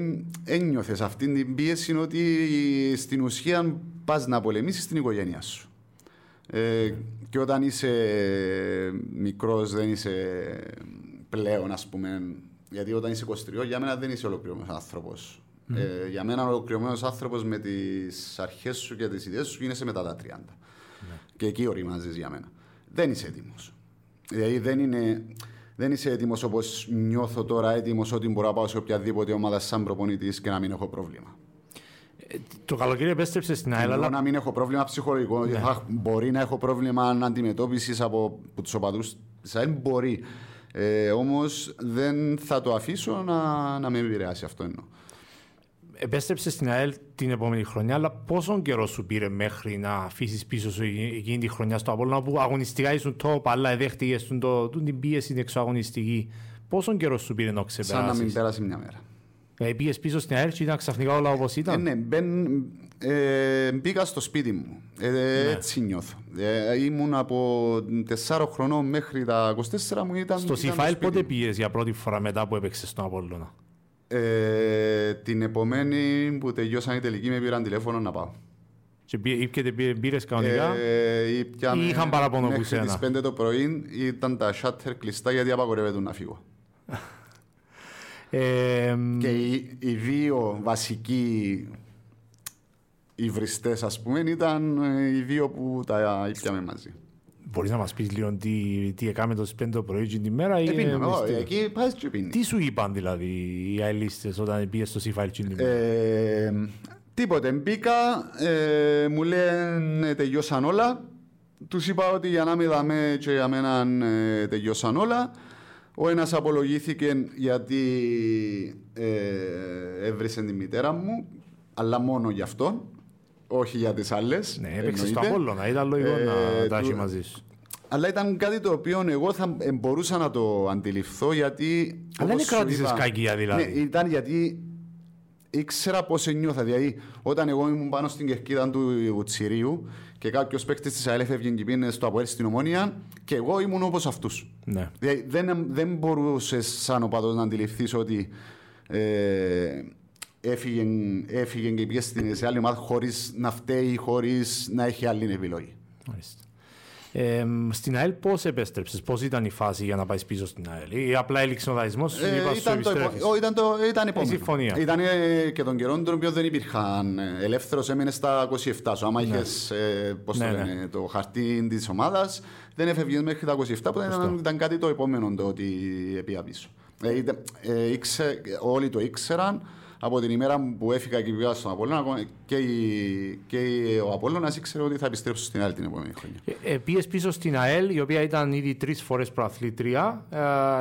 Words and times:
ένιωθες 0.46 1.02
αυτήν 1.02 1.34
την 1.34 1.56
πίεση 1.56 1.96
ότι 1.96 2.94
στην 2.98 3.22
ουσία 3.22 3.76
πας 4.06 4.28
να 4.28 4.42
πολεμήσεις 4.42 4.88
την 4.88 4.98
οικογένειά 4.98 5.42
σου. 5.42 5.70
Ε, 6.48 6.94
και 7.30 7.40
όταν 7.40 7.62
είσαι 7.62 7.92
μικρός, 9.14 9.74
δεν 9.74 9.92
είσαι 9.92 10.14
πλέον, 11.30 11.72
ας 11.72 11.88
πούμε. 11.88 12.22
Γιατί 12.70 12.94
όταν 12.94 13.12
είσαι 13.12 13.26
23, 13.26 13.64
για 13.66 13.80
μένα 13.80 13.96
δεν 13.96 14.12
είσαι 14.12 14.28
ολοκληρωμένος 14.28 14.70
άνθρωπος. 14.70 15.42
Ε, 15.76 16.10
για 16.10 16.24
μένα, 16.24 16.48
ολοκληρωμένος 16.48 17.04
άνθρωπος 17.04 17.44
με 17.44 17.60
τις 17.60 18.40
αρχές 18.40 18.78
σου 18.78 18.96
και 18.96 19.08
τις 19.08 19.26
ιδέες 19.26 19.48
σου 19.48 19.62
γίνεσαι 19.62 19.86
μετά 19.86 20.04
τα 20.04 20.16
30. 20.16 20.58
Και 21.40 21.46
εκεί 21.46 21.68
οριμάζεις 21.68 22.16
για 22.16 22.30
μένα. 22.30 22.52
Δεν 22.88 23.12
είσαι 23.12 23.28
έτοιμος. 23.28 23.74
Δηλαδή 24.30 24.60
δεν, 24.60 24.80
είναι, 24.80 25.26
δεν 25.76 25.92
είσαι 25.92 26.12
έτοιμος 26.12 26.44
όπως 26.44 26.88
νιώθω 26.92 27.44
τώρα 27.44 27.72
έτοιμος 27.72 28.12
ότι 28.12 28.28
μπορώ 28.28 28.48
να 28.48 28.54
πάω 28.54 28.68
σε 28.68 28.78
οποιαδήποτε 28.78 29.32
ομάδα 29.32 29.60
σαν 29.60 29.84
προπονητής 29.84 30.42
και 30.42 30.50
να 30.50 30.60
μην 30.60 30.72
έχω 30.72 30.88
πρόβλημα. 30.88 31.36
Ε, 32.28 32.38
το 32.66 32.76
καλοκαίρι 32.76 33.10
επέστρεψες 33.10 33.60
στην 33.60 33.74
ΑΕΛ. 33.74 33.92
Αλλά... 33.92 34.10
να 34.10 34.22
μην 34.22 34.36
έχω 34.36 34.52
πρόβλημα 34.52 34.84
ψυχολογικό. 34.84 35.46
Ναι. 35.46 35.62
μπορεί 35.88 36.32
να 36.32 36.40
έχω 36.40 36.58
πρόβλημα 36.58 37.10
αντιμετώπισης 37.10 38.02
από 38.02 38.40
τους 38.64 38.74
οπαδούς 38.74 39.16
της 39.42 39.56
ΑΕΛ. 39.56 39.70
Μπορεί. 39.70 40.24
Ε, 40.74 41.12
Όμως 41.12 41.76
δεν 41.78 42.38
θα 42.38 42.62
το 42.62 42.74
αφήσω 42.74 43.24
να, 43.24 43.80
να 43.80 43.90
με 43.90 44.00
επηρεάσει 44.00 44.46
αυτό 44.46 44.64
εννοώ 44.64 44.84
επέστρεψες 46.00 46.54
στην 46.54 46.70
ΑΕΛ 46.70 46.94
την 47.16 47.32
επόμενη 47.32 47.64
χρονιά, 47.64 47.96
αλλά 47.96 48.12
πόσο 48.12 48.62
καιρό 48.62 48.86
σου 48.86 49.06
πήρε 49.06 49.30
μέχρι 49.30 49.78
να 49.78 49.94
αφήσεις 49.94 50.46
πίσω 50.46 50.72
σου 50.72 50.84
εκείνη 50.84 51.38
τη 51.38 51.48
χρονιά 51.48 51.78
στο 51.78 51.92
Απόλλωνα 51.92 52.22
που 52.22 52.40
αγωνιστικά 52.40 52.94
ήσουν 52.94 53.16
top, 53.24 53.42
αλλά 53.44 53.78
δέχτηκε 53.78 54.18
την 54.86 55.00
πίεση 55.00 55.28
την 55.28 55.38
εξωαγωνιστική. 55.38 56.30
Πόσο 56.70 56.98
καιρό 56.98 57.18
σου 57.18 57.36
πήρε 57.36 57.52
να 57.52 57.64
ξεπεράσεις; 57.64 58.08
Σαν 58.08 58.18
να 58.18 58.24
μην 58.24 58.34
πέρασε 58.34 58.62
μια 58.62 58.78
μέρα. 58.78 59.02
Ε, 59.58 59.74
πήγες 59.74 60.00
πίσω 60.00 60.20
στην 60.20 60.36
ΑΕΛ 60.36 60.52
και 60.52 60.64
ήταν 60.64 60.78
ξαφνικά 60.78 61.16
όλα 61.16 61.32
όπως 61.32 61.56
ήταν; 61.56 61.88
Ε, 61.88 61.90
ναι, 61.90 61.96
μπεν, 61.96 62.48
ε, 63.00 63.72
μπήκα 63.72 64.06
στο 64.06 64.20
σπίτι 64.20 64.52
μου. 64.52 64.82
Ε, 65.00 65.10
ναι. 65.10 65.52
Έτσι 65.52 65.82
νιώθω. 65.82 66.18
Ε, 66.38 66.84
ήμουν 66.84 67.14
από 67.14 67.76
4 68.28 68.46
χρονών 68.52 68.86
μέχρι 68.86 69.26
τα 69.26 69.56
24 69.92 70.04
μου 70.06 70.16
ήταν. 70.16 70.40
Στο 70.40 70.56
Σιφάιλ 70.56 70.96
πότε 70.96 71.24
πήγες 71.24 71.58
για 71.58 71.70
πρώτη 71.70 71.92
φορά 71.92 72.20
μετά 72.20 72.48
που 72.48 72.56
έπαιξες 72.56 72.90
στον 72.90 73.06
Απόλλωνα; 73.06 73.54
Ε, 74.12 75.14
την 75.14 75.42
επομένη 75.42 76.38
που 76.40 76.54
τελειώσαν 76.54 76.96
οι 76.96 77.00
τελικοί 77.00 77.30
με 77.30 77.40
πήραν 77.40 77.64
τηλέφωνο 77.64 78.00
να 78.00 78.12
πάω. 78.12 78.32
Και 79.06 79.20
ήπιατε 79.24 79.72
πήρες 79.94 80.26
κανονικά; 80.26 80.76
Ε, 80.76 81.28
ή 81.28 81.88
είχαν 81.88 82.10
παραπονό 82.10 82.50
που 82.50 82.64
σένα; 82.64 82.82
Μέχρι 82.82 83.12
τις 83.12 83.20
5 83.20 83.22
το 83.22 83.32
πρωί 83.32 83.86
ήταν 83.90 84.38
τα 84.38 84.54
σάτερ 84.54 84.96
κλειστά 84.96 85.32
γιατί 85.32 85.52
απαγορεύεται 85.52 86.00
να 86.00 86.14
φύγω. 86.14 86.44
Ε, 88.30 88.96
και 89.20 89.28
οι, 89.28 89.78
οι, 89.80 89.94
δύο 89.94 90.60
βασικοί 90.64 91.68
υβριστές 93.16 93.84
ας 93.84 94.02
πούμε 94.02 94.20
ήταν 94.20 94.78
οι 95.14 95.22
δύο 95.22 95.50
που 95.50 95.82
τα 95.86 96.30
ήπιαμε 96.36 96.62
μαζί. 96.62 96.94
Μπορείς 97.52 97.72
να 97.72 97.78
μας 97.78 97.94
πεις 97.94 98.12
λίγο 98.12 98.34
τι, 98.34 98.50
τι 98.96 99.08
έκαμε 99.08 99.36
το 99.36 99.50
5 99.64 99.68
το 99.72 99.84
πρωί 99.84 100.08
την 100.08 100.26
ημέρα 100.26 100.60
ή... 100.60 100.68
Επίναμε, 100.68 101.08
εκεί 101.40 101.70
πας 101.74 101.94
και 101.94 102.10
πίνεις. 102.10 102.32
Τι 102.32 102.44
σου 102.44 102.60
είπαν 102.60 102.94
δηλαδή 102.94 103.26
οι 103.76 103.82
αελίστες 103.82 104.40
όταν 104.40 104.70
πήγες 104.70 104.90
στο 104.90 105.00
C-File 105.04 105.30
την 105.32 105.52
ημέρα. 105.52 105.70
Ε, 105.70 106.54
τίποτε, 107.14 107.52
μπήκα, 107.52 107.92
ε, 108.40 109.08
μου 109.08 109.24
λένε 109.24 110.16
τελειώσαν 110.16 110.66
όλα. 110.66 111.04
Τους 111.68 111.88
είπα 111.88 112.12
ότι 112.12 112.28
για 112.28 112.44
να 112.44 112.56
μην 112.56 112.70
δαμε 112.70 113.18
και 113.20 113.32
για 113.32 113.48
μένα 113.48 113.88
ε, 114.06 114.48
τελειώσαν 114.48 114.98
όλα. 114.98 115.32
Ο 115.96 116.10
ένας 116.10 116.34
απολογήθηκε 116.34 117.26
γιατί 117.36 117.84
ε, 118.94 119.08
έβρισε 120.04 120.42
τη 120.42 120.54
μητέρα 120.54 120.92
μου, 120.92 121.28
αλλά 121.74 122.00
μόνο 122.00 122.30
γι' 122.30 122.42
αυτό 122.42 122.90
όχι 123.52 123.78
για 123.78 123.94
τις 123.94 124.12
άλλες. 124.12 124.58
Ναι, 124.62 124.76
έπαιξες 124.78 125.10
στο 125.10 125.20
Απόλλωνα, 125.20 125.68
ήταν 125.68 125.88
λογικό 125.88 126.10
ε, 126.10 126.24
να 126.62 126.68
τα 126.68 126.78
έχει 126.78 126.94
μαζί 126.94 127.22
σου. 127.22 127.44
Αλλά 127.88 128.08
ήταν 128.08 128.38
κάτι 128.38 128.60
το 128.60 128.72
οποίο 128.72 129.06
εγώ 129.10 129.34
θα 129.34 129.58
μπορούσα 129.74 130.18
να 130.18 130.30
το 130.30 130.68
αντιληφθώ 130.70 131.34
γιατί. 131.34 132.02
Αλλά 132.18 132.36
δεν 132.36 132.46
κράτησες 132.46 132.94
κακία 132.94 133.36
δηλαδή. 133.36 133.64
Ναι, 133.64 133.70
ήταν 133.70 134.08
γιατί 134.08 134.60
ήξερα 135.50 136.04
πώς 136.04 136.28
νιώθα. 136.28 136.64
Δηλαδή, 136.64 137.02
όταν 137.22 137.50
εγώ 137.50 137.70
ήμουν 137.70 137.90
πάνω 137.90 138.08
στην 138.08 138.28
κερκίδα 138.28 138.70
του 138.70 139.24
Τσιρίου 139.24 139.88
και 140.18 140.30
κάποιος 140.30 140.66
παίκτης 140.66 140.94
της 140.94 141.08
ΑΕΛ 141.08 141.20
έφευγε 141.20 141.50
και 141.50 141.64
πήγαινε 141.64 141.92
στο 141.92 142.08
Αποέλ 142.08 142.26
στην 142.26 142.46
Ομόνια 142.46 143.02
και 143.24 143.36
εγώ 143.36 143.60
ήμουν 143.60 143.84
όπως 143.84 144.06
αυτούς. 144.06 144.52
Ναι. 144.66 144.90
Δηλαδή, 145.00 145.26
δεν, 145.28 145.68
δεν 145.70 145.96
μπορούσες 145.96 146.68
σαν 146.68 147.04
οπαδός 147.04 147.36
να 147.36 147.42
αντιληφθείς 147.42 147.94
ότι. 147.94 148.30
Ε, 148.88 149.84
έφυγε, 150.42 150.84
έφυγε 151.28 151.70
και 151.70 151.86
πήγε 151.86 152.02
στην 152.02 152.36
σε 152.36 152.46
άλλη 152.48 152.58
ομάδα 152.58 152.76
χωρίς 152.76 153.34
να 153.38 153.52
φταίει, 153.52 153.96
χωρίς 153.98 154.70
να 154.74 154.86
έχει 154.86 155.06
άλλη 155.06 155.34
επιλογή. 155.34 155.74
Ε, 157.12 157.46
στην 157.72 157.98
ΑΕΛ 157.98 158.12
πώς 158.12 158.46
επέστρεψες, 158.46 159.02
πώς 159.02 159.22
ήταν 159.22 159.46
η 159.46 159.50
φάση 159.50 159.84
για 159.84 159.96
να 159.96 160.06
πάεις 160.06 160.26
πίσω 160.26 160.46
στην 160.48 160.66
ΑΕΛ, 160.70 161.08
ή 161.08 161.16
απλά 161.16 161.40
έληξε 161.40 161.70
ο 161.70 161.74
δαϊσμός 161.74 162.14
σου 162.14 162.26
Ε, 162.26 162.34
ή 162.34 162.38
είπα 162.38 162.54
σου 162.54 162.58
ήταν, 162.60 162.82
το, 162.82 162.90
επιστρέφεις; 162.90 163.20
επο- 163.22 163.30
ο, 163.30 163.36
ήταν, 163.36 163.54
το, 163.54 163.76
ήταν 163.90 164.08
επόμενο. 164.08 164.32
συμφωνία. 164.32 164.76
Ήταν 164.80 165.00
ε, 165.00 165.50
και 165.54 165.64
τον 165.64 165.78
καιρό 165.78 166.02
τον 166.02 166.14
οποίο 166.14 166.32
δεν 166.32 166.46
υπήρχαν. 166.46 167.20
Ελεύθερος 167.42 167.90
έμενε 167.90 168.12
στα 168.12 168.50
27 168.84 168.94
σου. 168.96 169.06
Άμα 169.06 169.22
είχες 169.22 169.72
ε, 169.72 170.18
πώς 170.26 170.38
το, 170.38 170.44
Ναι, 170.44 170.52
λένε, 170.52 170.88
το 170.88 171.02
χαρτί 171.02 171.68
της 171.70 171.90
ομάδας, 171.90 172.42
δεν 172.76 172.88
έφευγες 172.88 173.22
μέχρι 173.22 173.46
τα 173.46 173.56
27 173.56 173.92
που 173.94 174.00
ήταν, 174.00 174.36
ήταν 174.40 174.58
κάτι 174.58 174.78
το 174.78 174.88
επόμενο 174.88 175.34
το 175.36 175.44
ότι 175.44 175.64
πήγα 176.26 176.44
πίσω. 176.44 176.70
Ε, 177.04 177.16
ήταν- 177.18 177.44
ε, 177.62 177.92
ήξε- 177.92 178.42
όλοι 178.62 178.90
το 178.90 179.00
ήξεραν 179.00 179.62
από 180.00 180.20
την 180.20 180.30
ημέρα 180.32 180.76
που 180.80 180.92
έφυγα 180.92 181.22
και 181.22 181.32
πήγα 181.34 181.54
στον 181.54 181.72
Απόλλωνα 181.72 182.00
ακόμα 182.00 182.24
και, 182.46 182.56
η- 182.56 183.40
και 183.48 183.58
η- 183.58 183.98
ο 184.00 184.12
Απόλλωνας 184.14 184.58
ήξερε 184.58 184.84
ότι 184.84 184.98
θα 184.98 185.06
επιστρέψω 185.06 185.44
στην 185.44 185.62
άλλη 185.62 185.74
την 185.74 185.84
επόμενη 185.84 186.14
χρονιά. 186.18 186.40
Ε, 186.64 186.78
Πήγε 186.78 187.02
πίσω 187.08 187.32
στην 187.32 187.58
ΑΕΛ, 187.58 187.96
η 187.96 188.00
οποία 188.00 188.22
ήταν 188.22 188.52
ήδη 188.52 188.76
τρεις 188.76 189.02
φορές 189.02 189.32
προαθλήτρια. 189.32 190.26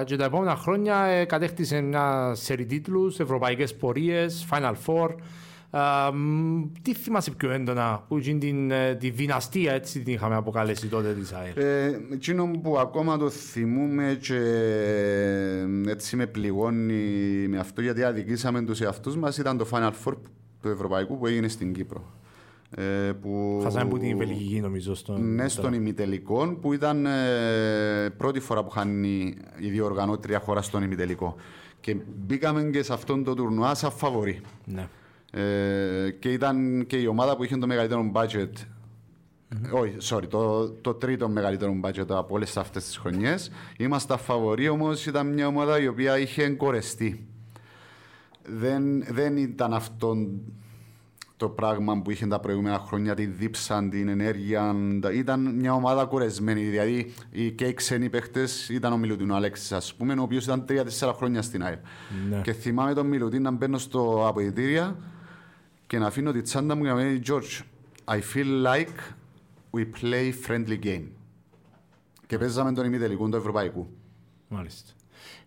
Ε, 0.01 0.05
και 0.05 0.16
τα 0.16 0.25
επόμενα 0.25 0.57
χρόνια 0.57 0.97
ε, 1.05 1.25
κατέκτησε 1.25 1.81
μια 1.81 2.33
σερή 2.35 2.66
τίτλους, 2.66 3.19
ευρωπαϊκές 3.21 3.75
πορείες, 3.75 4.47
Final 4.51 4.75
Four. 4.87 5.09
Ε, 5.71 6.11
μ, 6.12 6.62
τι 6.83 6.95
θυμάσαι 6.95 7.31
πιο 7.31 7.51
έντονα 7.51 8.05
που 8.09 8.16
εκείνη 8.16 8.39
την, 8.39 8.71
ε, 8.71 8.95
τη 8.95 9.11
δυναστεία 9.11 9.73
έτσι 9.73 10.01
την 10.01 10.12
είχαμε 10.12 10.35
αποκαλέσει 10.35 10.87
τότε 10.87 11.12
της 11.12 11.33
ΑΕΛ; 11.33 11.53
Ε, 11.57 12.01
εκείνο 12.12 12.51
που 12.62 12.79
ακόμα 12.79 13.19
το 13.19 13.31
θυμούμε 13.31 14.19
και 14.21 14.41
έτσι 15.87 16.16
με 16.16 16.27
πληγώνει 16.27 17.03
με 17.49 17.59
αυτό 17.59 17.81
γιατί 17.81 18.03
αδικήσαμε 18.03 18.62
τους 18.62 18.81
εαυτούς 18.81 19.16
μας 19.16 19.39
ήταν 19.39 19.57
το 19.57 19.66
Final 19.71 19.93
Four 20.05 20.12
του 20.62 20.69
Ευρωπαϊκού 20.69 21.19
που 21.19 21.27
έγινε 21.27 21.49
στην 21.49 21.73
Κύπρο. 21.73 22.05
Ε, 22.71 23.12
που... 23.23 23.61
Χάσαμε 23.62 23.91
που 23.91 23.99
την 23.99 24.16
Βελγική 24.16 24.61
νομίζω. 24.61 24.95
Στον, 24.95 25.35
Ναι, 25.35 25.49
στον 25.49 25.73
ημιτελικό 25.73 26.59
που 26.61 26.73
ήταν 26.73 27.07
ε, 27.07 28.11
πρώτη 28.16 28.41
φορά 28.41 28.64
που 28.64 28.71
χάνει 28.71 29.37
η 29.59 29.69
διοργανώτρια 29.69 30.39
χώρα 30.39 30.62
στον 30.62 30.83
ημιτελικό. 30.83 31.35
Και 31.81 31.97
μπήκαμε 32.27 32.62
και 32.62 32.83
σε 32.83 32.93
αυτόν 32.93 33.25
το 33.25 33.35
τουρνουά 33.35 33.75
σαν 33.75 33.91
φαβορή. 33.91 34.41
Ναι. 34.64 34.89
Ε, 35.33 36.11
και 36.18 36.33
ήταν 36.33 36.87
και 36.87 36.97
η 36.97 37.07
ομάδα 37.07 37.37
που 37.37 37.45
είχε 37.45 37.57
το 37.57 37.66
μεγαλύτερο 37.66 38.11
budget. 38.14 38.51
Όχι, 39.70 39.97
sorry, 40.03 40.29
το, 40.29 40.68
το 40.70 40.95
τρίτο 40.95 41.29
μεγαλύτερο 41.29 41.81
budget 41.85 42.09
από 42.09 42.35
όλες 42.35 42.57
αυτές 42.57 42.85
τις 42.85 42.97
χρονιές. 42.97 43.51
Είμαστε 43.79 44.16
φαβοροί, 44.16 44.68
όμως 44.68 45.07
ήταν 45.07 45.33
μια 45.33 45.47
ομάδα 45.47 45.81
η 45.81 45.87
οποία 45.89 46.18
είχε 46.18 46.49
κορεστεί. 46.49 47.26
Δεν, 48.43 49.03
δεν 49.12 49.37
ήταν 49.37 49.74
αυτό 49.74 50.16
το 51.37 51.49
πράγμα 51.49 52.03
που 52.03 52.11
είχε 52.11 52.26
τα 52.26 52.41
προηγούμενα 52.41 52.79
χρόνια, 52.79 53.14
τη 53.14 53.26
δίψα, 53.26 53.89
την 53.89 54.09
ενέργεια. 54.09 54.74
τα- 55.01 55.12
Ήταν 55.12 55.55
μια 55.55 55.72
ομάδα 55.74 56.05
κορεσμένη. 56.05 56.62
Δηλαδή 56.62 57.12
οι, 57.31 57.51
και 57.51 57.64
οι 57.64 57.74
ξένοι 57.74 58.09
παίχτες 58.09 58.68
ήταν 58.68 58.93
ο 58.93 58.97
Μιλουτίνο 58.97 59.35
Αλέξης, 59.35 59.72
ας 59.72 59.95
πούμε, 59.95 60.12
ο 60.14 60.22
οποίος 60.22 60.45
ήταν 60.45 60.64
τρία-τέσσερα 60.64 61.12
χρόνια 61.12 61.43
στην 61.43 61.62
ΑΕΠ. 61.62 61.85
Ναι. 62.31 62.41
Και 62.41 62.53
θυμάμαι 62.53 62.95
τον 62.95 63.07
Μιλουτίν 63.07 63.43
να 63.43 63.51
μπαίνω 63.51 63.79
στο 63.79 64.24
αποδητήρια 64.29 64.97
και 65.89 65.99
να 65.99 66.07
αφήνω 66.07 66.32
τη 66.32 66.43
τσάντα 66.43 66.74
μου 66.74 66.82
και 66.82 66.89
να 66.89 66.95
μου 66.95 67.01
λέει 67.01 67.22
George, 67.26 67.62
I 68.05 68.20
feel 68.34 68.66
like 68.66 68.99
we 69.72 69.84
play 70.03 70.32
friendly 70.47 70.84
game. 70.84 71.07
Και 72.26 72.39
παίζαμε 72.39 72.72
τον 72.72 72.84
ημιτελικό 72.84 73.28
του 73.28 73.36
Ευρωπαϊκού. 73.36 73.89
Μάλιστα. 74.49 74.93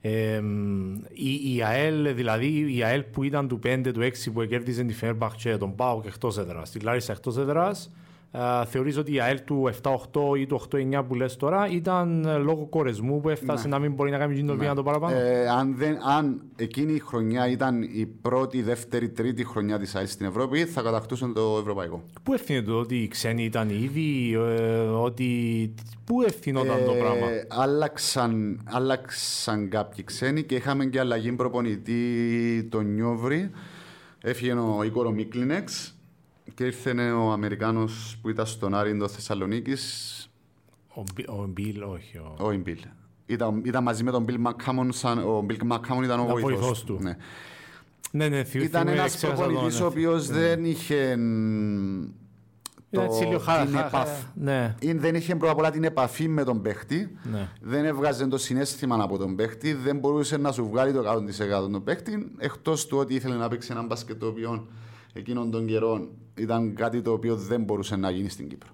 Ε, 0.01 0.39
μ, 0.39 0.93
η, 1.13 1.55
η 1.55 1.63
ΑΕΛ, 1.63 2.15
δηλαδή 2.15 2.75
η 2.75 2.83
ΑΕΛ 2.83 3.03
που 3.03 3.23
ήταν 3.23 3.47
του 3.47 3.59
5, 3.63 3.91
του 3.93 3.99
6 3.99 4.11
που 4.33 4.45
κέρδιζε 4.45 4.83
τη 4.83 4.93
Φέρμπαχ 4.93 5.35
και 5.35 5.57
τον 5.57 5.75
Πάο 5.75 6.01
και 6.01 6.07
εκτός 6.07 6.37
έδρας, 6.37 6.71
τη 6.71 6.79
Λάρισα 6.79 7.11
εκτός 7.11 7.37
έδρας, 7.37 7.91
ε, 8.33 8.65
θεωρείς 8.65 8.97
ότι 8.97 9.13
η 9.13 9.19
ΑΕΛ 9.21 9.43
του 9.45 9.69
7-8 9.81 9.91
ή 10.37 10.45
του 10.45 10.61
8-9 10.71 11.03
που 11.07 11.15
λες 11.15 11.35
τώρα 11.35 11.67
ήταν 11.67 12.25
ε, 12.25 12.37
λόγω 12.37 12.65
κορεσμού 12.65 13.21
που 13.21 13.29
έφτασε 13.29 13.67
να 13.67 13.79
μην 13.79 13.93
μπορεί 13.93 14.11
να 14.11 14.17
κάνει 14.17 14.43
το 14.43 14.55
βήμα 14.57 14.73
το 14.73 14.83
παραπάνω; 14.83 15.17
Ε, 15.17 15.47
αν, 15.49 15.75
δεν, 15.75 15.97
αν 16.17 16.41
εκείνη 16.55 16.93
η 16.93 16.99
χρονιά 16.99 17.47
ήταν 17.47 17.81
η 17.81 18.05
πρώτη, 18.21 18.61
δεύτερη, 18.61 19.09
τρίτη 19.09 19.45
χρονιά 19.45 19.79
της 19.79 19.95
ΑΕΛ 19.95 20.07
στην 20.07 20.25
Ευρώπη, 20.25 20.65
θα 20.65 20.81
κατακτούσαν 20.81 21.33
το 21.33 21.57
Ευρωπαϊκό. 21.59 22.03
Πού 22.23 22.33
ευθύνεται 22.33 22.71
το 22.71 22.77
ότι 22.77 22.95
οι 22.95 23.07
ξένοι 23.07 23.43
ήταν 23.43 23.69
ήδη, 23.69 24.33
ε, 24.33 24.79
ότι... 24.79 25.73
Πού 26.05 26.21
ευθυνόταν 26.21 26.77
το 26.85 26.91
Ε, 26.91 26.97
πράγμα; 26.99 27.27
Άλλαξαν, 27.47 28.61
άλλαξαν 28.63 29.69
κάποιοι 29.69 30.03
ξένοι 30.03 30.43
και 30.43 30.55
είχαμε 30.55 30.85
και 30.85 30.99
αλλαγή 30.99 31.31
προπονητή 31.31 32.03
τον 32.69 32.93
Νιόβρη. 32.93 33.51
Έφυγε 34.21 34.53
ο 34.53 34.83
Ίκορο 34.83 35.11
Μίκλινεξ 35.11 35.95
και 36.53 36.63
ήρθε 36.65 37.11
ο 37.11 37.31
Αμερικάνος 37.31 38.17
που 38.21 38.29
ήταν 38.29 38.45
στον 38.45 38.75
Άριντο 38.75 39.07
Θεσσαλονίκης, 39.07 40.15
Ο, 40.93 41.03
Μπι- 41.15 41.29
ο 41.29 41.45
Μπιλ, 41.49 41.81
όχι. 41.83 42.17
Ο... 42.17 42.35
ο 42.39 42.51
Ιμπίλ. 42.51 42.79
Ήταν, 43.25 43.61
ήταν 43.65 43.83
μαζί 43.83 44.03
με 44.03 44.11
τον 44.11 44.23
Μπιλ 44.23 44.39
Μακκάμον, 44.39 44.91
σαν, 44.91 45.17
ο 45.19 45.41
Μπιλ 45.41 45.57
Μακκάμον 45.65 46.03
ήταν 46.03 46.19
ο 46.19 46.23
Ήταν 46.23 46.33
βοηθός, 46.39 46.59
βοηθός 46.59 46.83
του. 46.83 46.97
Ναι. 47.01 47.17
Ναι, 48.11 48.27
ναι, 48.27 48.43
θυ- 48.43 48.63
Ήταν 48.63 48.81
θυμούμαι, 48.81 48.99
ένας 49.01 49.13
εξέχασα 49.13 49.35
τον, 49.41 49.45
προπονητής 49.45 49.79
ναι. 49.79 49.85
ο 49.85 49.87
οποίος 49.87 50.27
δεν 50.27 50.65
είχε 50.65 51.11
Ήταν 52.89 53.03
έτσι 53.05 53.23
λίγο 53.25 53.39
χα- 53.39 53.65
την 53.65 53.75
χα- 53.75 53.85
επαφή. 53.85 54.23
Ναι, 54.35 54.75
Ή 54.79 54.93
Δεν 54.93 55.15
είχε 55.15 55.35
πρώτα 55.35 55.51
απ' 55.53 55.59
όλα 55.59 55.71
την 55.71 55.83
επαφή 55.83 56.27
με 56.27 56.43
τον 56.43 56.61
παίχτη. 56.61 57.17
ναι. 57.31 57.47
Δεν 57.61 57.85
έβγαζε 57.85 58.27
το 58.27 58.37
συνέστημα 58.37 59.03
από 59.03 59.17
τον 59.17 59.35
παίχτη. 59.35 59.73
Δεν 59.73 59.97
μπορούσε 59.97 60.37
να 60.37 60.51
σου 60.51 60.67
βγάλει 60.69 60.93
το 60.93 60.99
100% 60.99 61.71
τον 61.71 61.83
παίχτη. 61.83 62.31
Εκτός 62.37 62.87
του 62.87 62.97
ότι 62.97 63.13
ήθελε 63.13 63.35
να 63.35 63.47
παίξει 63.47 63.67
έναν 63.71 63.85
μπάσκετ 63.85 64.19
το 64.19 64.27
οποίο 64.27 64.67
εκείνων 65.13 65.51
των 65.51 65.65
καιρών 65.65 66.09
ήταν 66.37 66.75
κάτι 66.75 67.01
το 67.01 67.11
οποίο 67.11 67.35
δεν 67.35 67.63
μπορούσε 67.63 67.95
να 67.95 68.09
γίνει 68.09 68.29
στην 68.29 68.47
Κύπρο. 68.49 68.69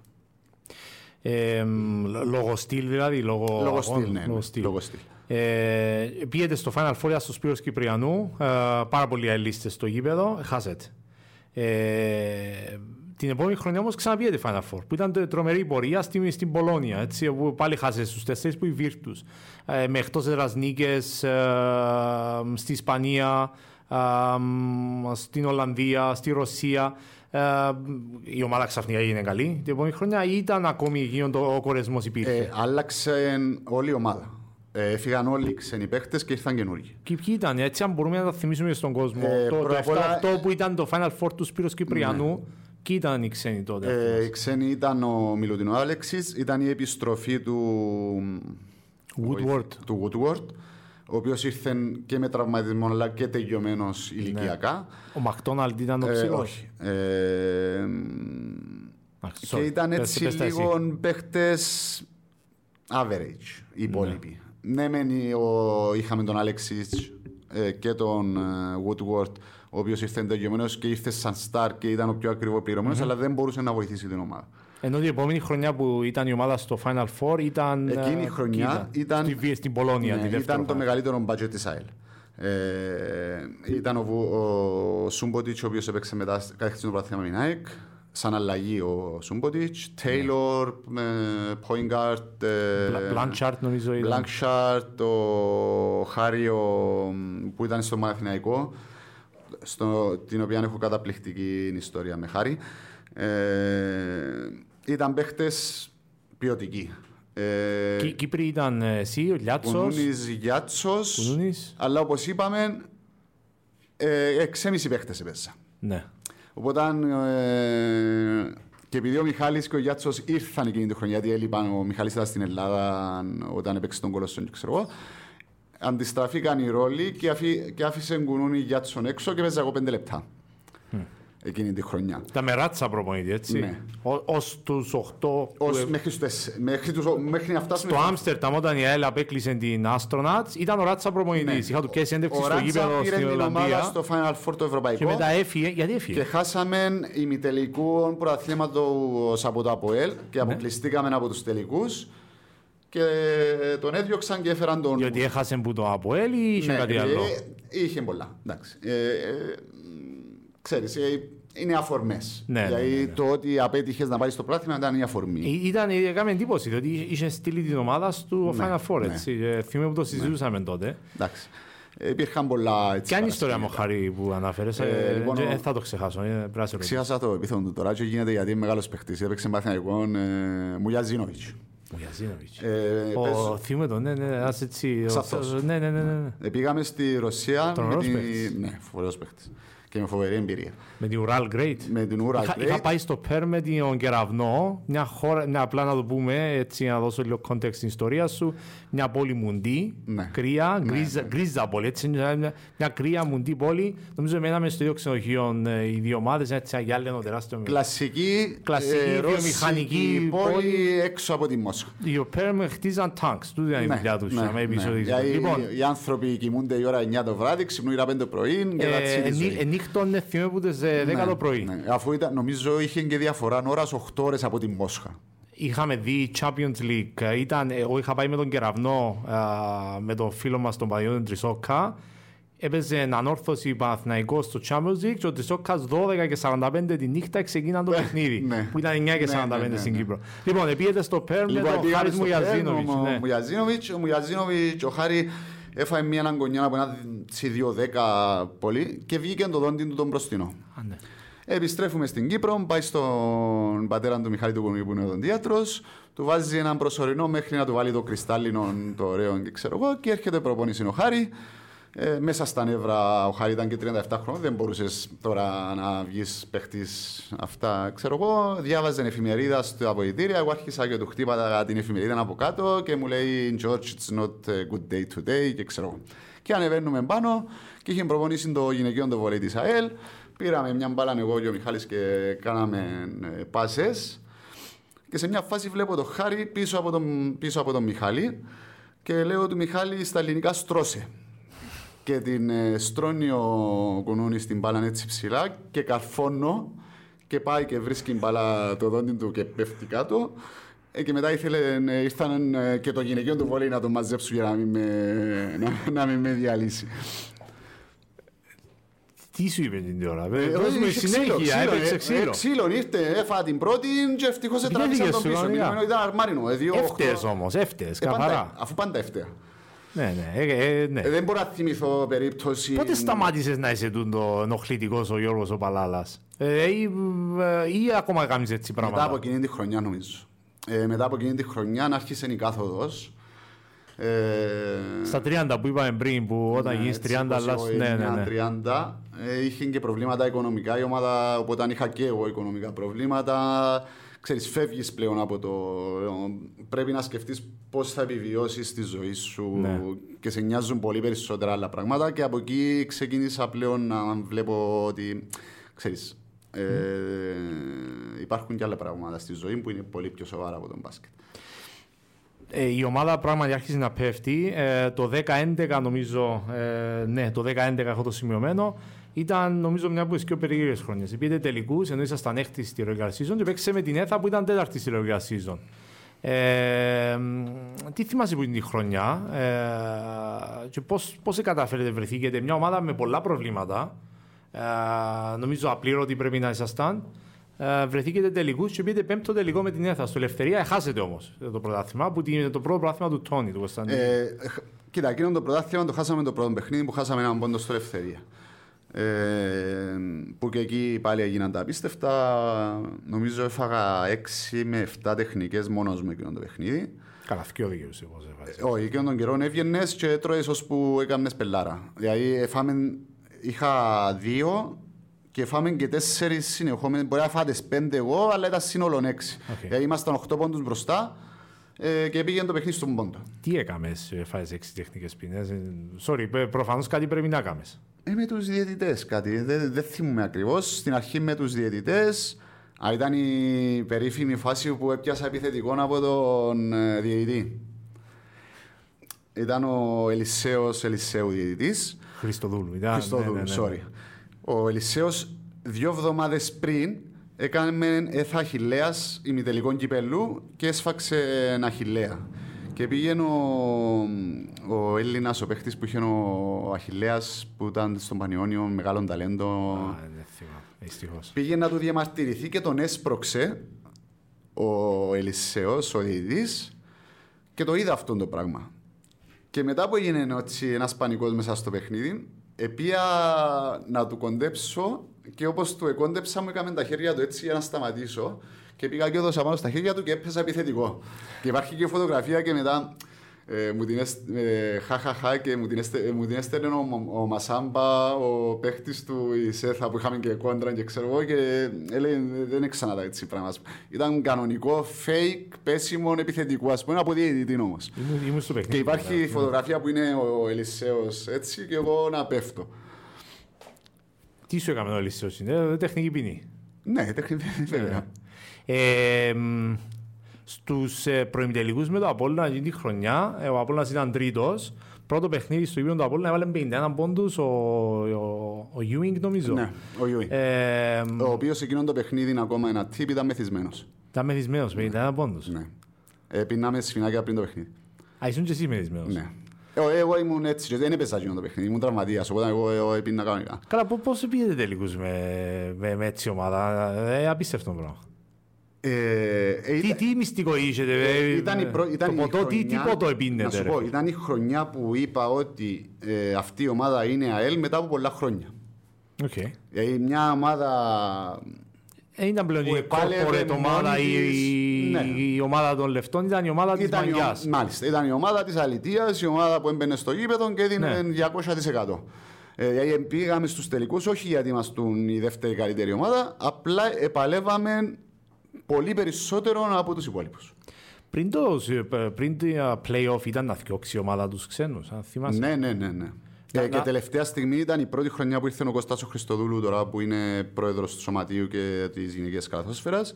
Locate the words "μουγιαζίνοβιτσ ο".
180.80-181.96, 242.42-243.02, 243.20-243.98, 243.98-244.88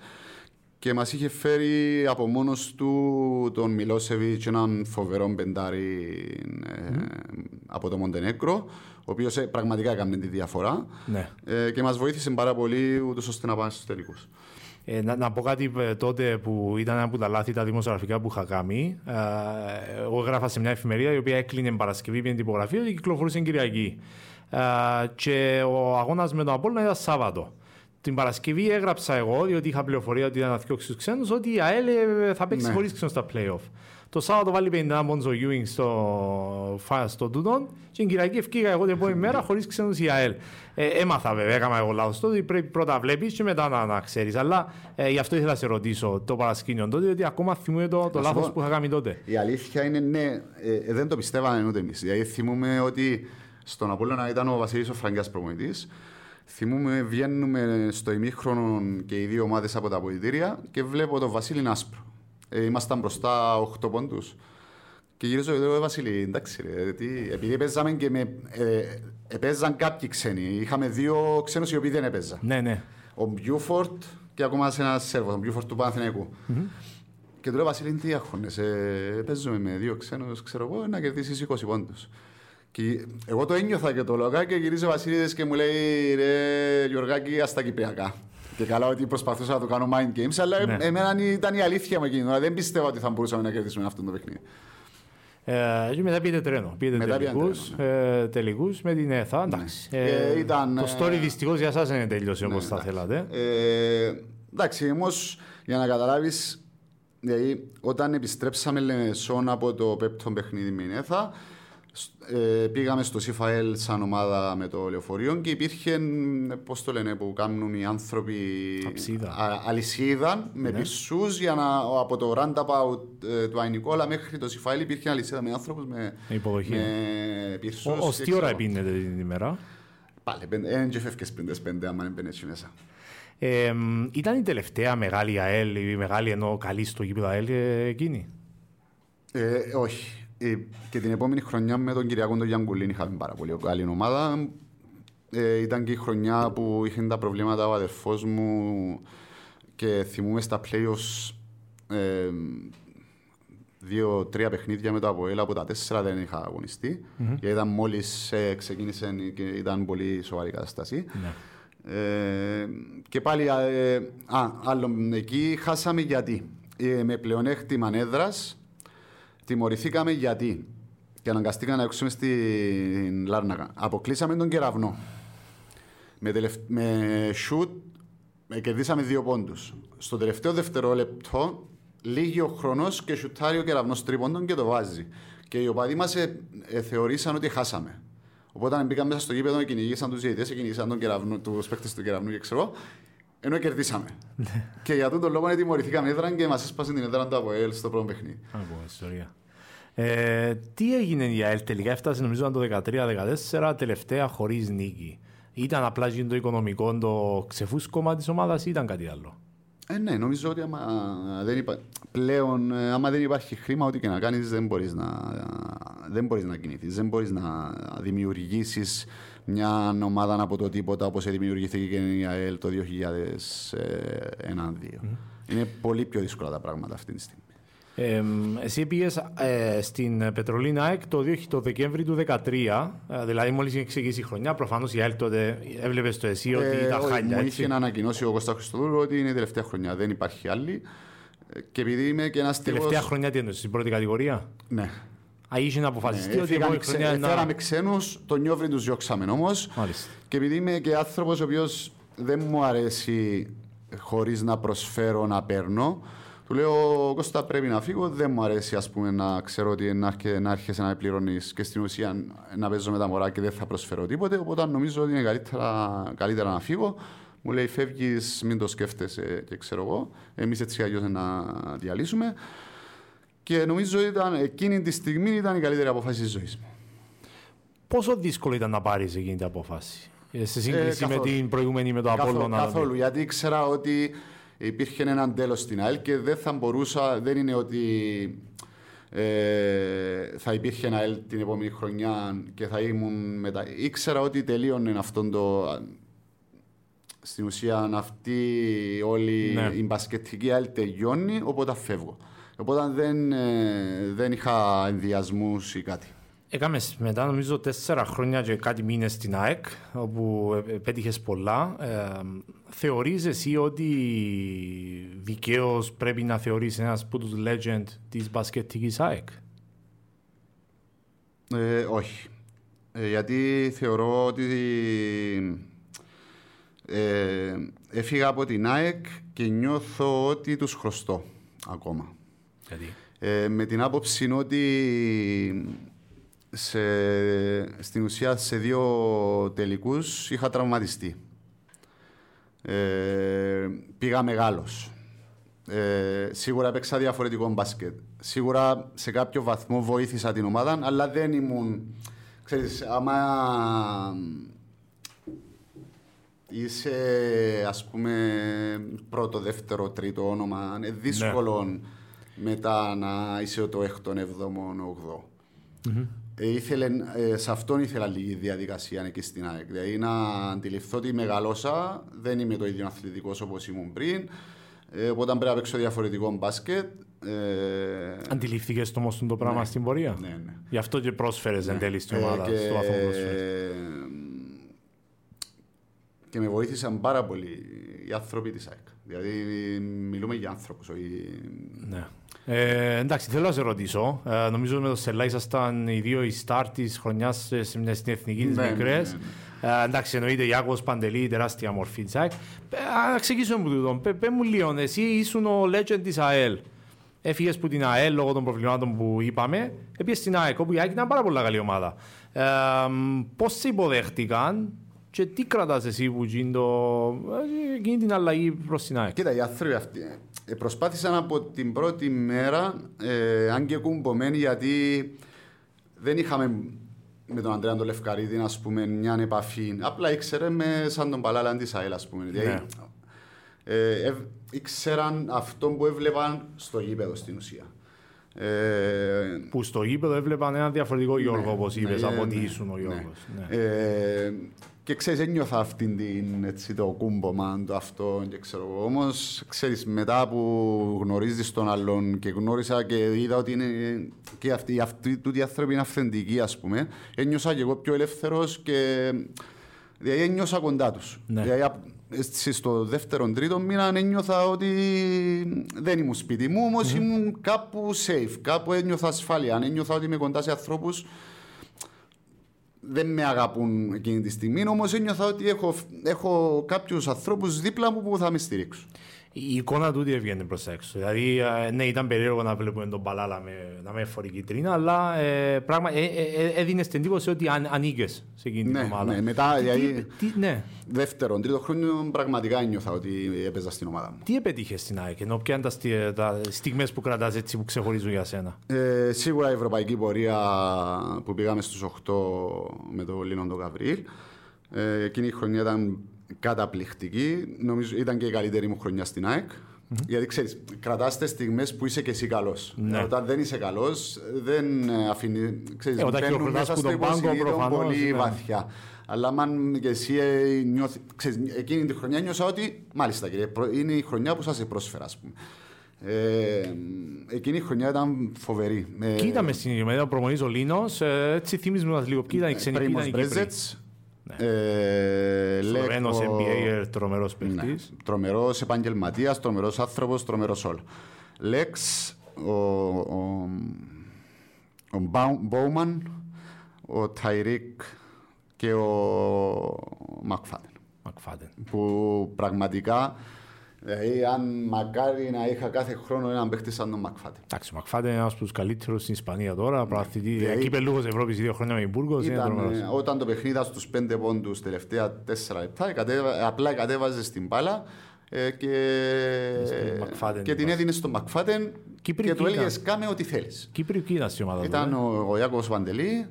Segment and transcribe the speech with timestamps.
[0.78, 6.66] Και μας είχε φέρει από μόνος του τον Μιλόσεβιτς, έναν φοβερό πεντάρι mm.
[6.66, 7.04] ε,
[7.66, 8.66] από το Μοντενέγκρο,
[8.96, 10.86] ο οποίος ε, πραγματικά έκανε τη διαφορά.
[11.06, 11.28] Ναι.
[11.44, 14.28] Ε, και μας βοήθησε πάρα πολύ, ούτως ώστε να πάμε στους τελικούς.
[14.84, 18.20] Ε, να, να, πω κάτι ε, τότε που ήταν ένα από τα λάθη τα δημοσιογραφικά
[18.20, 18.98] που είχα κάνει.
[19.06, 19.12] Ε,
[20.02, 23.98] εγώ έγραφα σε μια εφημερίδα η οποία έκλεινε Παρασκευή, την τυπογραφία και κυκλοφορούσε Κυριακή.
[24.50, 24.58] Ε,
[25.14, 27.52] και ο αγώνας με τον Απόλλωνα ήταν Σάββατο.
[28.00, 31.60] Την Παρασκευή έγραψα εγώ, διότι είχα πληροφορία ότι ήταν να φτιάξει του ξένου, ότι η
[31.60, 32.72] ΑΕΛ ε, θα παίξει ναι.
[32.72, 33.60] χωρίς ξένου στα playoff.
[34.12, 38.84] Το Σάββατο βάλει 51 πόντους ο Ewing στο, στο τούτον και την Κυριακή ευκήγα εγώ
[38.84, 40.34] την επόμενη μέρα χωρίς ξένους η ΑΕΛ.
[40.74, 44.36] Ε, έμαθα βέβαια, έκανα εγώ λάθος τότε, πρέπει πρώτα βλέπεις και μετά να, να ξέρεις.
[44.36, 48.10] Αλλά ε, γι' αυτό ήθελα να σε ρωτήσω το παρασκήνιο τότε, διότι ακόμα θυμούμαι το,
[48.12, 49.20] το λάθος που είχα κάνει τότε.
[49.24, 52.00] Η αλήθεια είναι ναι, ε, ε δεν το πιστεύαμε ούτε εμείς.
[52.00, 53.26] Δηλαδή θυμούμε ότι
[53.64, 55.70] στον Απόλλωνα ήταν ο Βασίλης ο Φραγκιά προμονητή.
[56.46, 61.68] Θυμούμε, βγαίνουμε στο ημίχρονο και οι δύο ομάδες από τα αποδητήρια και βλέπω τον Βασίλη
[61.68, 62.11] άσπρο.
[62.52, 64.34] Ε, ήμασταν μπροστά 8 πόντους.
[65.16, 68.20] Και γυρίζω και λέω, «Ε, Βασίλη, εντάξει, ρε, τι, επειδή παίζαμε και με,
[69.28, 70.40] ε, παίζαν κάποιοι ξένοι.
[70.40, 72.38] Είχαμε δύο ξένους οι οποίοι δεν έπαιζαν.
[72.42, 72.82] Ναι, ναι.
[73.14, 74.02] Ο Μπιούφορτ
[74.34, 76.28] και ακόμα σε ένας Σέρβος, ο Μπιούφορτ του Παναθηναϊκού.
[76.48, 76.62] Mm-hmm.
[77.40, 81.46] Και του λέω, Βασίλη, τι έχονες, ε, παίζουμε με δύο ξένους, ξέρω εγώ, να κερδίσεις
[81.48, 82.08] 20 πόντους.
[82.70, 86.86] Και εγώ το ένιωθα και το λόγα και γυρίζει ο Βασίλης και μου λέει, ρε
[86.86, 88.14] Γιωργάκη, ας τα κυπριακά.
[88.62, 90.76] Και καλά ότι προσπαθούσα να το κάνω mind games, αλλά ναι.
[90.80, 92.38] εμένα ήταν η αλήθεια μου εκείνη.
[92.38, 94.40] Δεν πιστεύω ότι θα μπορούσαμε να κερδίσουμε αυτό το παιχνίδι.
[95.44, 96.74] Ε, και μετά πήγε τρένο.
[96.78, 97.84] Πήγε τελικούς, ναι.
[98.20, 99.46] ε, τελικούς με την ΕΘΑ.
[99.46, 99.64] Ναι.
[99.90, 103.26] Ε, ήταν, το story ε, δυστυχώς για εσάς δεν τελειώσει ναι, όπως θα θέλατε.
[103.30, 104.12] Ε,
[104.52, 106.64] εντάξει, όμως για να καταλάβεις,
[107.20, 111.32] δηλαδή, όταν επιστρέψαμε Λεμεσόν από το πέπτο παιχνίδι με την ΕΘΑ,
[112.26, 116.00] ε, πήγαμε στο ΣΥΦΑΕΛ σαν ομάδα με το λεωφορείο και υπήρχε,
[116.64, 118.34] πώς το λένε, που κάνουν οι άνθρωποι
[119.26, 120.78] α, αλυσίδα με ναι.
[120.78, 125.52] πισούς για να από το roundabout ε, του Αϊνικόλα μέχρι το ΣΥΦΑΕΛ υπήρχε αλυσίδα με
[125.52, 126.70] άνθρωπους με, υποδοχή.
[126.70, 127.98] με πισούς.
[127.98, 129.58] Ω τι ώρα επίνετε την ημέρα;
[130.22, 132.72] Πάλι, δεν και φεύγεις πριν τις πέντε, άμα δεν μπαίνεις μέσα.
[133.38, 133.74] Ε,
[134.12, 138.28] ήταν η τελευταία μεγάλη ΑΕΛ, η μεγάλη ενώ καλή στο γήπεδο ΑΕΛ ε, εκείνη;
[139.32, 140.21] Ε, όχι.
[140.42, 140.56] Ε,
[140.90, 144.48] και την επόμενη χρονιά με τον Κυριακό τον Γιάνγκουλίν είχαμε πάρα πολύ καλή ομάδα.
[145.30, 149.00] Ε, ήταν και η χρονιά που είχε τα προβλήματα ο αδερφός μου
[149.76, 151.34] και θυμούμε στα playoffs
[151.96, 152.30] ε,
[153.78, 157.04] δύο-τρία παιχνίδια με το Αποέλ από τα τέσσερα δεν είχα αγωνιστεί.
[157.04, 157.24] Mm-hmm.
[157.24, 161.04] Γιατί ήταν μόλις ε, ξεκίνησε και ήταν πολύ σοβαρή κατάσταση.
[161.22, 161.32] Ναι.
[161.94, 162.68] Ε,
[163.08, 166.48] και πάλι, ε, α, άλλο, εκεί χάσαμε γιατί.
[166.76, 168.28] Ε, με πλεονέκτημα έδρα
[169.44, 170.66] τιμωρηθήκαμε γιατί.
[171.22, 173.70] Και αναγκαστήκαμε να έξουμε στην Λάρνακα.
[173.74, 174.96] Αποκλείσαμε τον κεραυνό.
[176.18, 176.54] Με, τελευ...
[176.66, 177.70] με σουτ
[178.54, 179.74] με κερδίσαμε δύο πόντους.
[179.98, 181.68] Στο τελευταίο δευτερόλεπτο
[182.02, 185.06] λύγει ο χρόνος και σουτάρει ο κεραυνός τρίποντων και το βάζει.
[185.48, 188.02] Και οι οπαδοί μας ε, ε, θεωρήσαν ότι χάσαμε.
[188.52, 192.30] Οπότε μπήκαν μέσα στο γήπεδο, κυνηγήσαν τους διαιτητέ, κυνηγήσαν τον κεραυνό, τους παίκτες του κεραυνού
[192.30, 192.72] και ξέρω.
[193.44, 194.04] Ενώ κερδίσαμε.
[194.36, 194.64] Ναι.
[194.82, 198.04] και για τον λόγο τιμωρηθήκαμε έδρα και μας έσπασε την έδρα του ΑΠΟΕΛ στο πρώτο
[198.04, 198.38] παιχνίδι.
[198.86, 199.34] ιστορία.
[199.94, 202.82] Ε, τι έγινε η ΑΕΛ τελικά, έφτασε νομίζω το
[203.60, 205.18] 13-14, τελευταία χωρίς νίκη.
[205.54, 209.36] Ήταν απλά το οικονομικό το ξεφούσκωμα της ομάδας ή ήταν κάτι άλλο;
[209.86, 210.80] Ε, ναι, νομίζω ότι άμα
[211.44, 211.78] δεν, υπά...
[212.10, 215.32] πλέον, ε, άμα δεν υπάρχει χρήμα, ό,τι και να κάνεις, δεν μπορείς να,
[216.10, 216.94] δεν μπορείς να κινηθείς.
[216.94, 219.06] Δεν μπορείς να δημιουργήσεις
[219.44, 222.72] μια ομάδα από το τίποτα όπως δημιουργήθηκε και η ΑΕΛ το 2001-2002.
[224.54, 225.06] Mm.
[225.50, 227.42] Είναι πολύ πιο δύσκολα τα πράγματα αυτή τη στιγμή.
[227.94, 228.22] Ε,
[228.60, 233.84] εσύ πήγες ε, στην Πετρολίνα ΕΚ το, το Δεκέμβρη του 2013, ε, δηλαδή μόλις είχε
[233.84, 234.54] ξεκινήσει η χρονιά.
[234.54, 237.36] Προφανώς η ΑΕΛ τότε έβλεπες το εσύ ότι ε, ήταν χάλια.
[237.36, 240.82] Μου είχε να ανακοινώσει ο Κώστας Χριστοδούλου ότι είναι η τελευταία χρονιά, δεν υπάρχει άλλη.
[241.52, 242.76] Ε, και επειδή είμαι και ένας τύπο.
[242.76, 244.90] Τελευταία χρονιά τι εννοείς, στην πρώτη κατηγορία; Ναι.
[245.54, 247.08] Α, είχε να αποφασιστεί ναι, ότι η επόμενη χρονιά.
[247.08, 247.26] Ξε...
[247.26, 249.70] Φέραμε ξένους, τον Νιόβριν τους διώξαμε όμως.
[250.28, 253.48] Και επειδή είμαι και άνθρωπος ο οποίος δεν μου αρέσει
[253.98, 256.02] χωρίς να προσφέρω να παίρνω.
[256.46, 260.16] Του λέω, Κώστα πρέπει να φύγω, δεν μου αρέσει ας πούμε, να ξέρω ότι να,
[260.40, 262.16] να έρχεσαι να πληρώνεις και στην ουσία
[262.56, 264.36] να παίζω με τα μωρά και δεν θα προσφέρω τίποτε.
[264.36, 266.94] Οπότε νομίζω ότι είναι καλύτερα, καλύτερα να φύγω.
[267.42, 270.10] Μου λέει, φεύγεις, μην το σκέφτεσαι και ξέρω εγώ.
[270.34, 271.44] Εμείς έτσι αλλιώς να
[271.76, 272.34] διαλύσουμε.
[273.42, 276.66] Και νομίζω ότι εκείνη τη στιγμή ήταν η καλύτερη απόφαση της ζωής μου.
[277.88, 281.92] Πόσο δύσκολο ήταν να πάρεις εκείνη την απόφαση, ε, σε σύγκριση ε, με την προηγούμενη
[281.92, 282.56] με το Απόλλωνα.
[282.56, 284.10] Καθόλου, γιατί ήξερα ότι
[284.58, 287.78] υπήρχε ένα τέλος στην ΑΕΛ και δεν θα μπορούσα, δεν είναι ότι
[289.10, 293.64] ε, θα υπήρχε ένα ΑΕΛ την επόμενη χρονιά και θα ήμουν μετά.
[293.76, 295.66] Ήξερα ότι τελείωνε αυτό το.
[297.24, 298.40] Στην ουσία αυτή
[299.06, 299.70] όλη ναι.
[299.74, 302.16] η μπασκετική ΑΕΛ τελειώνει, οπότε φεύγω.
[302.56, 306.06] Οπότε δεν, ε, δεν είχα ενδιασμούς ή κάτι.
[306.48, 311.76] Έκαμες μετά νομίζω τέσσερα χρόνια και κάτι μήνες στην ΑΕΚ, όπου πέτυχες πολλά.
[311.80, 312.20] Ε,
[312.68, 313.86] θεωρείς εσύ ότι
[315.22, 319.28] δικαίως πρέπει να θεωρείς ένας από του legend της μπασκετικής ΑΕΚ;
[321.54, 322.28] Ε, όχι.
[322.92, 324.44] Ε, γιατί θεωρώ ότι
[326.86, 327.54] ε,
[327.90, 331.24] έφυγα από την ΑΕΚ και νιώθω ότι τους χρωστώ
[331.66, 332.14] ακόμα.
[332.76, 335.76] Γιατί; Ε, με την άποψη ότι
[336.50, 336.80] σε,
[337.82, 341.16] στην ουσία σε δύο τελικούς είχα τραυματιστεί.
[342.62, 343.68] Ε,
[343.98, 344.90] πήγα μεγάλος.
[345.68, 347.98] Ε, σίγουρα έπαιξα διαφορετικό μπάσκετ.
[348.20, 351.94] Σίγουρα σε κάποιο βαθμό βοήθησα την ομάδα, αλλά δεν ήμουν...
[352.42, 353.14] Ξέρεις, άμα
[356.48, 356.94] είσαι
[357.68, 358.12] ας πούμε
[359.08, 361.78] πρώτο, δεύτερο, τρίτο όνομα, είναι δύσκολο ναι.
[362.34, 365.28] Μετά να είσαι το έκτον, εβδόμον, ογδό.
[365.88, 366.06] Mm-hmm.
[366.36, 369.66] Ε, ήθελε, ε, σε αυτόν ήθελα λίγη διαδικασία εκεί στην ΑΕΚ.
[369.66, 370.10] Δηλαδή να
[370.50, 374.28] αντιληφθώ ότι μεγαλώσα, δεν είμαι το ίδιο αθλητικός όπως ήμουν πριν.
[374.90, 376.86] Ε, οπότε πρέπει να παίξω διαφορετικό μπάσκετ.
[377.24, 380.54] Ε, Αντιλήφθηκε όμω το πράγμα ναι, στην πορεία; Ναι, ναι.
[380.70, 381.72] Γι' αυτό και πρόσφερες ναι.
[381.72, 382.46] εν τέλει στην ε, ομάδα.
[382.46, 382.74] Ε, και, στο
[386.28, 387.64] και με βοήθησαν πάρα πολύ
[388.08, 388.78] οι άνθρωποι της ΑΕΚ.
[389.04, 389.30] Δηλαδή
[389.80, 390.84] μιλούμε για άνθρωπου.
[391.88, 392.06] Ναι.
[392.46, 394.20] Ε, εντάξει, θέλω να σε ρωτήσω.
[394.26, 398.56] Ε, νομίζω με το Σελά ήσασταν οι δύο οι στάρ της χρονιάς στην εθνική της
[398.56, 399.12] ναι, μικρές.
[399.12, 402.32] Ναι, ναι, ε, εντάξει, εννοείται Ιάκο Παντελή, τεράστια μορφή της ΑΕΚ.
[403.12, 404.14] Να ξεκινήσουμε από τούτο.
[404.18, 406.58] Πε μου λίγο, εσύ ήσουν ο legend της ΑΕΛ.
[407.22, 409.72] Έφυγες από την ΑΕΛ λόγω των προβλημάτων που είπαμε.
[409.98, 411.94] Επίση στην ΑΕΚ, όπου η ΑΕΚ ήταν πάρα πολύ καλή ομάδα.
[412.32, 412.42] Ε,
[413.36, 414.72] Πώς σε υποδέχτηκαν,
[415.10, 417.16] και τι κρατάς εσύ που γίνει, το...
[417.82, 420.18] γίνει την αλλαγή προς την ΑΕΚ; Κοίτα, οι άνθρωποι αυτοί ε,
[420.56, 425.14] προσπάθησαν από την πρώτη μέρα, ε, αν και κουμπωμένοι, γιατί
[425.94, 426.62] δεν είχαμε
[427.26, 429.78] με τον Αντρέα τον Λευκαρίδη, ας πούμε, μια επαφή.
[429.80, 432.24] Απλά ήξερε με σαν τον Παλάλα της ΑΕΛ, ας πούμε.
[432.24, 432.62] Δηλαδή, Ναι.
[433.64, 434.14] ε, ε,
[434.50, 437.64] ήξεραν αυτό που έβλεπαν στο γήπεδο στην ουσία.
[438.34, 438.46] Ε,
[439.50, 442.70] Που στο γήπεδο έβλεπαν ένα διαφορετικό Γιώργο, ναι, όπως είπες, ναι, από ότι ναι, ήσουν
[442.70, 443.56] ο ναι.
[444.84, 444.90] Γιώργος.
[444.90, 444.90] Ναι.
[444.90, 448.84] Ε, και ξέρεις, ένιωθα αυτήν την, έτσι, το κούμπομα, το αυτό και ξέρω εγώ.
[448.84, 453.64] Όμως, ξέρεις, μετά που γνωρίζεις τον άλλον και γνώρισα και είδα ότι είναι
[454.38, 458.58] και αυτοί, αυτοί τούτοι οι άνθρωποι είναι αυθεντικοί, ας πούμε, ένιωσα και εγώ πιο ελεύθερος
[458.62, 459.10] και
[459.98, 461.20] δηλαδή ένιωσα κοντά τους.
[461.26, 461.42] Ναι.
[461.42, 464.68] Δηλαδή, απ- έτσι, στο δεύτερο, τρίτο μήνα ένιωθα ότι
[465.74, 469.60] δεν ήμουν σπίτι μου, όμως ήμουν κάπου safe, κάπου ένιωθα ασφάλεια.
[469.64, 471.06] Ένιωθα ότι είμαι κοντά σε ανθρώπους
[472.84, 475.74] δεν με αγαπούν εκείνη τη στιγμή, όμως ένιωθα ότι έχω,
[476.04, 478.86] έχω κάποιους ανθρώπους δίπλα μου που θα με στηρίξουν.
[479.34, 480.98] Η εικόνα του τι έβγαινε προς τα έξω.
[480.98, 483.50] Δηλαδή, ε, ναι, ήταν περίεργο να βλέπουμε τον Παλάλα με,
[483.84, 487.68] να με φορεί κίτρινα, αλλά ε, πράγμα, ε, ε, ε, έδινες την εντύπωση ότι αν,
[487.70, 489.12] ανήκες σε εκείνη την Ναι, ομάδα.
[489.14, 490.62] ναι, μετά, Τι- δηλαδή- τι, ναι.
[490.86, 493.10] Δεύτερον, τρίτο χρόνο πραγματικά ένιωθα ότι
[493.46, 494.18] έπαιζα στην ομάδα μου.
[494.24, 497.64] Τι επέτυχε στην ΑΕΚ, ενώ ποια είναι τα, στι- τα στιγμές που κρατάς έτσι που
[497.64, 500.38] ξεχωρίζουν για σένα; Ε, σίγουρα η ευρωπαϊκή πορεία
[501.24, 502.12] που πήγαμε στους 8
[502.92, 503.98] με τον Λίνον τον Γαβρίλ.
[504.74, 505.98] Ε, εκείνη η χρονιά ήταν
[506.40, 507.44] καταπληκτική.
[507.58, 509.50] Νομίζω ήταν και η καλύτερη μου χρονιά στην ΑΕΚ.
[510.08, 512.74] Γιατί ξέρεις, κρατάς τις στιγμές που είσαι και εσύ καλός.
[512.76, 513.02] Ναι.
[513.02, 515.62] Όταν δεν είσαι καλός, δεν ε, αφήνει.
[515.76, 518.12] Ξέρεις, Ε, όταν μπαίνουν χειροκροτάς μέσα που στο τον πάγκο, υποσυνείδητο προφανώς, πολύ ναι.
[518.18, 518.66] βαθιά.
[519.06, 523.74] Αλλά αν και εσύ ε, νιώθει, ξέρεις, εκείνη τη χρονιά νιώσα ότι μάλιστα κύριε, προ-
[523.74, 525.32] είναι η χρονιά που σας σε πρόσφερα, ας πούμε.
[526.12, 526.74] Ε,
[527.28, 528.86] εκείνη η χρονιά ήταν φοβερή.
[529.00, 532.22] Ε, Ποιοι ήταν μες στην ηλικία, ο προμονής ο Λίνος, ε, έτσι θυμίζουμε μας λίγο,
[532.22, 533.48] ποιοι ήταν οι ξένοι, ποιοι ήταν
[534.26, 534.46] Πρίμος οι Κύπροι.
[534.46, 537.92] Μπρέζετς, ε, Σλοβαίνος Λέκο- NBA, τρομερός Ναι, παίχτης.
[538.04, 540.80] τρομερός επαγγελματίας, τρομερός άνθρωπος, τρομερός όλο.
[541.38, 542.08] Λέξ,
[542.46, 543.48] ο, ο,
[544.90, 546.10] ο Μπάου- Μπόουμαν,
[546.86, 547.80] ο Ταϊρίκ
[548.56, 549.78] και ο
[550.22, 550.70] Μακφάτεν.
[551.02, 551.48] Μακφάντεν.
[551.70, 553.16] Που πραγματικά,
[553.84, 557.42] δηλαδή αν μακάρι να είχα κάθε χρόνο έναν παίχτη σαν τον Μακφάτεν.
[557.44, 561.36] Εντάξει, ο Μακφάντεν είναι ένας από τους καλύτερους στην Ισπανία τώρα, προαθλητή, Δηλαδή- κύπελλούχος Ευρώπης
[561.36, 562.78] δύο χρόνια με την Μπούργος, είναι Ήταν, τρομερός.
[562.78, 567.46] ε, όταν το παιχνίδι ήταν στους πέντε πόντους τελευταία τέσσερα λεπτά, κατέβα- απλά κατέβαζε στην
[567.46, 567.84] μπάλα
[568.30, 568.68] ε, και,
[569.66, 570.72] Στον Μακφάτεν, και την είπα.
[570.72, 571.72] έδινε στον Μακφάτεν
[572.02, 573.68] Κύπροι και του ποιοι έλεγες ήταν; κάμε ό,τι θέλεις.
[573.72, 576.26] Κύπροι ποιοι ήταν στην ομάδα Ήταν του, ε; ο, ο Ιάκωβος Βαντελή,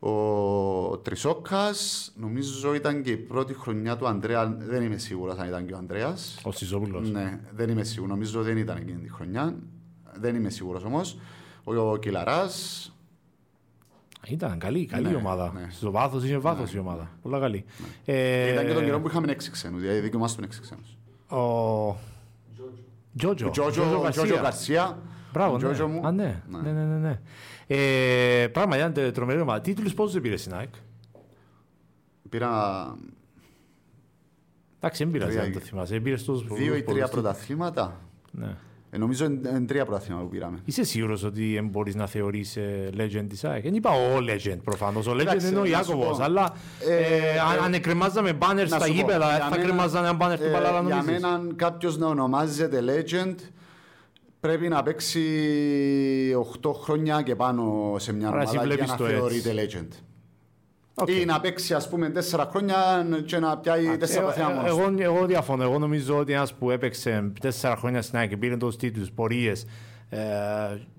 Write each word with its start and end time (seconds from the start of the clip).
ο 0.00 0.98
Τρισόκας, 0.98 2.12
νομίζω 2.16 2.74
ήταν 2.74 3.02
και 3.02 3.10
η 3.10 3.16
πρώτη 3.16 3.54
χρονιά 3.54 3.96
του 3.96 4.06
Ανδρέα, 4.06 4.46
δεν 4.58 4.82
είμαι 4.82 4.96
σίγουρος 4.96 5.38
αν 5.38 5.48
ήταν 5.48 5.66
και 5.66 5.72
ο 5.74 5.76
Ανδρέας. 5.76 6.40
ο 6.44 6.52
Σιζόπουλος. 6.52 7.10
Ναι, 7.10 7.40
δεν 7.54 7.68
είμαι 7.68 7.84
σίγουρος, 7.84 8.10
νομίζω 8.10 8.42
δεν 8.42 8.56
ήταν 8.56 8.76
εκείνη 8.76 9.00
τη 9.02 9.10
χρονιά. 9.12 9.54
Δεν 10.12 10.34
είμαι 10.34 10.50
σίγουρος 10.50 10.84
όμως. 10.84 11.18
Ο, 11.64 11.74
ο 11.74 11.96
Κιλαράς, 11.96 12.84
Ήταν 14.28 14.58
καλή, 14.58 14.86
καλή 14.86 15.08
Ναι, 15.08 15.14
ομάδα. 15.14 15.52
ναι. 15.54 15.66
Στο 15.70 15.90
βάθος 15.90 16.24
είναι 16.24 16.38
βάθος 16.38 16.74
η 16.74 16.78
ομάδα. 16.78 17.10
Πολλά 17.22 17.38
καλή. 17.40 17.64
Ε, 18.04 18.52
ήταν 18.52 18.66
και 18.66 18.72
τον 18.72 18.84
καιρό 18.84 19.00
που 19.00 19.08
είχαμε 19.08 19.32
έξι 19.32 19.50
ξένους, 19.50 19.80
δηλαδή 19.80 20.00
δικαιωμάστον 20.00 20.44
έξι 20.44 20.60
ξένους. 20.60 20.96
Ο 21.28 21.96
Τζότζο. 23.16 23.50
Τζότζο 23.50 24.00
Γκαρσία. 24.02 24.40
Γκαρσία. 24.40 24.98
Μπράβο, 25.32 25.52
ναι. 25.52 25.62
Τζότζο 25.62 25.88
μου. 25.88 26.06
Α, 26.06 26.12
ναι. 26.12 26.42
Ναι, 26.48 26.58
ναι, 26.72 26.84
ναι, 26.84 26.96
ναι. 26.96 27.20
Ε, 27.72 28.46
πράγμα, 28.52 28.76
ήταν 28.76 28.92
τε- 28.92 29.14
τρομερή 29.14 29.40
ομάδα. 29.40 29.60
Τίτλους 29.60 29.94
πόσους 29.94 30.12
δεν 30.12 30.22
πήρες 30.22 30.40
στην 30.40 30.54
ΑΕΚ; 30.54 30.68
Πήρα 32.28 32.50
Εντάξει, 34.76 35.02
δεν 35.04 35.12
πειράζει 35.12 35.30
Τρία- 35.36 35.42
αν 35.44 35.52
το 35.52 35.58
θυμάσαι. 35.58 36.00
Πήρες 36.00 36.24
τόσους 36.24 36.46
δύο 36.46 36.56
ή 36.56 36.58
πολλούς 36.58 36.84
τρία 36.84 36.84
πολλούς 36.84 37.10
πρωταθλήματα. 37.10 38.00
Ναι. 38.30 38.54
Ε, 38.90 38.98
νομίζω 38.98 39.24
είναι 39.24 39.48
είναι 39.48 39.60
τρία 39.66 39.84
πρωταθλήματα 39.84 40.24
που 40.24 40.30
πήραμε. 40.30 40.58
Είσαι 40.64 40.84
σίγουρος 40.84 41.22
ότι 41.24 41.54
δεν 41.54 41.66
μπορείς 41.68 41.94
να 41.94 42.06
θεωρείς 42.06 42.56
ε, 42.56 42.90
legend 42.96 43.26
της 43.28 43.44
ΑΕΚ; 43.44 43.62
Δεν 43.62 43.74
είπα 43.74 43.90
ο 43.90 44.16
legend 44.18 44.58
προφανώς. 44.64 45.06
Ο 45.06 45.12
legend 45.12 45.18
Εντάξει, 45.20 45.46
είναι 45.48 45.56
ο 45.56 45.60
να 45.60 45.66
σου 45.66 45.70
Ιάκωβος. 45.72 46.16
πω. 46.18 46.22
Αλλά 46.24 46.54
Ε, 46.88 46.94
ε, 46.94 47.38
αν- 47.38 47.56
ε, 47.56 47.64
αν 47.64 47.74
εκρεμάζαμε 47.74 48.32
banner 48.32 48.68
Να 48.68 48.76
στα 48.76 48.84
σου 48.86 48.92
πω, 48.92 48.96
γήπεδα, 48.98 49.28
για 49.28 49.38
θα 49.38 49.50
μένα- 49.50 49.62
κρεμάζανε 49.62 50.06
ένα 50.08 50.16
banner 50.16 50.38
του 50.38 50.44
ε, 50.44 50.50
Παλάλα 50.50 50.80
Για 50.80 50.94
νομίζεις; 50.96 51.22
μένα 51.22 51.42
κάποιος 51.56 51.98
να 51.98 52.06
ονομάζεται 52.06 52.84
legend 52.86 53.34
πρέπει 54.40 54.68
να 54.68 54.82
παίξει 54.82 55.22
8 56.62 56.72
χρόνια 56.74 57.22
και 57.22 57.36
πάνω 57.36 57.94
σε 57.98 58.12
μια 58.12 58.28
Άρα 58.28 58.40
εσύ 58.42 58.56
ομάδα 58.58 58.66
για 58.66 58.76
βλέπεις 58.76 58.90
να 58.90 58.96
το 58.96 59.04
θεωρείται 59.06 59.52
legend. 59.56 59.88
OK. 60.94 61.08
Ή 61.08 61.24
να 61.24 61.40
παίξει 61.40 61.74
ας 61.74 61.88
πούμε 61.88 62.12
4 62.30 62.46
χρόνια 62.50 63.06
και 63.26 63.38
να 63.38 63.58
πιάει 63.58 63.84
4 63.86 64.16
Ε, 64.20 64.22
βαθιά 64.22 64.48
ε, 64.50 64.54
μόνος. 64.54 64.70
του. 64.70 64.78
εγώ, 65.02 65.14
εγώ 65.14 65.26
διαφωνώ. 65.26 65.62
Εγώ 65.62 65.78
νομίζω 65.78 66.16
ότι 66.18 66.32
ένας 66.32 66.54
που 66.54 66.70
έπαιξε 66.70 67.32
τέσσερα 67.40 67.76
χρόνια 67.76 68.02
στην 68.02 68.18
ΑΕΚ 68.18 68.28
και 68.28 68.36
πήρε 68.36 68.56
τόσου 68.56 68.76
τίτλους, 68.76 69.10
πορείες, 69.10 69.66
ε, 70.08 70.18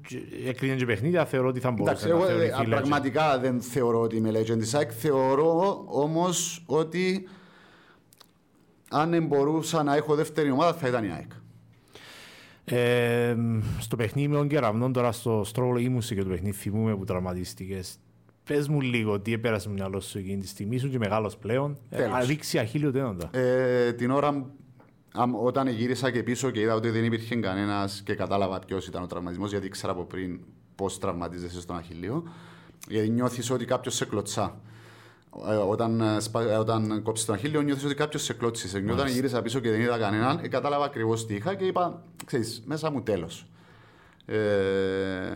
και- 0.07 0.49
έκρινε 0.49 0.75
και 0.75 0.85
παιχνίδια, 0.85 1.25
θεωρώ 1.25 1.47
ότι 1.47 1.59
θα 1.59 1.71
μπορούσε 1.71 1.89
Εντάξει, 1.91 2.07
να 2.07 2.15
εγώ 2.15 2.23
ε, 2.23 2.27
θεωρηθεί 2.27 2.61
legend. 2.65 2.69
πραγματικά 2.69 3.39
δεν 3.39 3.61
θεωρώ 3.61 4.01
ότι 4.01 4.15
είμαι 4.17 4.29
legend 4.39 4.57
της 4.59 4.73
ΑΕΚ. 4.73 4.91
Θεωρώ 4.97 5.83
όμως 5.87 6.63
ότι 6.65 7.27
αν 8.89 9.25
μπορούσα 9.27 9.83
να 9.83 9.95
έχω 9.95 10.15
δεύτερη 10.15 10.51
ομάδα 10.51 10.73
θα 10.73 10.87
ήταν 10.87 11.03
η 11.03 11.11
ΑΕΚ. 11.11 11.31
Ε, 12.65 13.35
στο 13.79 13.95
παιχνίδι 13.95 14.27
με 14.27 14.35
τον 14.35 14.47
Κεραμνόν, 14.47 14.93
τώρα 14.93 15.11
στο 15.11 15.41
Στρόλο 15.45 15.79
ήμουν 15.79 15.99
και 16.01 16.15
το 16.23 16.29
παιχνίδι, 16.29 16.55
θυμούμαι 16.57 16.95
που 16.95 17.03
τραυματίστηκες. 17.03 17.97
Πες 18.43 18.67
μου 18.67 18.81
λίγο 18.81 19.19
τι 19.19 19.33
έπερασε 19.33 19.61
στο 19.61 19.69
μυαλό 19.69 19.99
σου 19.99 20.17
εκείνη 20.17 20.37
τη 20.41 20.47
στιγμή, 20.47 20.75
ήσουν 20.75 20.89
και 20.89 20.97
μεγάλος 20.97 21.37
πλέον. 21.37 21.77
Ε, 21.89 21.95
Τέλος. 21.97 22.15
αδείξει 22.17 22.57
αχίλιο 22.59 22.91
τένοντα. 22.91 23.29
Ε, 23.37 23.93
την 23.93 24.11
ώρα 24.11 24.45
αμ- 25.13 25.35
όταν 25.43 25.67
γύρισα 25.67 26.11
και 26.11 26.23
πίσω 26.23 26.49
και 26.49 26.59
είδα 26.59 26.75
ότι 26.75 26.89
δεν 26.89 27.03
υπήρχε 27.03 27.35
κανένας 27.35 28.01
και 28.05 28.15
κατάλαβα 28.15 28.59
ποιος 28.59 28.87
ήταν 28.87 29.03
ο 29.03 29.07
τραυματισμός, 29.07 29.49
γιατί 29.51 29.65
ήξερα 29.65 29.91
από 29.91 30.03
πριν 30.03 30.39
πώς 30.75 30.99
τραυματίζεσαι 30.99 31.61
στον 31.61 31.75
Αχιλείο. 31.77 32.23
Γιατί 32.87 33.09
νιώθεις 33.09 33.49
ότι 33.51 33.65
κάποιος 33.65 33.95
σε 33.95 34.05
κλωτσά. 34.05 34.59
Ε, 35.49 35.55
όταν, 35.55 36.01
ε, 36.01 36.19
σπα- 36.19 36.51
ε, 36.51 36.55
όταν 36.57 37.01
κόψεις 37.03 37.25
τον 37.25 37.35
Αχίλιο, 37.35 37.61
νιώθεις 37.61 37.83
ότι 37.85 37.95
κάποιος 37.95 38.23
σε 38.23 38.33
κλώτσισε. 38.33 38.81
Και 38.81 38.91
όταν 38.91 39.07
γύρισα 39.07 39.41
πίσω 39.41 39.59
και 39.59 39.69
δεν 39.69 39.81
είδα 39.81 39.97
κανέναν, 39.97 40.39
ε, 40.43 40.47
κατάλαβα 40.47 40.85
ακριβώς 40.85 41.25
τι 41.25 41.33
είχα 41.35 41.55
και 41.55 41.65
είπα: 41.65 42.03
Ξέρεις, 42.25 42.61
μέσα 42.65 42.91
μου 42.91 43.01
τέλος. 43.03 43.45
Ε, 44.25 45.33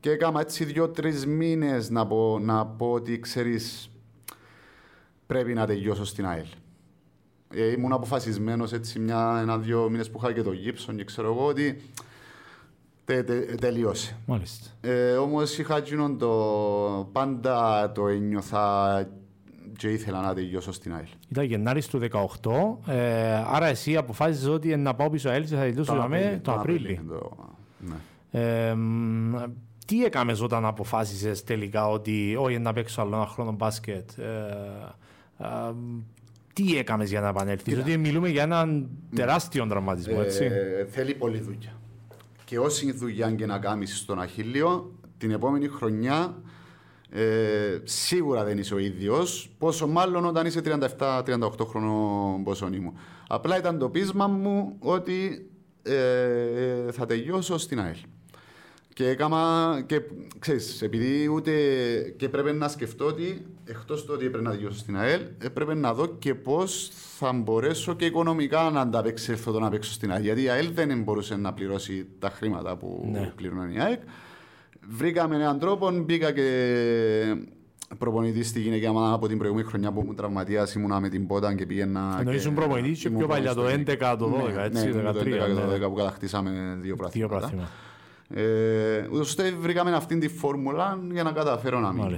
και 0.00 0.10
έκανα 0.10 0.40
έτσι 0.40 0.64
δύο-τρεις 0.64 1.26
μήνες 1.26 1.90
να 1.90 2.06
πω, 2.06 2.38
να 2.38 2.66
πω 2.66 2.92
ότι 2.92 3.20
ξέρεις, 3.20 3.90
πρέπει 5.26 5.54
να 5.54 5.66
τελειώσω 5.66 6.04
στην 6.04 6.26
ΑΕΛ. 6.26 6.46
Ε, 7.54 7.70
ήμουν 7.70 7.92
αποφασισμένος 7.92 8.72
έτσι 8.72 8.98
μια, 8.98 9.38
ένα-δύο 9.40 9.88
μήνες 9.90 10.10
που 10.10 10.18
είχα 10.22 10.32
και 10.32 10.42
το 10.42 10.52
γύψον 10.52 10.96
και 10.96 11.04
ξέρω 11.04 11.28
εγώ 11.32 11.46
ότι 11.46 11.82
τε, 13.04 13.22
τε, 13.22 13.40
τελείωσε. 13.40 14.16
Μάλιστα. 14.26 14.70
Ε, 14.80 15.12
Όμως 15.12 15.58
είχα 15.58 15.76
εκείνον 15.76 16.18
το 16.18 16.28
πάντα 17.12 17.92
το 17.92 18.08
ένιωθα 18.08 19.08
και 19.76 19.88
ήθελα 19.88 20.20
να 20.20 20.34
τελειώσω 20.34 20.72
στην 20.72 20.94
ΑΕΛ. 20.94 21.06
Ήταν 21.28 21.44
Γενάρης 21.44 21.86
του 21.88 21.98
18, 21.98 22.78
ε, 22.92 23.32
άρα 23.46 23.66
εσύ 23.66 23.96
αποφάσισες 23.96 24.48
ότι 24.48 24.76
να 24.76 24.94
πάω 24.94 25.10
πίσω 25.10 25.28
ΑΕΛ 25.28 25.42
και 25.44 25.54
θα 25.54 25.60
τελειώσω 25.60 25.94
με 26.08 26.40
τον 26.42 26.54
Απρίλη. 26.58 27.00
το- 27.08 27.36
ναι. 27.78 27.94
Ε, 28.40 28.74
μ, 28.74 29.34
τι 29.86 30.04
έκαμες 30.04 30.40
όταν 30.40 30.64
αποφάσισες 30.64 31.44
τελικά 31.44 31.88
ότι 31.88 32.36
όχι 32.38 32.58
να 32.58 32.72
παίξω 32.72 33.00
άλλο 33.00 33.16
ένα 33.16 33.26
χρόνο 33.26 33.52
μπάσκετ. 33.52 34.10
Ε, 34.18 34.24
ε, 35.38 35.46
τι 36.52 36.76
έκαμες 36.78 37.10
για 37.10 37.20
να 37.20 37.28
επανέλθεις, 37.28 37.78
ότι 37.78 37.96
μιλούμε 37.96 38.28
για 38.28 38.42
έναν 38.42 38.88
τεράστιο 39.14 39.66
τραυματισμό, 39.66 40.18
έτσι. 40.24 40.44
Ε, 40.44 40.84
θέλει 40.90 41.14
πολλή 41.14 41.38
δουλειά. 41.38 41.72
Και 42.52 42.58
όση 42.58 42.92
δουλειά 42.92 43.30
και 43.30 43.46
να 43.46 43.58
κάνεις 43.58 43.98
στον 43.98 44.20
Αχίλιο, 44.20 44.98
την 45.18 45.30
επόμενη 45.30 45.68
χρονιά 45.68 46.42
ε, 47.10 47.80
σίγουρα 47.84 48.44
δεν 48.44 48.58
είσαι 48.58 48.74
ο 48.74 48.78
ίδιος. 48.78 49.54
Πόσο 49.58 49.86
μάλλον 49.86 50.24
όταν 50.24 50.46
είσαι 50.46 50.60
37-38 50.88 51.50
χρονών 51.66 52.44
πόσο 52.44 52.68
ήμουν. 52.72 52.98
Απλά 53.28 53.58
ήταν 53.58 53.78
το 53.78 53.88
πείσμα 53.88 54.26
μου 54.26 54.76
ότι 54.78 55.50
ε, 55.82 56.92
θα 56.92 57.06
τελειώσω 57.06 57.58
στην 57.58 57.80
ΑΕΛ. 57.80 57.96
Και 58.94 59.08
έκανα, 59.08 59.82
και 59.86 60.00
ξέρεις, 60.38 60.82
επειδή 60.82 61.28
ούτε 61.28 61.52
και 62.16 62.28
πρέπει 62.28 62.52
να 62.52 62.68
σκεφτώ 62.68 63.04
ότι 63.04 63.46
εκτός 63.64 64.04
του 64.04 64.10
ότι 64.14 64.26
έπρεπε 64.26 64.44
να 64.44 64.50
τελειώσω 64.50 64.78
στην 64.78 64.96
ΑΕΛ, 64.96 65.20
έπρεπε 65.38 65.74
να 65.74 65.94
δω 65.94 66.06
και 66.06 66.34
πώς 66.34 66.90
θα 67.18 67.32
μπορέσω 67.32 67.94
και 67.94 68.04
οικονομικά 68.04 68.70
να 68.70 68.80
ανταπεξέλθω 68.80 69.52
το 69.52 69.60
να 69.60 69.68
παίξω 69.68 69.92
στην 69.92 70.12
ΑΕΛ. 70.12 70.22
Γιατί 70.22 70.42
η 70.42 70.48
ΑΕΛ 70.48 70.70
δεν 70.72 71.02
μπορούσε 71.02 71.36
να 71.36 71.52
πληρώσει 71.52 72.06
τα 72.18 72.30
χρήματα 72.30 72.76
που 72.76 73.08
ναι. 73.12 73.32
πληρώνει 73.36 73.74
η 73.74 73.78
ΑΕΛ. 73.78 73.98
Βρήκαμε 74.88 75.34
έναν 75.34 75.58
τρόπο, 75.58 75.90
μπήκα 75.90 76.32
και 76.32 77.36
προπονητής 77.98 78.48
στη 78.48 78.60
γυναικεία 78.60 78.90
ομάδα 78.90 79.12
από 79.12 79.28
την 79.28 79.38
προηγούμενη 79.38 79.68
χρονιά 79.68 79.92
που 79.92 80.00
ήμουν 80.00 80.16
τραυματίας, 80.16 80.74
ήμουνα 80.74 81.00
με 81.00 81.08
την 81.08 81.26
Πόταν 81.26 81.56
και 81.56 81.66
πήγαινα... 81.66 82.16
Ενώ 82.20 82.32
ήσουν 82.32 82.54
προπονητής 82.54 83.00
και 83.00 83.10
πιο 83.10 83.26
παλιά 83.26 83.54
το 83.54 83.64
11, 83.64 84.16
το 84.18 84.44
12, 84.48 84.54
ναι, 84.54 84.62
έτσι, 84.62 84.86
ναι, 84.86 85.12
το 85.12 85.20
13. 85.20 85.24
Ναι, 85.24 85.36
το 85.36 85.86
11 85.86 85.88
που 85.88 85.94
κατακτήσαμε 85.94 86.78
δύο 86.80 86.96
πράγματα. 86.96 87.68
Ε, 88.34 89.06
ώστε 89.10 89.50
βρήκαμε 89.60 89.94
αυτήν 89.94 90.20
τη 90.20 90.28
φόρμουλα 90.28 90.98
για 91.10 91.22
να 91.22 91.32
καταφέρω 91.32 91.80
να 91.80 91.92
μείνω. 91.92 92.14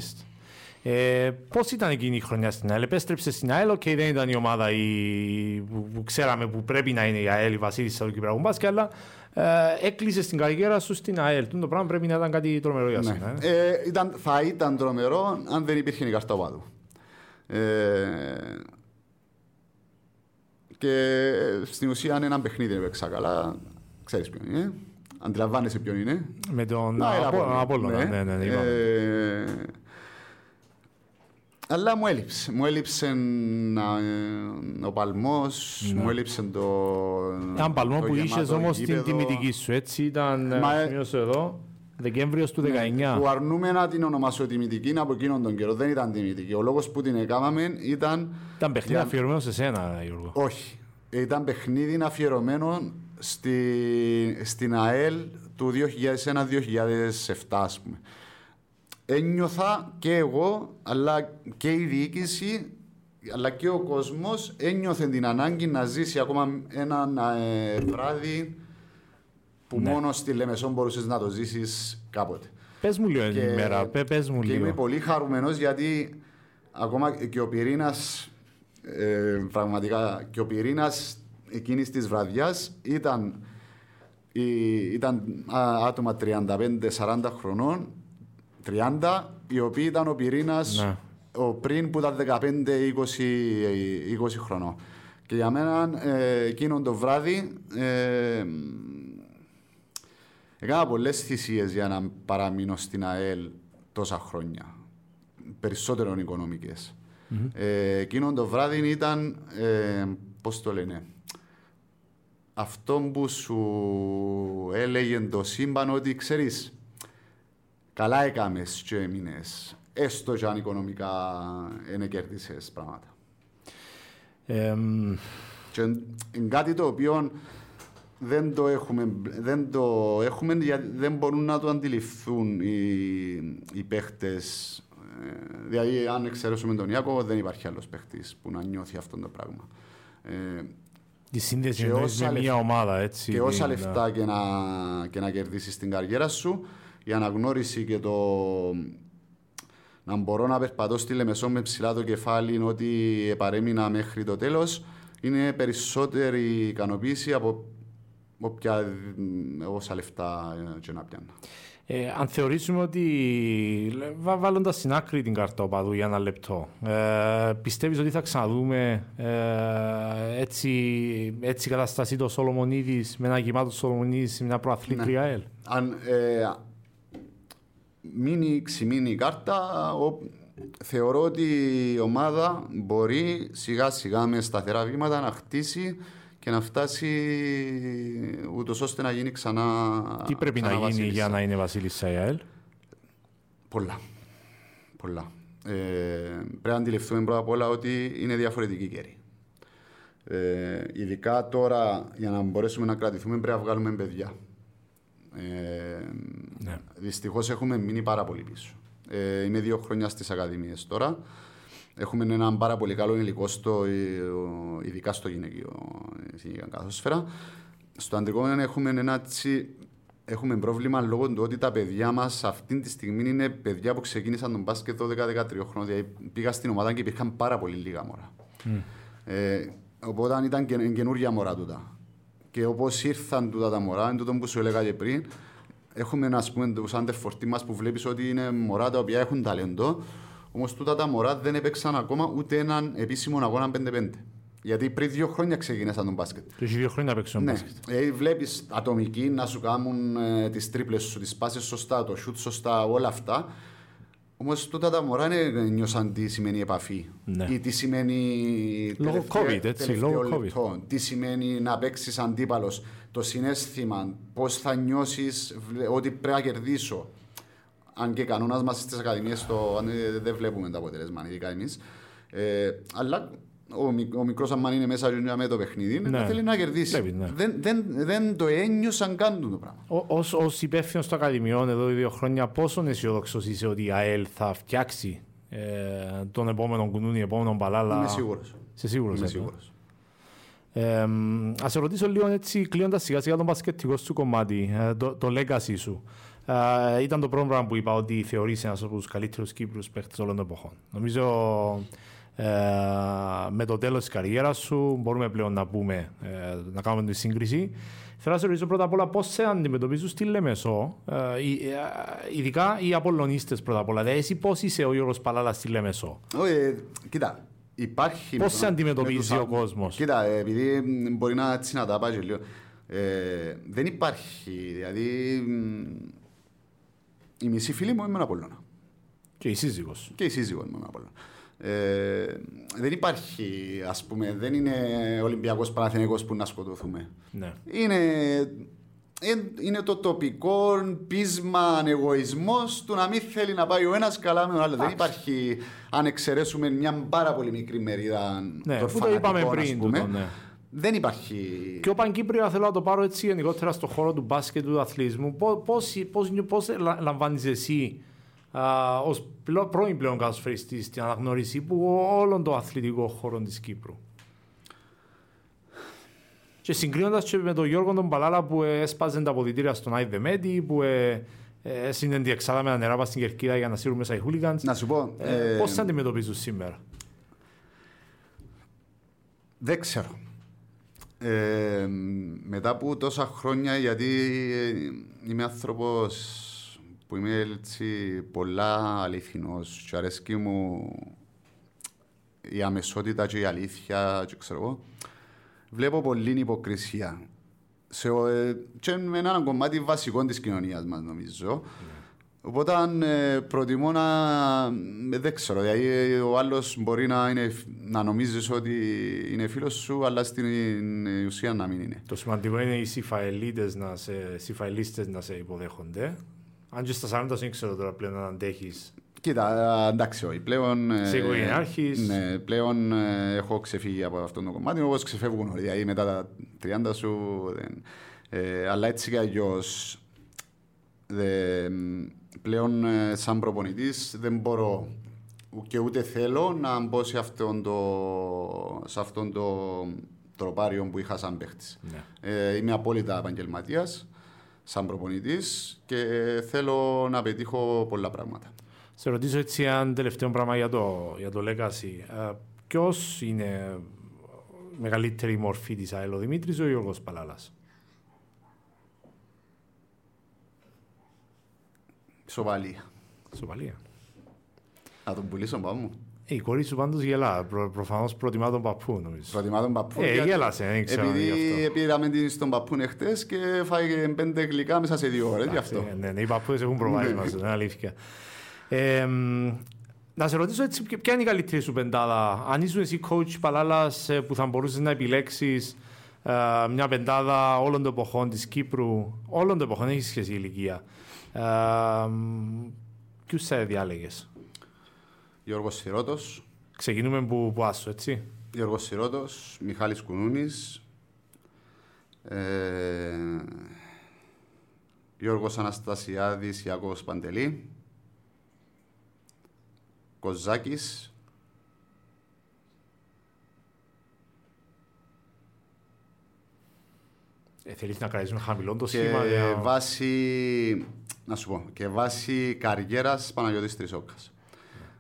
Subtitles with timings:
[0.87, 4.35] Ε, Πώς ήταν εκείνη η χρονιά στην ΑΕΛ, επέστρεψε στην ΑΕΛ, okay, δεν ήταν η
[4.35, 8.41] ομάδα η, που, που, ξέραμε που πρέπει να είναι η ΑΕΛ, η Βασίλισσα του Κυπριακού
[8.41, 8.91] Μπάσκετ, αλλά
[9.35, 11.47] ε, έκλεισε την καριέρα σου στην ΑΕΛ.
[11.61, 13.05] Το πράγμα πρέπει να ήταν κάτι τρομερό για ναι.
[13.05, 13.35] σένα.
[13.41, 13.69] Ε.
[13.69, 16.65] Ε, ήταν, θα ήταν τρομερό αν δεν υπήρχε η καρτά οπαδού.
[17.47, 17.59] Ε,
[20.79, 21.33] και
[21.65, 23.57] στην ουσία αν ένα παιχνίδι έπαιξα καλά,
[24.05, 24.73] ξέρεις ποιον είναι.
[25.27, 26.25] Αντιλαμβάνεσαι ποιον είναι.
[26.51, 27.03] Με τον
[27.61, 27.97] Απόλλωνα.
[27.97, 29.45] Ναι, ναι, ναι, ναι, ε,
[31.69, 32.53] αλλά μου έλειψε.
[32.53, 33.17] Μου έλειψε
[34.81, 36.03] ο παλμός, ναι.
[36.03, 36.63] μου έλειψε το.
[37.57, 40.59] Ένα παλμό που είχες όμως την τιμητική σου, έτσι ήταν.
[40.61, 40.75] Μα...
[40.75, 41.61] Ε, εδώ.
[41.97, 42.67] Δεκέμβριος του 19.
[42.95, 45.75] Ναι, που αρνούμε να την ονομάσω τιμητική από εκείνον τον καιρό.
[45.75, 46.55] Δεν ήταν τιμητική.
[46.55, 48.35] Ο λόγος που την έκαναμε ήταν.
[48.57, 49.03] Ήταν παιχνίδι για...
[49.03, 50.31] αφιερωμένο σε σένα, Γιώργο.
[50.35, 50.79] Όχι.
[51.11, 52.93] Ήταν παιχνίδι αφιερωμένο
[53.25, 54.41] στη...
[54.45, 55.15] στην ΑΕΛ
[55.57, 55.73] του
[56.25, 58.01] 2001-2007, ας πούμε
[59.07, 62.67] ένιωθα και εγώ, αλλά και η διοίκηση,
[63.35, 68.59] αλλά και ο κόσμος ένιωθε την ανάγκη να ζήσει ακόμα ένα ε, βράδυ
[69.67, 69.91] που ναι.
[69.91, 72.47] μόνο στη Λεμεσόν μπορούσες να το ζήσεις κάποτε.
[72.81, 74.65] Πες μου λίγο και, ημέρα, πες μου και λίγο.
[74.65, 76.21] είμαι πολύ χαρούμενος γιατί
[76.71, 78.31] ακόμα και ο πυρήνας,
[78.83, 81.19] ε, πραγματικά, και ο πυρήνας
[81.55, 83.35] εκείνης της βραδιάς ήταν,
[84.93, 85.45] ήταν
[85.87, 87.89] άτομα 35-40 χρονών
[89.01, 90.97] 30, οι οποίοι ήταν ο πυρήνας ναι.
[91.33, 92.25] ο πριν που ήταν 15-20
[94.39, 94.77] χρονών.
[95.27, 98.45] Και για μένα ε, εκείνον το βράδυ ε,
[100.59, 103.51] έκανα πολλές θυσίες για να παραμείνω στην ΑΕΛ
[103.93, 104.75] τόσα χρόνια.
[105.61, 106.95] Περισσότερο οικονομικές.
[107.31, 107.51] Mm-hmm.
[107.55, 110.05] Ε, εκείνον το βράδυ ήταν, ε,
[110.41, 111.03] πώς το λένε,
[112.55, 116.73] αυτό που σου έλεγε το σύμπαν ότι ξέρεις
[117.93, 121.11] καλά έκαμες και έμεινες, έστω και αν οικονομικά
[121.95, 123.07] είναι κέρδισες πράγματα.
[124.47, 124.77] Ε,
[125.73, 125.83] και
[126.37, 127.31] είναι κάτι το οποίο
[128.19, 132.77] δεν το έχουμε, δεν το έχουμε γιατί δεν μπορούν να το αντιληφθούν οι,
[133.73, 134.79] οι παίχτες.
[135.25, 139.29] Ε, δηλαδή, αν εξαιρέσουμε τον Ιάκο, δεν υπάρχει άλλος παίχτης που να νιώθει αυτό το
[139.29, 139.69] πράγμα.
[140.23, 140.65] Ε,
[141.35, 141.87] η σύνδεση
[142.21, 143.33] με μια ομάδα, έτσι.
[143.33, 144.35] Και όσα λεφτά και να,
[145.11, 146.67] και να κερδίσεις την καριέρα σου,
[147.05, 148.13] η αναγνώριση και το
[150.05, 152.89] να μπορώ να περπατώ στη Λεμεσό με ψηλά το κεφάλι ότι
[153.39, 154.85] παρέμεινα μέχρι το τέλος
[155.21, 157.65] είναι περισσότερη ικανοποίηση από
[158.41, 158.85] όποια
[159.67, 161.27] όσα λεφτά και να πιάνω.
[161.87, 168.11] Ε, αν θεωρήσουμε ότι βάλλοντα στην άκρη την καρτόπαδου για ένα λεπτό, ε, πιστεύεις ότι
[168.11, 170.71] θα ξαναδούμε ε, έτσι,
[171.41, 175.31] έτσι καταστασή το Σολομονίδης με ένα γεμάτο Σολομονίδης σε μια προαθλήτρια ναι.
[175.31, 175.43] ΕΛ.
[175.65, 176.51] Αν, ε,
[178.01, 179.93] μείνει ξημείνει η κάρτα.
[179.95, 180.19] Ο,
[180.85, 181.43] θεωρώ ότι
[181.95, 185.97] η ομάδα μπορεί σιγά σιγά με σταθερά βήματα να χτίσει
[186.45, 187.09] και να φτάσει
[188.57, 191.13] ούτως ώστε να γίνει ξανά Τι πρέπει ξανά να γίνει βασίλισσα.
[191.13, 192.39] για να είναι Βασίλισσα η
[193.69, 194.01] Πολλά.
[194.97, 195.33] Πολλά.
[195.67, 195.73] Ε,
[196.35, 199.19] πρέπει να αντιληφθούμε πρώτα απ' όλα ότι είναι διαφορετική καιρή.
[200.25, 204.33] Ε, ειδικά τώρα για να μπορέσουμε να κρατηθούμε πρέπει να βγάλουμε παιδιά.
[205.37, 206.03] Ε,
[206.59, 206.79] ναι.
[206.97, 208.75] Δυστυχώς έχουμε μείνει πάρα πολύ πίσω.
[209.11, 211.19] Ε, είμαι δύο χρόνια στις Ακαδημίες τώρα.
[211.97, 213.85] Έχουμε ένα πάρα πολύ καλό υλικό, στο,
[214.85, 215.73] ειδικά στο γυναικείο,
[216.39, 217.27] στην καθόσφαιρα.
[217.97, 219.75] Στο αντρικό έχουμε ένα τσι,
[220.25, 224.53] έχουμε πρόβλημα λόγω του ότι τα παιδιά μας αυτή τη στιγμή είναι παιδιά που ξεκίνησαν
[224.53, 225.07] τον μπάσκετ 12-13
[225.71, 225.95] χρόνια.
[225.95, 228.33] Δηλαδή πήγα στην ομάδα και υπήρχαν πάρα πολύ λίγα μωρά.
[228.65, 228.69] Mm.
[229.25, 229.67] Ε,
[230.05, 231.97] οπότε ήταν και, καινούργια μωρά τούτα.
[232.51, 235.25] Και όπως ήρθαν τούτα τα μωρά, είναι τούτο που σου έλεγα και πριν,
[235.95, 239.43] έχουμε ας πούμε τους under 14 μας που βλέπεις ότι είναι μωρά τα οποία έχουν
[239.43, 240.03] ταλέντο
[240.57, 244.11] όμως τούτα τα μωρά δεν έπαιξαν ακόμα ούτε έναν επίσημο αγώνα 5-5.
[244.67, 246.43] Γιατί πριν δύο χρόνια ξεκίνησαν τον μπάσκετ.
[246.57, 247.51] Και έχει δύο χρόνια παίξουν Ναι.
[247.51, 247.71] μπάσκετ.
[247.89, 252.33] Ε, Βλέπεις ατομικοί να σου κάνουν ε, τις τρίπλες σου, τις πάσει σωστά, το shoot
[252.37, 253.53] σωστά, όλα αυτά.
[254.37, 257.07] Όμως τούτα τα μωρά δεν νιώσαν τι σημαίνει επαφή.
[257.25, 257.47] Ναι.
[257.51, 258.95] Ή τι σημαίνει.
[258.99, 260.43] Λόγω τελευταίο- COVID, έτσι, τελευταίο λόγω COVID.
[260.43, 260.83] λεπτό.
[260.87, 262.85] Τι σημαίνει να παίξεις αντίπαλος.
[263.11, 265.57] Το συνέστημα, πώς θα νιώσεις
[265.91, 267.11] ότι πρέπει να κερδίσω.
[267.95, 269.47] Αν και κανόνας μας στις ακαδημίες
[270.23, 271.65] δεν βλέπουμε τα αποτελέσματα, ειδικά εμεί.
[272.31, 273.31] Ε, αλλά
[273.77, 276.25] ο, μικ- ο μικρός, αν είναι μέσα με το παιχνίδι, Ναι.
[276.27, 277.01] θέλει να κερδίσει.
[277.01, 277.31] Βλέπει, ναι.
[277.35, 279.85] δεν, δεν, δεν το ένιωσαν καν το πράγμα.
[280.47, 285.21] Ω υπεύθυνος των Ακαδημιών εδώ δύο χρόνια, πόσο αισιόδοξο είσαι ότι η ΑΕΛ θα φτιάξει
[285.49, 285.59] ε,
[286.33, 288.55] τον επόμενο κουνούνι, επόμενο μπαλάλα; Είμαι σίγουρος.
[288.77, 289.19] Είσαι σίγουρος.
[289.19, 289.73] Είμαι σίγουρος.
[290.73, 291.07] Ε,
[291.65, 295.29] Α σε ρωτήσω λίγο έτσι, κλείνοντας σιγά σιγά τον μπασκετικό σου κομμάτι, ε, το, το
[295.31, 296.03] legacy σου.
[296.97, 300.19] Ε, ήταν το πρώτο πράγμα που είπα ότι θεωρείς ένας από τους καλύτερους Κύπρους παίχτες
[300.19, 300.71] όλων των εποχών.
[300.91, 301.23] Νομίζω
[302.37, 302.45] ε,
[303.51, 307.71] με το τέλος της καριέρας σου μπορούμε πλέον να πούμε, ε, να κάνουμε τη σύγκριση.
[308.19, 312.39] Θέλω να σε ρωτήσω πρώτα απ' όλα πώς σε αντιμετωπίζουν στη Λεμεσό, ε, οι- ε,
[312.39, 314.03] ειδικά οι Απολλωνίστες πρώτα απ' όλα.
[314.03, 316.21] Δηλαδή εσύ πώς είσαι ο Γιώργος Παλάλας στη Λεμεσό.
[316.47, 316.75] Ε,
[317.09, 318.37] κοίτα, υπάρχει.
[318.37, 321.35] Πώς με σε το- αντιμετωπίζει με τους ο α- κόσμος; Κοίτα, ε, επειδή μ, μπορεί
[321.35, 322.39] να έτσι να τα πάει και λίγο.
[322.87, 324.51] Ε, δεν υπάρχει.
[324.75, 325.03] Δηλαδή.
[325.49, 325.83] μ,
[327.41, 328.63] Οι μισοί φίλοι μου ήμουν Απόλλωνα.
[329.39, 330.13] Και η σύζυγος.
[330.15, 331.11] Και η σύζυγό μου ήμουν Απόλλωνα.
[331.59, 332.25] Ε,
[332.77, 334.73] δεν υπάρχει, ας πούμε, δεν είναι
[335.23, 337.09] Ολυμπιακός Παναθηναϊκός που να σκοτωθούμε.
[337.31, 337.53] Ναι.
[337.71, 337.97] Είναι,
[339.21, 340.73] εν- είναι το τοπικό
[341.07, 344.77] πείσμα, εγωισμό του να μην θέλει να πάει ο ένας καλά με τον άλλο.
[344.77, 345.57] Δεν υπάρχει,
[345.91, 349.79] αν εξαιρέσουμε μια πάρα πολύ μικρή μερίδα Ναι, των που το είπαμε φανατικών, ας πριν
[349.79, 350.27] πούμε, τούτο, ναι.
[350.71, 351.49] δεν υπάρχει.
[351.83, 355.35] Και ο Παγκύπρια θέλω να το πάρω έτσι γενικότερα στον χώρο του μπάσκετ του αθλητισμού.
[355.37, 358.13] Πώς, πώς, πώς, πώς λα- λαμβάνεις εσύ α,
[359.05, 363.99] ως πλο- πρώην πλέον κατασφαιριστής την αναγνώριση που όλων των αθλητικών χώρων της Κύπρου.
[366.61, 370.19] Και συγκρίνοντας και με τον Γιώργο τον Παλάλα που ε, έσπαζε τα αποδητήρια στον Άιδε
[370.19, 371.11] Μέτη, που ε,
[371.63, 374.63] ε, έσυνε εξάδα με τα νερά πας στην Κερκίδα για να σύρουν μέσα οι χούλιγκαντς.
[374.63, 375.15] Να σου πω.
[375.19, 376.79] Ε, ε, πώς σε αντιμετωπίζουν σήμερα;
[379.59, 380.19] Δεν ξέρω.
[381.19, 381.87] Ε,
[382.49, 384.05] μετά από τόσα χρόνια, γιατί
[384.53, 386.49] ε, είμαι άνθρωπος
[387.09, 387.87] που είμαι έτσι
[388.33, 390.89] πολλά αληθινός και αρέσκει μου
[392.51, 394.81] η αμεσότητα και η αλήθεια και ξέρω εγώ,
[395.71, 397.21] βλέπω πολλή υποκρισία.
[397.89, 401.63] Σε, ο- ε, και με ένα κομμάτι βασικό της κοινωνίας μας νομίζω.
[402.41, 402.73] Οπότε
[403.03, 404.03] ε, προτιμώ να.
[405.13, 405.61] ε, Δεν ξέρω.
[405.61, 407.53] Δηλαδή, ε, ο άλλος μπορεί να, είναι,
[407.85, 408.73] να νομίζεις ότι
[409.33, 412.03] είναι φίλος σου, αλλά στην ε, ουσία να μην είναι.
[412.07, 416.17] Το σημαντικό είναι οι συμφαελίτες να σε, συμφαελίστες να σε υποδέχονται.
[416.75, 418.95] Αν και στα 40 δεν ξέρω τώρα πλέον αν αντέχεις.
[419.21, 420.41] Κοίτα, ε, εντάξει, όχι.
[420.41, 420.91] Πλέον.
[420.91, 422.09] ε, Είσαι οικογενειάρχης.
[422.09, 425.61] Ναι, πλέον ε, έχω ξεφύγει από αυτό το κομμάτι, όπως ξεφεύγουν όλοι.
[425.61, 426.29] Δηλαδή, μετά τα
[426.91, 427.19] 30 σου.
[427.55, 427.83] Δεν,
[428.31, 429.99] ε, αλλά έτσι κι αλλιώς.
[432.43, 434.89] Πλέον, ε, σαν προπονητής, δεν μπορώ
[435.67, 439.87] και ούτε θέλω να μπω σε αυτόν το, σε αυτόν το
[440.37, 441.79] τροπάριο που είχα σαν παίχτης.
[441.83, 442.31] Ναι.
[442.31, 444.07] Ε, είμαι απόλυτα επαγγελματίας
[444.65, 446.05] σαν προπονητής και
[446.51, 448.55] θέλω να πετύχω πολλά πράγματα.
[448.95, 451.99] Σε ρωτήσω έτσι ένα τελευταίο πράγμα για το, για το Legacy.
[452.09, 452.33] Ε,
[452.67, 453.79] ποιος είναι
[454.73, 457.53] η μεγαλύτερη μορφή της ΑΕΛ, ο Δημήτρης ή ο Γιώργος Παλάλας;
[462.27, 462.85] Σοβαλία.
[463.37, 463.75] Σοβαλία.
[465.05, 465.93] Να τον πουλήσω πάνω μου.
[466.27, 467.45] Ε, η κόρη σου πάντως γελά.
[467.45, 469.29] Προ, προφανώς προτιμά τον παππού νομίζω.
[469.33, 470.03] Προτιμά τον παππού.
[470.03, 471.73] Ε, γιατί- γέλασε, δεν ξέρω Επειδή γι' αυτό.
[471.73, 475.77] πήραμε την στον παππούν εχθές και φάγε πέντε γλυκά μέσα σε δύο ώρες, γι' αυτό.
[475.91, 477.27] Ε, Ναι, ναι, οι παππούδες έχουν προβάδισμα, Ναι.
[477.27, 477.93] αυτό είναι αλήθεια.
[478.69, 479.53] Ε, μ,
[480.15, 484.09] να σε ρωτήσω έτσι, ποια είναι η καλύτερη σου πεντάδα; Αν ήσουν εσύ coach Παλάλας
[484.09, 485.77] ε, που θα μπορούσες να επιλέξεις
[486.23, 486.33] ε,
[486.71, 490.83] μια πεντάδα όλων των εποχών της Κύπρου, όλων των εποχών, δεν έχεις σχέση η ηλικία.
[491.33, 491.41] Ε,
[492.09, 492.73] μ,
[493.27, 494.29] ποιους θα διάλεγες;
[495.45, 496.47] Γιώργος Σιρώτος,
[496.77, 498.23] Ξεκινούμε που, που άσου, έτσι.
[498.55, 500.83] Γιώργος Σιρώτος, Μιχάλης Κουνούνης,
[502.25, 503.17] ε,
[505.19, 507.69] Γιώργος Αναστασιάδης, Ιάκωβος Παντελή,
[510.21, 511.09] Κοζάκης,
[517.67, 519.27] Ε, θέλεις να κρατήσουμε χαμηλό το και σχήμα.
[519.27, 520.87] για- βάση,
[521.25, 524.33] να σου πω, και βάση καριέρας Παναγιώτης Τρισόκας.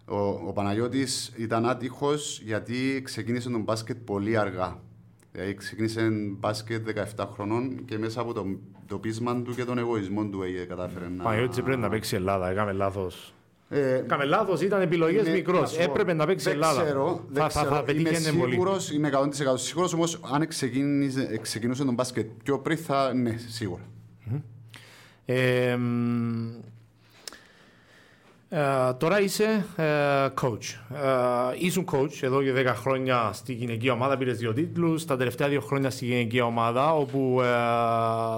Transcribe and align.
Ο, 0.07 0.17
ο 0.29 0.53
Παναγιώτης 0.55 1.33
ήταν 1.37 1.67
άτυχος 1.69 2.41
γιατί 2.45 3.01
ξεκίνησε 3.05 3.51
τον 3.51 3.61
μπάσκετ 3.61 3.97
πολύ 4.05 4.37
αργά. 4.37 4.81
Δηλαδή 5.33 5.55
ξεκίνησε 5.55 6.09
μπάσκετ 6.39 6.89
17 7.17 7.27
χρονών 7.33 7.85
και 7.85 7.99
μέσα 7.99 8.21
από 8.21 8.33
το, 8.33 8.47
το 8.87 8.99
πείσμα 8.99 9.43
του 9.43 9.55
και 9.55 9.65
τον 9.65 9.79
εγωισμό 9.79 10.25
του 10.25 10.43
ε, 10.43 10.65
κατάφερε 10.65 11.09
να... 11.09 11.23
Παναγιώτης 11.23 11.63
πρέπει 11.63 11.81
να 11.81 11.89
παίξει 11.89 12.15
Ελλάδα, 12.17 12.49
έκαμε 12.51 12.73
λάθος. 12.73 13.35
Ε, 13.69 13.95
Έκαμε 13.95 14.25
λάθος, 14.25 14.61
ήταν 14.61 14.81
επιλογές 14.81 15.23
είναι- 15.27 15.35
μικρός. 15.37 15.61
να 15.61 15.67
σου 15.67 15.77
πω, 15.77 15.83
Έπρεπε 15.83 16.13
να 16.13 16.27
παίξει 16.27 16.45
δεν 16.45 16.55
Ελλάδα. 16.55 16.83
Ξέρω, 16.83 17.25
δεν 17.29 17.43
θα, 17.43 17.49
θα, 17.51 17.61
ξέρω. 17.61 17.75
θα 17.75 17.83
πετύχαινε 17.83 18.29
είμαι 18.29 18.39
πολύ. 18.41 18.51
σίγουρος, 18.53 18.91
είμαι 18.93 19.11
100% 19.13 19.29
σίγουρος, 19.55 19.93
όμως 19.95 20.21
αν 20.33 20.47
ξεκίνησε, 20.49 21.39
ξεκινούσε 21.43 21.85
τον 21.85 21.95
μπάσκετ 21.95 22.27
πιο 22.45 22.59
πριν 22.59 22.77
θα, 22.77 23.15
ναι, 23.15 23.37
σίγουρα. 23.49 23.83
Ε, 25.25 25.77
μ, 25.77 26.51
ε, 28.55 28.93
τώρα 28.99 29.21
είσαι 29.21 29.65
ε, 29.77 29.85
coach. 30.41 30.95
Ε, 30.95 31.57
ήσουν 31.59 31.85
coach 31.93 32.19
εδώ 32.23 32.43
και 32.43 32.53
10 32.57 32.67
χρόνια 32.75 33.31
στη 33.33 33.53
γυναική 33.53 33.91
ομάδα, 33.91 34.17
πήρες 34.17 34.39
δύο 34.39 34.53
τίτλους. 34.53 35.05
Τα 35.05 35.17
τελευταία 35.17 35.49
δύο 35.49 35.61
χρόνια 35.61 35.91
στη 35.91 36.05
γυναική 36.05 36.41
ομάδα, 36.41 36.95
όπου 36.95 37.41
ε, 37.43 37.47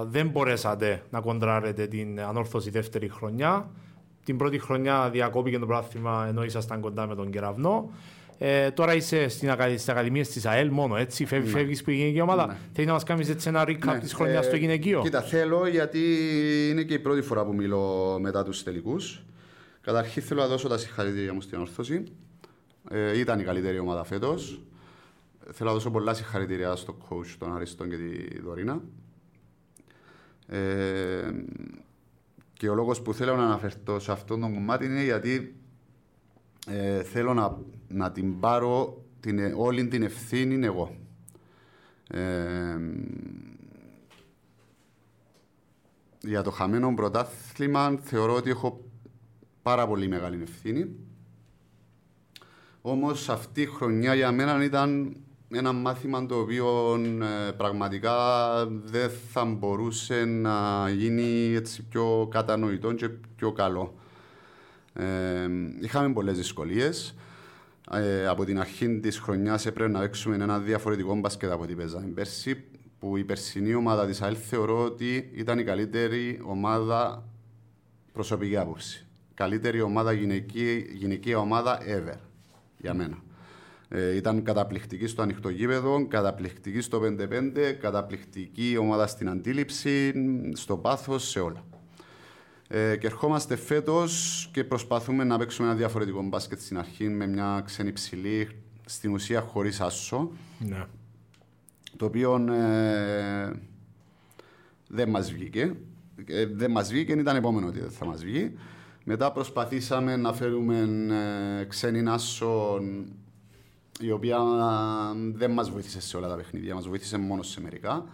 δεν 0.09 0.29
μπορέσατε 0.29 1.03
να 1.11 1.21
κοντράρετε 1.21 1.87
την 1.87 2.21
ανόρθωση 2.21 2.71
δεύτερη 2.71 3.09
χρονιά. 3.09 3.69
Την 4.25 4.37
πρώτη 4.37 4.59
χρονιά 4.59 5.09
διακόπηκε 5.13 5.59
το 5.59 5.67
πράθυμα 5.67 6.27
ενώ 6.29 6.45
ήσασταν 6.45 6.81
κοντά 6.81 7.07
με 7.07 7.15
τον 7.15 7.31
κεραυνό. 7.31 7.91
Ε, 8.39 8.71
τώρα 8.71 8.95
είσαι 8.95 9.29
στην 9.29 9.51
ακαδη- 9.51 9.75
στις 9.79 9.89
ακαδημίες 9.89 10.29
της 10.29 10.47
ΑΕΛ 10.47 10.69
μόνο, 10.71 10.97
έτσι. 10.97 11.25
Φεύγεις, 11.25 11.53
φεύγεις 11.53 11.83
που 11.83 11.91
η 11.91 11.95
γυναική 11.95 12.21
ομάδα. 12.21 12.47
Ναι. 12.47 12.57
Θέλεις 12.73 12.87
να 12.87 12.93
μας 12.93 13.03
κάνεις 13.05 13.29
έτσι 13.29 13.49
ένα 13.49 13.65
recap 13.69 13.85
Ναι, 13.93 13.99
της 13.99 14.13
χρονιάς 14.15 14.45
ε, 14.45 14.49
στο 14.49 14.57
γυναικείο; 14.57 15.01
Κοίτα, 15.03 15.21
θέλω 15.21 15.67
γιατί 15.67 15.99
είναι 16.71 16.83
και 16.83 16.95
η 16.95 16.99
πρώτη 16.99 17.23
φορά 17.23 17.45
που 17.45 17.55
μιλώ 17.55 18.17
μετά 18.21 18.43
τους 18.43 18.63
τελικούς. 18.63 19.21
Καταρχήν 19.87 20.23
θέλω 20.23 20.41
να 20.41 20.47
δώσω 20.47 20.69
τα 20.69 20.79
συγχαρητήρια 20.79 21.33
μου 21.35 21.41
στην 21.41 21.59
όρθωση. 21.59 22.05
Ε, 22.91 23.19
ήταν 23.19 23.41
η 23.41 23.45
καλύτερη 23.45 23.79
ομάδα 23.79 24.05
φέτος. 24.05 24.61
Θέλω 25.53 25.69
να 25.69 25.75
δώσω 25.75 25.91
πολλά 25.91 26.15
συγχαρητήρια 26.15 26.77
στο 26.77 26.97
coach, 27.09 27.35
τον 27.39 27.55
Αριστόν 27.55 27.91
και 27.91 27.97
τη 27.97 28.41
Δωρίνα. 28.41 28.81
Ε, 30.47 31.31
και 32.53 32.69
ο 32.69 32.75
λόγος 32.75 33.03
που 33.03 33.15
θέλω 33.15 33.37
να 33.37 33.45
αναφερθώ 33.45 33.99
σε 33.99 34.13
αυτό 34.13 34.39
το 34.39 34.41
κομμάτι 34.41 34.85
είναι 34.85 35.03
γιατί 35.03 35.57
ε, 36.67 37.03
θέλω 37.03 37.35
να, 37.35 37.59
να 37.89 38.13
την 38.13 38.41
πάρω 38.41 39.05
την, 39.21 39.55
όλη 39.57 39.89
την 39.89 40.03
ευθύνη 40.03 40.67
εγώ. 40.67 40.97
Ε, 42.09 42.77
για 46.21 46.43
το 46.43 46.51
χαμένο 46.51 46.95
πρωτάθλημα 46.95 47.99
θεωρώ 48.03 48.35
ότι 48.35 48.51
έχω 48.51 48.86
πάρα 49.67 49.87
πολύ 49.87 50.09
μεγάλη 50.09 50.43
ευθύνη. 50.43 50.97
Όμως 52.81 53.29
αυτή 53.29 53.61
η 53.61 53.67
χρονιά 53.67 54.15
για 54.15 54.33
μένα 54.33 54.65
ήταν 54.65 55.17
ένα 55.51 55.73
μάθημα 55.73 56.27
το 56.27 56.39
οποίο 56.39 56.95
ε, 57.49 57.51
πραγματικά 57.53 58.15
δεν 58.67 59.11
θα 59.33 59.45
μπορούσε 59.45 60.25
να 60.25 60.89
γίνει 60.91 61.55
έτσι 61.55 61.83
πιο 61.83 62.29
κατανοητό 62.31 62.93
και 62.93 63.09
πιο 63.09 63.53
καλό. 63.53 63.95
Ε, 64.93 65.49
είχαμε 65.81 66.13
πολλές 66.13 66.37
δυσκολίες. 66.37 67.15
Ε, 67.91 68.27
από 68.27 68.45
την 68.45 68.61
αρχή 68.61 69.01
της 69.01 69.19
χρονιάς 69.19 69.67
έπρεπε 69.67 69.91
να 69.91 70.01
παίξουμε 70.01 70.35
ένα 70.35 70.59
διαφορετικό 70.59 71.15
μπασκετ 71.15 71.51
από 71.51 71.63
ό,τι 71.63 71.75
παίζαμε 71.75 72.07
πέρσι 72.07 72.65
που 72.99 73.17
η 73.17 73.25
περσινή 73.25 73.75
ομάδα 73.75 74.07
της 74.07 74.23
ΑΕΛ 74.23 74.37
θεωρώ 74.49 74.85
ότι 74.85 75.31
ήταν 75.35 75.59
η 75.59 75.65
καλύτερη 75.65 76.41
ομάδα 76.45 77.29
προσωπική 78.13 78.57
άποψη. 78.57 79.06
Καλύτερη 79.37 79.81
ομάδα 79.81 80.13
γυναική, 80.13 80.87
γυναική 80.95 81.35
ομάδα 81.35 81.79
ever 81.81 82.19
για 82.79 82.95
μένα. 82.95 83.19
Ε, 83.89 84.17
ήταν 84.17 84.43
καταπληκτική 84.43 85.07
στο 85.07 85.23
ανοιχτό 85.23 85.49
γήπεδο, 85.49 86.07
καταπληκτική 86.07 86.81
στο 86.81 87.01
5-5, 87.03 87.73
καταπληκτική 87.81 88.77
ομάδα 88.81 89.07
στην 89.07 89.29
αντίληψη, 89.29 90.13
στο 90.55 90.77
πάθος, 90.77 91.29
σε 91.29 91.41
όλα. 91.41 91.65
Ε, 92.69 92.97
και 92.97 93.07
ερχόμαστε 93.07 93.57
φέτος 93.57 94.49
και 94.53 94.65
προσπαθούμε 94.65 95.25
να 95.25 95.39
παίξουμε 95.39 95.69
ένα 95.69 95.77
διαφορετικό 95.77 96.23
μπάσκετ 96.23 96.61
στην 96.61 96.79
αρχή 96.79 97.09
με 97.09 97.27
μια 97.27 97.63
ξένη 97.65 97.93
ψηλή, 97.93 98.49
στην 98.85 99.13
ουσία 99.13 99.41
χωρίς 99.41 99.81
άσο, 99.81 100.31
Ναι. 100.59 100.85
το 101.97 102.05
οποίο 102.05 102.47
ε, 102.53 103.53
δεν 104.89 105.09
μας 105.09 105.33
βγήκε. 105.33 105.73
Ε, 106.27 106.47
δεν 106.47 106.71
μας 106.71 106.89
βγήκε, 106.91 107.13
ήταν 107.13 107.37
επόμενο 107.37 107.67
ότι 107.67 107.81
δεν 107.81 107.91
θα 107.91 108.05
μας 108.07 108.25
βγει. 108.25 108.53
Μετά 109.09 109.33
προσπαθήσαμε 109.33 110.17
να 110.17 110.33
φέρουμε 110.33 110.79
ε, 111.61 111.65
ξένη 111.65 112.09
άσο, 112.11 112.81
η 114.01 114.11
οποία 114.11 114.37
ε, 114.37 115.33
δεν 115.35 115.51
μας 115.51 115.71
βοήθησε 115.71 116.01
σε 116.01 116.17
όλα 116.17 116.29
τα 116.29 116.37
παιχνίδια, 116.37 116.75
μας 116.75 116.89
βοήθησε 116.89 117.19
μόνος 117.19 117.49
σε 117.49 117.61
μερικά. 117.61 118.07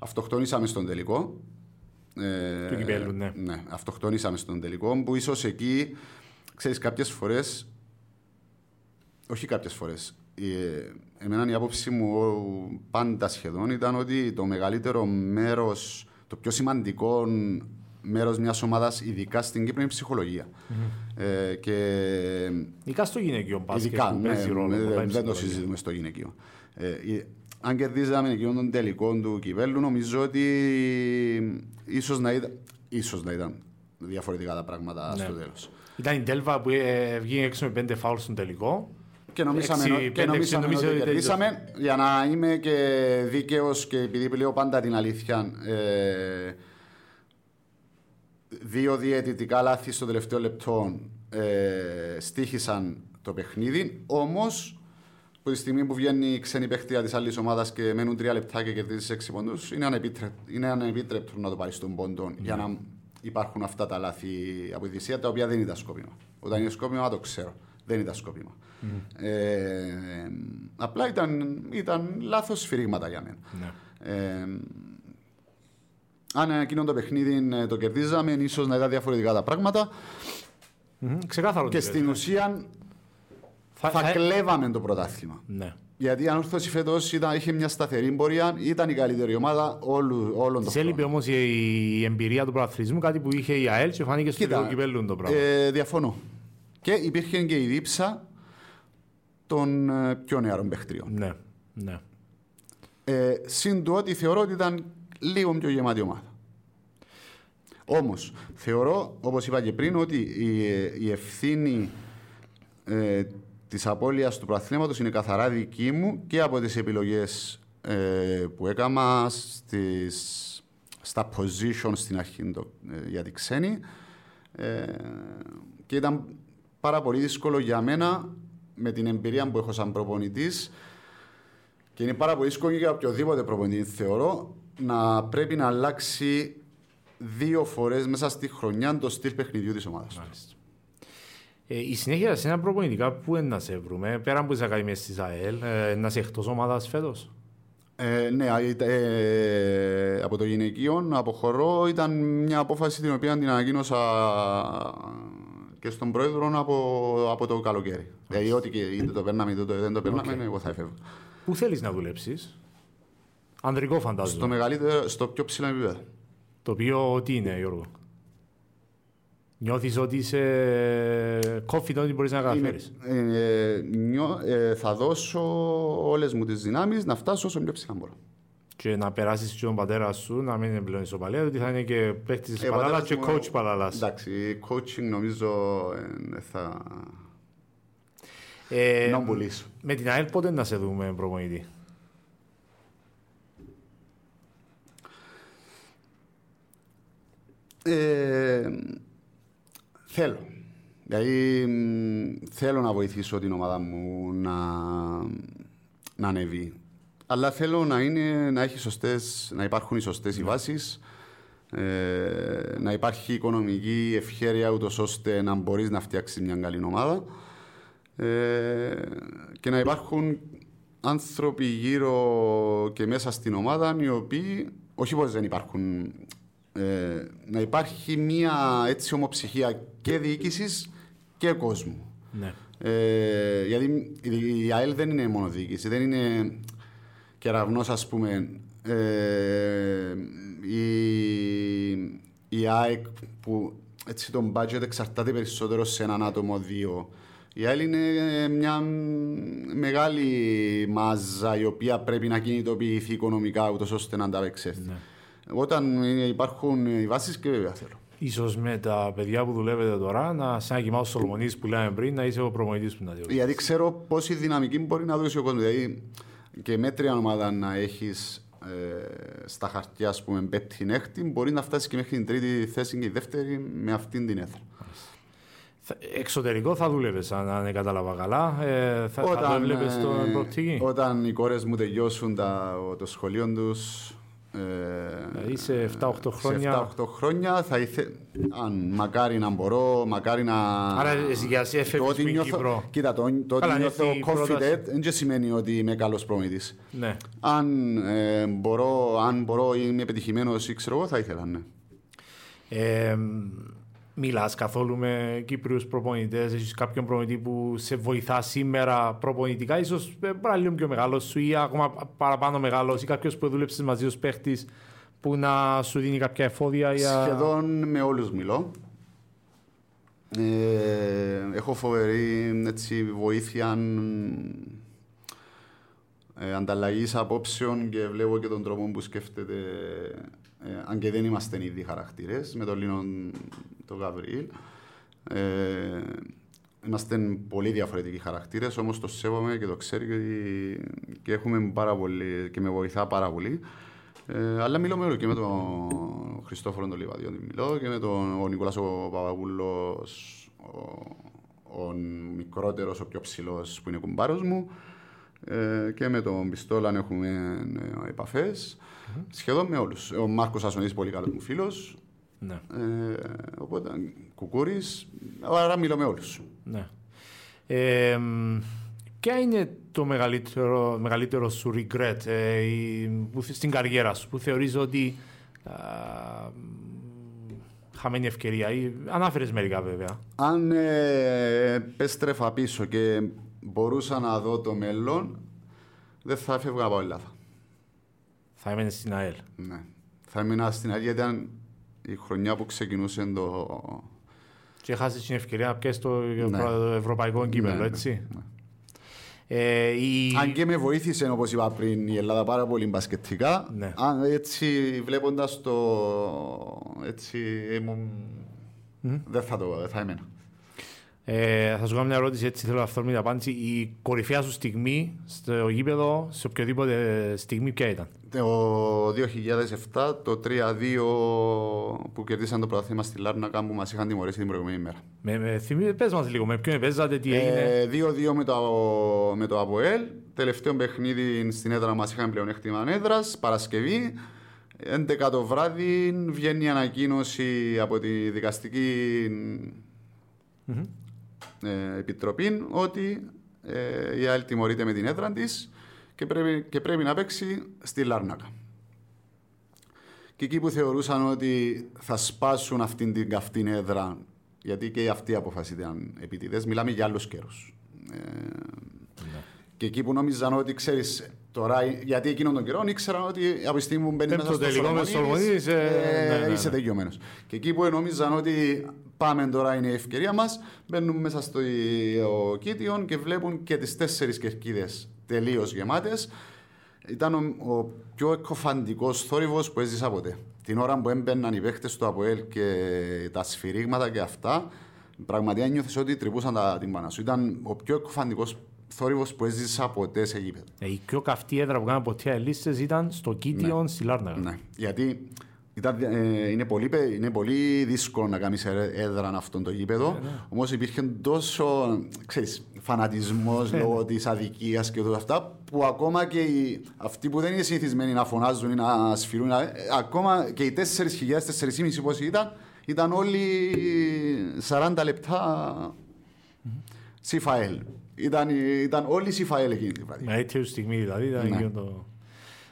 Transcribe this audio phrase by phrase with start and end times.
[0.00, 1.40] Αυτοκτονήσαμε στον τελικό.
[2.14, 3.32] Ε, Του κυπέλλου, ναι.
[3.36, 5.96] ναι, αυτοκτονήσαμε στον τελικό που ίσως εκεί,
[6.54, 7.66] ξέρεις, κάποιες φορές.
[9.30, 10.14] Όχι κάποιες φορές.
[11.18, 17.26] Εμένα η άποψή μου ο- πάντα σχεδόν ήταν ότι το μεγαλύτερο μέρος, το πιο σημαντικό
[18.02, 20.48] μέρος μιας ομάδας, ειδικά στην Κύπρο, είναι η ψυχολογία.
[21.16, 21.74] Ε, και
[22.84, 24.66] Ειδικά στο γυναικείο μπάσκετ Ειδικά, που ναι, παίζει ρόλο.
[24.68, 25.48] ναι, πολλά δεν, δεν το ψυχολογία.
[25.48, 26.34] συζητούμε στο γυναικείο.
[26.74, 27.26] Ε, η-
[27.60, 30.42] αν κερδίζαμε εκείνον τον τελικό του κυπέλου, νομίζω ότι
[31.84, 32.50] ίσως να ήταν,
[32.88, 33.54] ίσως να ήταν
[33.98, 35.22] διαφορετικά τα πράγματα Ναι.
[35.24, 35.70] στο τέλος.
[35.96, 38.90] Ήταν η Ντέλβα που ε, βγήκε έξω με πέντε φάουλ στον τελικό.
[39.32, 41.64] Και νομίσαμε, Έξι, και πέντε, νομίσαμε έξι, ότι νομίζω ότι κερδίσαμε.
[41.78, 42.76] Για να είμαι και
[43.30, 46.54] δίκαιος και επειδή λέω πάντα την αλήθεια, ε,
[48.62, 54.02] δύο διαιτητικά λάθη στο τελευταίο λεπτό ε, στήχησαν το παιχνίδι.
[54.06, 54.80] Όμως,
[55.38, 58.62] από τη στιγμή που βγαίνει η ξένη παίχτια της άλλης ομάδας και μένουν τρία λεπτά
[58.62, 62.78] και κερδίζεις έξι πόντους, είναι, ανεπίτρεπτο, είναι ανεπίτρεπτο να το πάρεις στον πόντο για να
[63.20, 64.28] υπάρχουν αυτά τα λάθη
[64.74, 66.16] από τη Δύσια τα οποία δεν ήταν σκόπιμα.
[66.40, 67.54] Όταν είναι σκόπιμα, το ξέρω.
[67.84, 68.56] Δεν ήταν σκόπιμα.
[69.16, 70.30] Ε,
[70.76, 73.36] απλά ήταν, ήταν λάθος σφυρίγματα για μένα.
[73.60, 73.72] Ναι.
[74.12, 74.46] Ε,
[76.34, 79.88] αν εκείνο το παιχνίδι ε, το κερδίζαμε, ίσως να ήταν διαφορετικά τα πράγματα.
[80.98, 81.68] Μμμ, Ξεκάθαρο.
[81.68, 82.18] Και τι στην πες.
[82.18, 82.64] ουσία
[83.72, 85.42] Θα- θα θα- κλέβαμε το πρωτάθλημα.
[85.46, 85.74] Ναι.
[86.00, 86.96] Γιατί η Ανόρθωση φέτο
[87.36, 91.10] είχε μια σταθερή πορεία, ήταν η καλύτερη ομάδα όλου, όλων των Της έλειπε χρόνων.
[91.10, 91.32] όμως η,
[91.98, 95.04] η εμπειρία του πρωταθλητισμού, κάτι που είχε η ΑΕΛ και φάνηκε στο Κοίτα, τελικό κυπέλλου
[95.04, 95.36] το πράγμα.
[95.38, 96.16] ε, διαφωνώ.
[96.80, 98.26] Και υπήρχε και η δίψα
[99.46, 101.08] των ε, πιο νεαρών παιχτριών.
[101.12, 101.32] Ναι.
[101.74, 102.00] ναι.
[103.04, 104.84] Ε, συν του ότι θεωρώ ότι ήταν
[105.18, 106.32] λίγο πιο γεμάτη ομάδα.
[107.84, 110.66] Όμως, θεωρώ, όπως είπα και πριν, ότι η,
[111.04, 111.90] η ευθύνη
[112.84, 113.24] ε,
[113.68, 119.26] της απώλειας του προαθλήματος είναι καθαρά δική μου και από τις επιλογές ε, που έκανα
[119.28, 120.62] στις,
[121.00, 123.78] στα position στην αρχή το, ε, για τη ξένη.
[124.52, 124.84] Ε,
[125.86, 126.24] και ήταν
[126.80, 128.28] πάρα πολύ δύσκολο για μένα
[128.74, 130.70] με την εμπειρία που έχω σαν προπονητής
[131.94, 136.56] και είναι πάρα πολύ δύσκολο για οποιοδήποτε προπονητή, θεωρώ, να πρέπει να αλλάξει
[137.18, 140.20] δύο φορές μέσα στη χρονιά το στυλ παιχνιδιού της ομάδας του.
[140.20, 140.52] Μάλιστα.
[141.66, 145.04] Ε, η συνέχεια σε ένα προπονητικά που είναι να σε βρούμε, πέρα από τις ακαδημίες
[145.04, 147.30] της ΑΕΛ, ε, να σε εκτός ομάδας φέτος;
[147.96, 148.46] Ε, ναι,
[148.78, 153.96] ε, από το γυναικείο αποχωρώ ήταν μια απόφαση την οποία την ανακοίνωσα
[155.80, 158.10] και στον πρόεδρο από, από το καλοκαίρι.
[158.28, 160.40] Δηλαδή, ό,τι και είτε το παίρναμε είτε δεν το παίρναμε, okay.
[160.40, 160.92] εγώ θα έφευγα.
[161.44, 162.57] Πού θέλεις να δουλέψεις,
[163.62, 164.38] Ανδρικό φαντάζομαι.
[164.38, 166.00] Στο μεγαλύτερο, στο πιο ψηλό επίπεδο.
[166.62, 167.84] Το οποίο τι είναι, Γιώργο;
[169.58, 173.82] Νιώθεις ότι είσαι confident ότι μπορείς να καταφέρεις; Ε,
[174.46, 175.40] ε, θα δώσω
[176.10, 178.12] όλες μου τις δυνάμεις να φτάσω όσο πιο ψηλά μπορώ.
[178.76, 181.82] Και να περάσεις και τον πατέρα σου, να μην είναι πλέον ισοπαλία, ότι θα είναι
[181.82, 183.96] και παίχτης της ε, Παλάλας και coach Παλάλας.
[183.96, 185.48] Εντάξει, coaching νομίζω
[186.36, 186.82] ε, θα...
[188.68, 189.64] Ε, να πουλήσω.
[189.82, 191.64] Με την ΑΕΛ πότε να σε δούμε προπονητή;
[197.82, 198.70] Ε,
[200.06, 200.38] θέλω.
[201.04, 201.66] Δηλαδή
[202.50, 204.54] θέλω να βοηθήσω την ομάδα μου να,
[206.16, 206.72] να ανεβεί.
[207.26, 211.00] Αλλά θέλω να, είναι, να, έχει σωστές, να υπάρχουν οι σωστές οι βάσεις,
[211.72, 217.24] ε, να υπάρχει οικονομική ευχέρεια ούτως ώστε να μπορείς να φτιάξεις μια καλή ομάδα
[218.16, 218.94] ε,
[219.60, 220.38] και να υπάρχουν
[221.00, 226.12] άνθρωποι γύρω και μέσα στην ομάδα οι οποίοι όχι πως δεν υπάρχουν
[226.78, 230.90] ε, να υπάρχει μια έτσι ομοψυχία και διοίκησης
[231.36, 232.12] και κόσμου.
[232.32, 232.54] Ναι.
[232.78, 234.12] Ε, γιατί
[234.64, 236.52] η ΑΕΛ δεν είναι μόνο διοίκηση, δεν είναι
[237.38, 238.50] κεραυνός, ας πούμε.
[238.82, 240.14] Ε,
[240.60, 241.92] η,
[242.48, 243.06] η ΑΕΚ
[243.40, 243.72] που
[244.06, 247.08] έτσι το budget εξαρτάται περισσότερο σε έναν άτομο δύο.
[247.54, 247.98] Η ΑΕΛ είναι
[248.48, 248.80] μια
[249.74, 254.88] μεγάλη μάζα η οποία πρέπει να κινητοποιηθεί οικονομικά ούτως ώστε να ανταπεξέλθει.
[254.88, 254.96] Ναι.
[255.52, 257.98] Όταν υπάρχουν οι βάσεις και βέβαια θέλω.
[258.18, 262.24] Ίσως με τα παιδιά που δουλεύετε τώρα, να σαν κοιμάω Σολομονή που λέμε πριν, να
[262.24, 263.36] είσαι ο προμονητής που να διορθώσει.
[263.36, 265.58] Γιατί ξέρω πόση δυναμική μπορεί να δώσει ο κόσμο.
[265.60, 266.02] Δηλαδή
[266.62, 271.88] και μέτρια ομάδα να έχεις ε, στα χαρτιά, ας πούμε, πέμπτη έκτη, μπορεί να φτάσεις
[271.88, 274.60] και μέχρι την τρίτη θέση και η δεύτερη με αυτήν την έθρα.
[276.14, 278.62] Εξωτερικό θα δούλευες, αν δεν κατάλαβα καλά.
[278.62, 283.52] Ε, θα, όταν, θα το στο ε, Όταν οι κόρες μου τελειώσουν τα, το σχολείο
[283.52, 284.12] τους,
[284.50, 286.88] Δηλαδή σε 7-8 χρόνια.
[286.96, 288.10] Σε 7-8 χρόνια θα ήθελα.
[288.64, 290.86] Αν μακάρι να μπορώ, μακάρι να.
[290.86, 291.14] Άρα
[291.48, 292.56] για εσύ έφευγες στην νιώθω...
[292.56, 292.84] Κύπρο.
[292.90, 296.78] Κοίτα, το, το ότι νιώθω confident δεν σημαίνει ότι είμαι καλός προμηθευτής.
[296.90, 297.16] Ναι.
[297.40, 301.58] Αν, ε, μπορώ, αν μπορώ ή είμαι πετυχημένο ή ξέρω εγώ, θα ήθελα, ναι.
[302.68, 303.16] Ε,
[304.20, 310.60] Μιλάς καθόλου με Κύπριους προπονητές, έχεις κάποιον προπονητή που σε βοηθά σήμερα προπονητικά, ίσως μπορεί
[310.60, 314.66] λίγο πιο μεγάλος σου ή ακόμα παραπάνω μεγάλος, ή κάποιος που δούλεψες μαζί ως παίχτης
[315.20, 316.92] που να σου δίνει κάποια εφόδια.
[316.92, 317.22] Για...
[317.22, 318.70] Σχεδόν με όλους μιλώ.
[320.38, 323.78] Ε, έχω φοβερή έτσι, βοήθεια
[326.40, 329.54] ε, ανταλλαγής απόψεων και βλέπω και τον τρόπο που σκέφτεται
[330.64, 333.04] ε, αν και δεν είμαστε ήδη χαρακτήρες, με τον Λίνο
[333.86, 334.46] τον Γαβριήλ.
[335.30, 336.00] Ε,
[336.86, 337.18] είμαστε
[337.48, 340.06] πολύ διαφορετικοί χαρακτήρες, όμως το σέβομαι και το ξέρει
[341.22, 343.60] και, έχουμε πάρα πολύ, και με βοηθά πάρα πολύ.
[344.26, 348.40] Ε, αλλά μιλώ με όλο και με τον Χριστόφορο τον Λιβαδιό, μιλώ και με τον
[348.40, 351.92] ο Νικολάς ο Παπαγούλος, ο, ο
[352.36, 354.70] μικρότερος, ο πιο ψηλός που είναι κουμπάρος μου
[355.44, 357.28] ε, και με τον Πιστόλαν έχουμε
[358.04, 358.78] ε, επαφές.
[359.08, 359.24] Mm-hmm.
[359.30, 360.10] Σχεδόν με όλους.
[360.10, 361.96] Ο Μάρκος Ασονίδη, πολύ καλός μου φίλος.
[362.38, 362.54] Ναι.
[362.54, 363.14] Ε,
[363.58, 363.90] οπότε,
[364.34, 365.08] κουκούρης.
[365.40, 366.40] Άρα μιλώ με όλους.
[366.64, 366.88] Ναι.
[367.66, 368.18] Ε,
[369.20, 372.60] ποια είναι το μεγαλύτερο, μεγαλύτερο σου regret ε,
[373.32, 375.16] που, στην καριέρα σου που θεωρείς ότι
[375.64, 375.72] α,
[377.96, 380.20] χαμένη ευκαιρία ή ανάφερες μερικά βέβαια.
[380.34, 383.22] Αν ε, πέστρεφα πίσω και
[383.60, 385.38] μπορούσα να δω το μέλλον
[386.22, 387.36] δεν θα έφευγα από Ελλάδα.
[388.60, 389.34] Θα έμενε στην ΑΕΛ.
[389.56, 389.80] Ναι.
[390.26, 391.48] Θα έμενα στην ΑΕΛ γιατί ήταν
[392.02, 394.02] η χρονιά που ξεκινούσε το.
[394.82, 396.96] Και χάσεις την ευκαιρία να πιέσεις το ναι.
[396.96, 398.22] ευρωπαϊκό κύπελο, ναι, ναι, έτσι.
[398.34, 398.40] Ναι.
[399.46, 400.36] Ε, η...
[400.40, 403.68] Αν και με βοήθησε, όπως είπα πριν, η Ελλάδα πάρα πολύ μπασκετικά.
[403.74, 403.92] Ναι.
[403.96, 405.76] Αν, έτσι, βλέποντας το.
[407.04, 407.38] Έτσι,
[407.80, 408.10] ήμουν...
[409.04, 409.20] mm.
[409.26, 410.28] δεν θα το θα έμενα.
[411.30, 413.50] Ε, θα σου κάνω μια ερώτηση, έτσι θέλω αυθόρμητη απάντηση.
[413.50, 420.50] Η κορυφαία σου στιγμή στο γήπεδο, σε οποιοδήποτε στιγμή, ποια ήταν; Το 2007, το 3-2
[422.12, 424.96] που κερδίσαν το πρωταθλήμα στη Λάρνακα που μας είχαν τιμωρήσει την προηγούμενη μέρα.
[425.22, 427.88] Με, με θυμί, πες μας λίγο, με ποιον παίζατε, τι έγινε;
[428.30, 428.54] 2-2 με το,
[429.36, 430.00] με το ΑΠΟΕΛ.
[430.34, 433.38] Τελευταίο παιχνίδι στην έδρα μας είχαν πλεονέκτημα έδρας.
[433.40, 434.14] Παρασκευή.
[435.26, 439.26] 11 το βράδυ βγαίνει η ανακοίνωση από τη δικαστική
[440.68, 440.86] mm-hmm.
[441.98, 443.30] Επιτροπή ότι
[443.62, 445.70] ε, η ΑΕΛ τιμωρείται με την έδρα της
[446.14, 448.52] και πρέπει, και πρέπει να παίξει στη Λάρνακα.
[450.36, 454.18] Και εκεί που θεωρούσαν ότι θα σπάσουν αυτήν την καυτή έδρα,
[454.62, 457.74] γιατί και αυτή η απόφαση ήταν επιτηδές, μιλάμε για άλλους καιρούς.
[458.12, 458.16] Ε,
[459.22, 459.42] ναι.
[459.76, 463.82] Και εκεί που νόμιζαν ότι ξέρεις τώρα, γιατί εκείνον τον καιρό ήξεραν ότι από τη
[463.82, 466.74] στιγμή που μπαίνει μέσα στο Σολομονίδης είσαι, ε, ναι, ναι, είσαι ναι.
[466.74, 467.10] τελειωμένο.
[467.46, 468.86] Και εκεί που νόμιζαν ότι
[469.18, 471.60] πάμε τώρα είναι η ευκαιρία μας, μπαίνουν μέσα στο
[472.58, 476.28] Κίτιον και βλέπουν και τις τέσσερις κερκίδες τελείως γεμάτες.
[477.08, 480.38] Ήταν ο, ο πιο εκκοφαντικό θόρυβος που έζησα ποτέ.
[480.64, 482.74] Την ώρα που έμπαιναν οι παίχτες του ΑΠΟΕΛ και
[483.32, 484.68] τα σφυρίγματα και αυτά,
[485.26, 487.20] πραγματικά νιώθει ότι τρυπούσαν τα, την πάνω σου.
[487.20, 488.46] Ήταν ο πιο εκκοφαντικό
[488.88, 490.64] θόρυβος που έζησα ποτέ σε γήπεδο.
[490.78, 493.88] Ε, η πιο καυτή έδρα που κάναμε ποτέ οι λίστες ήταν στο Κίτιον ναι.
[493.88, 494.40] στη Λάρναγα.
[494.40, 495.28] Ναι, γιατί
[495.78, 498.64] ήταν, ε, είναι, πολύ, είναι πολύ δύσκολο να κάνεις
[498.94, 500.12] έδρα αυτόν το γήπεδο.
[500.12, 500.34] Ναι, ναι.
[500.48, 504.04] Όμως υπήρχε τόσο ξέρεις, φανατισμός ναι, λόγω ναι.
[504.04, 508.24] της αδικίας και όλα αυτά που ακόμα και οι, αυτοί που δεν είναι συνηθισμένοι να
[508.24, 512.52] φωνάζουν ή να σφυρούν, ε, ακόμα και οι 4.000, 4.500 πόσοι ήταν,
[512.86, 513.38] ήταν όλοι
[514.68, 515.94] 40 λεπτά
[517.20, 517.80] Σιφαέλ.
[518.14, 518.48] Ήταν,
[518.82, 520.24] ήταν όλοι Σιφαέλ εκείνη τη βράδυ.
[520.24, 521.26] Με αίτιο στιγμή δηλαδή.
[521.26, 521.70] Ήταν ναι.
[521.70, 522.06] το...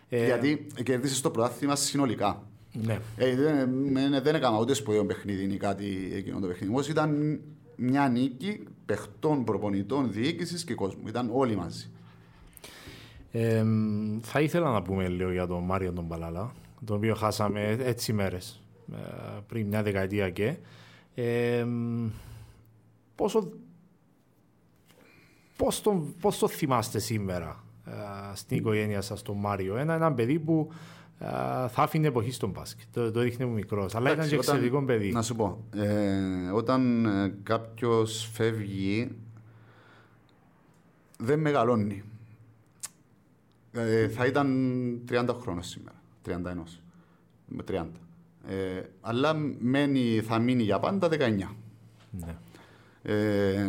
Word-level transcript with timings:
ε... 0.08 0.24
Γιατί 0.24 0.66
κερδίσες 0.82 1.20
το 1.20 1.30
πρωτάθλημα 1.30 1.76
συνολικά. 1.76 2.42
Ναι. 2.82 2.98
Ε, 3.16 3.34
δεν, 3.34 4.22
δεν 4.22 4.34
έκανα 4.34 4.58
ούτε 4.58 4.74
σπουδαίο 4.74 5.06
παιχνίδι 5.06 5.54
ή 5.54 5.56
κάτι 5.56 6.10
εκείνο 6.14 6.40
το 6.40 6.46
παιχνίδι. 6.46 6.72
Όμως 6.72 6.88
ήταν 6.88 7.40
μια 7.76 8.08
νίκη 8.08 8.62
παιχτών, 8.86 9.44
προπονητών, 9.44 10.12
διοίκησης 10.12 10.64
και 10.64 10.74
κόσμου. 10.74 11.08
Ήταν 11.08 11.30
όλοι 11.32 11.56
μαζί. 11.56 11.90
Ε, 13.32 13.64
θα 14.20 14.40
ήθελα 14.40 14.70
να 14.70 14.82
πούμε 14.82 15.08
λίγο 15.08 15.32
για 15.32 15.46
τον 15.46 15.64
Μάριο 15.64 15.92
τον 15.92 16.08
Παλάλα, 16.08 16.52
τον 16.84 16.96
οποίο 16.96 17.14
χάσαμε 17.14 17.76
έτσι 17.80 18.12
μέρες 18.12 18.62
ε, 18.92 18.96
πριν 19.46 19.66
μια 19.66 19.82
δεκαετία 19.82 20.30
και. 20.30 20.56
Ε, 21.14 21.66
πόσο 23.14 23.50
Πώς 25.56 25.80
το, 25.82 26.04
πώς 26.20 26.38
το 26.38 26.48
θυμάστε 26.48 26.98
σήμερα 26.98 27.64
uh, 27.86 27.90
στην 28.34 28.56
οικογένεια 28.56 29.00
σας 29.00 29.22
τον 29.22 29.36
Μάριο; 29.36 29.76
Ένα, 29.76 29.94
ένα 29.94 30.12
παιδί 30.12 30.38
που 30.38 30.68
uh, 30.70 30.74
θα 31.18 31.82
άφηνε 31.82 32.06
εποχή 32.06 32.30
στον 32.30 32.50
μπάσκετ. 32.50 32.86
Το, 32.92 33.10
το 33.10 33.20
δείχνει 33.20 33.44
μου 33.44 33.52
μικρός, 33.52 33.94
αλλά 33.94 34.12
ήταν 34.12 34.28
και 34.28 34.34
εξαιρετικό 34.34 34.82
παιδί. 34.82 35.12
Να 35.12 35.22
σου 35.22 35.36
πω, 35.36 35.64
ε, 35.74 36.50
όταν 36.54 37.04
ε, 37.04 37.34
κάποιος 37.42 38.30
φεύγει 38.32 39.10
δεν 41.18 41.38
μεγαλώνει. 41.38 42.02
Ε, 43.72 44.08
θα 44.08 44.26
ήταν 44.26 44.48
30 45.10 45.28
χρόνια 45.40 45.62
σήμερα, 45.62 45.96
31 46.26 46.32
με 47.46 47.64
30. 47.70 47.86
Ε, 48.48 48.82
αλλά 49.00 49.34
μένει, 49.58 50.20
θα 50.20 50.38
μείνει 50.38 50.62
για 50.62 50.78
πάντα 50.78 51.08
19. 51.08 51.14
Ναι 52.10 52.36
ε, 53.08 53.66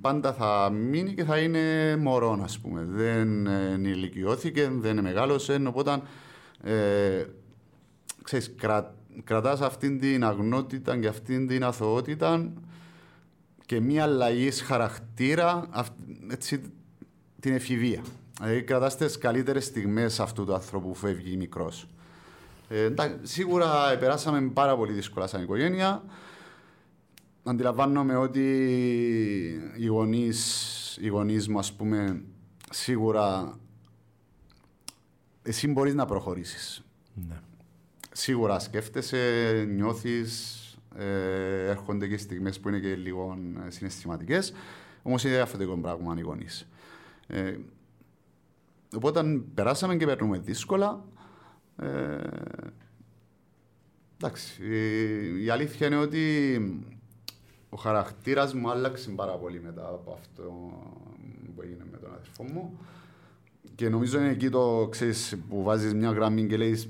πάντα 0.00 0.32
θα 0.32 0.70
μείνει 0.70 1.14
και 1.14 1.24
θα 1.24 1.38
είναι 1.38 1.96
μωρό, 1.96 2.40
ας 2.42 2.58
πούμε. 2.58 2.86
Δεν 2.90 3.46
ενηλικιώθηκε, 3.46 4.70
δεν 4.72 5.00
μεγάλωσε, 5.00 5.62
οπότε 5.66 6.02
ε, 6.66 7.24
ξέρεις, 8.22 8.54
κρα, 8.58 8.94
κρατάς 9.24 9.60
αυτήν 9.60 10.00
την 10.00 10.24
αγνότητα 10.24 10.98
και 10.98 11.06
αυτήν 11.06 11.46
την 11.46 11.64
αθωότητα 11.64 12.52
και 13.66 13.80
μια 13.80 14.02
αλλαγή 14.02 14.50
χαρακτήρα, 14.50 15.68
έτσι, 16.30 16.60
την 17.40 17.54
εφηβεία. 17.54 18.02
Δηλαδή 18.40 18.62
κρατάς 18.62 18.96
τις 18.96 19.18
καλύτερες 19.18 19.64
στιγμές 19.64 20.20
αυτού 20.20 20.44
του 20.44 20.54
άνθρωπου 20.54 20.88
που 20.88 20.94
φεύγει 20.94 21.36
μικρός. 21.36 21.88
Ε, 22.68 22.88
σίγουρα 23.22 23.96
περάσαμε 23.98 24.50
πάρα 24.52 24.76
πολύ 24.76 24.92
δύσκολα 24.92 25.26
σαν 25.26 25.42
οικογένεια 25.42 26.02
αντιλαμβάνομαι 27.46 28.16
ότι 28.16 28.40
οι 29.76 29.86
γονείς, 29.86 30.98
οι 31.00 31.08
γονείς 31.08 31.48
μου, 31.48 31.58
ας 31.58 31.72
πούμε, 31.72 32.22
σίγουρα 32.70 33.58
εσύ 35.46 35.68
μπορείς 35.68 35.94
να 35.94 36.06
προχωρήσεις. 36.06 36.84
Ναι. 37.28 37.40
Σίγουρα 38.12 38.58
σκέφτεσαι, 38.58 39.64
νιώθεις, 39.68 40.60
ε, 40.96 41.68
έρχονται 41.68 42.08
και 42.08 42.16
στιγμές 42.16 42.60
που 42.60 42.68
είναι 42.68 42.78
και 42.78 42.94
λίγο 42.94 43.38
ε, 43.66 43.70
συναισθηματικές, 43.70 44.52
όμως 45.02 45.24
είναι 45.24 45.34
διαφορετικό 45.34 45.76
πράγμα 45.76 46.14
οι 46.18 46.20
γονείς. 46.20 46.68
Ε, 47.26 47.56
οπότε 48.94 49.22
περάσαμε 49.54 49.96
και 49.96 50.06
περνούμε 50.06 50.38
δύσκολα. 50.38 51.04
Ε, 51.76 52.18
εντάξει, 54.16 54.62
η 55.44 55.50
αλήθεια 55.50 55.86
είναι 55.86 55.96
ότι 55.96 56.56
ο 57.68 57.76
χαρακτήρας 57.76 58.54
μου 58.54 58.70
άλλαξε 58.70 59.10
πάρα 59.10 59.32
πολύ 59.32 59.60
μετά 59.60 59.88
από 59.88 60.12
αυτό 60.12 60.42
που 61.54 61.62
έγινε 61.62 61.84
με 61.90 61.98
τον 61.98 62.12
αδερφό 62.12 62.42
μου. 62.42 62.78
Και 63.76 63.88
νομίζω 63.88 64.18
είναι 64.18 64.30
εκεί 64.30 64.48
το 64.48 64.88
ξέρεις, 64.90 65.38
που 65.48 65.62
βάζεις 65.62 65.94
μια 65.94 66.10
γραμμή 66.10 66.46
και 66.46 66.56
λέεις 66.56 66.88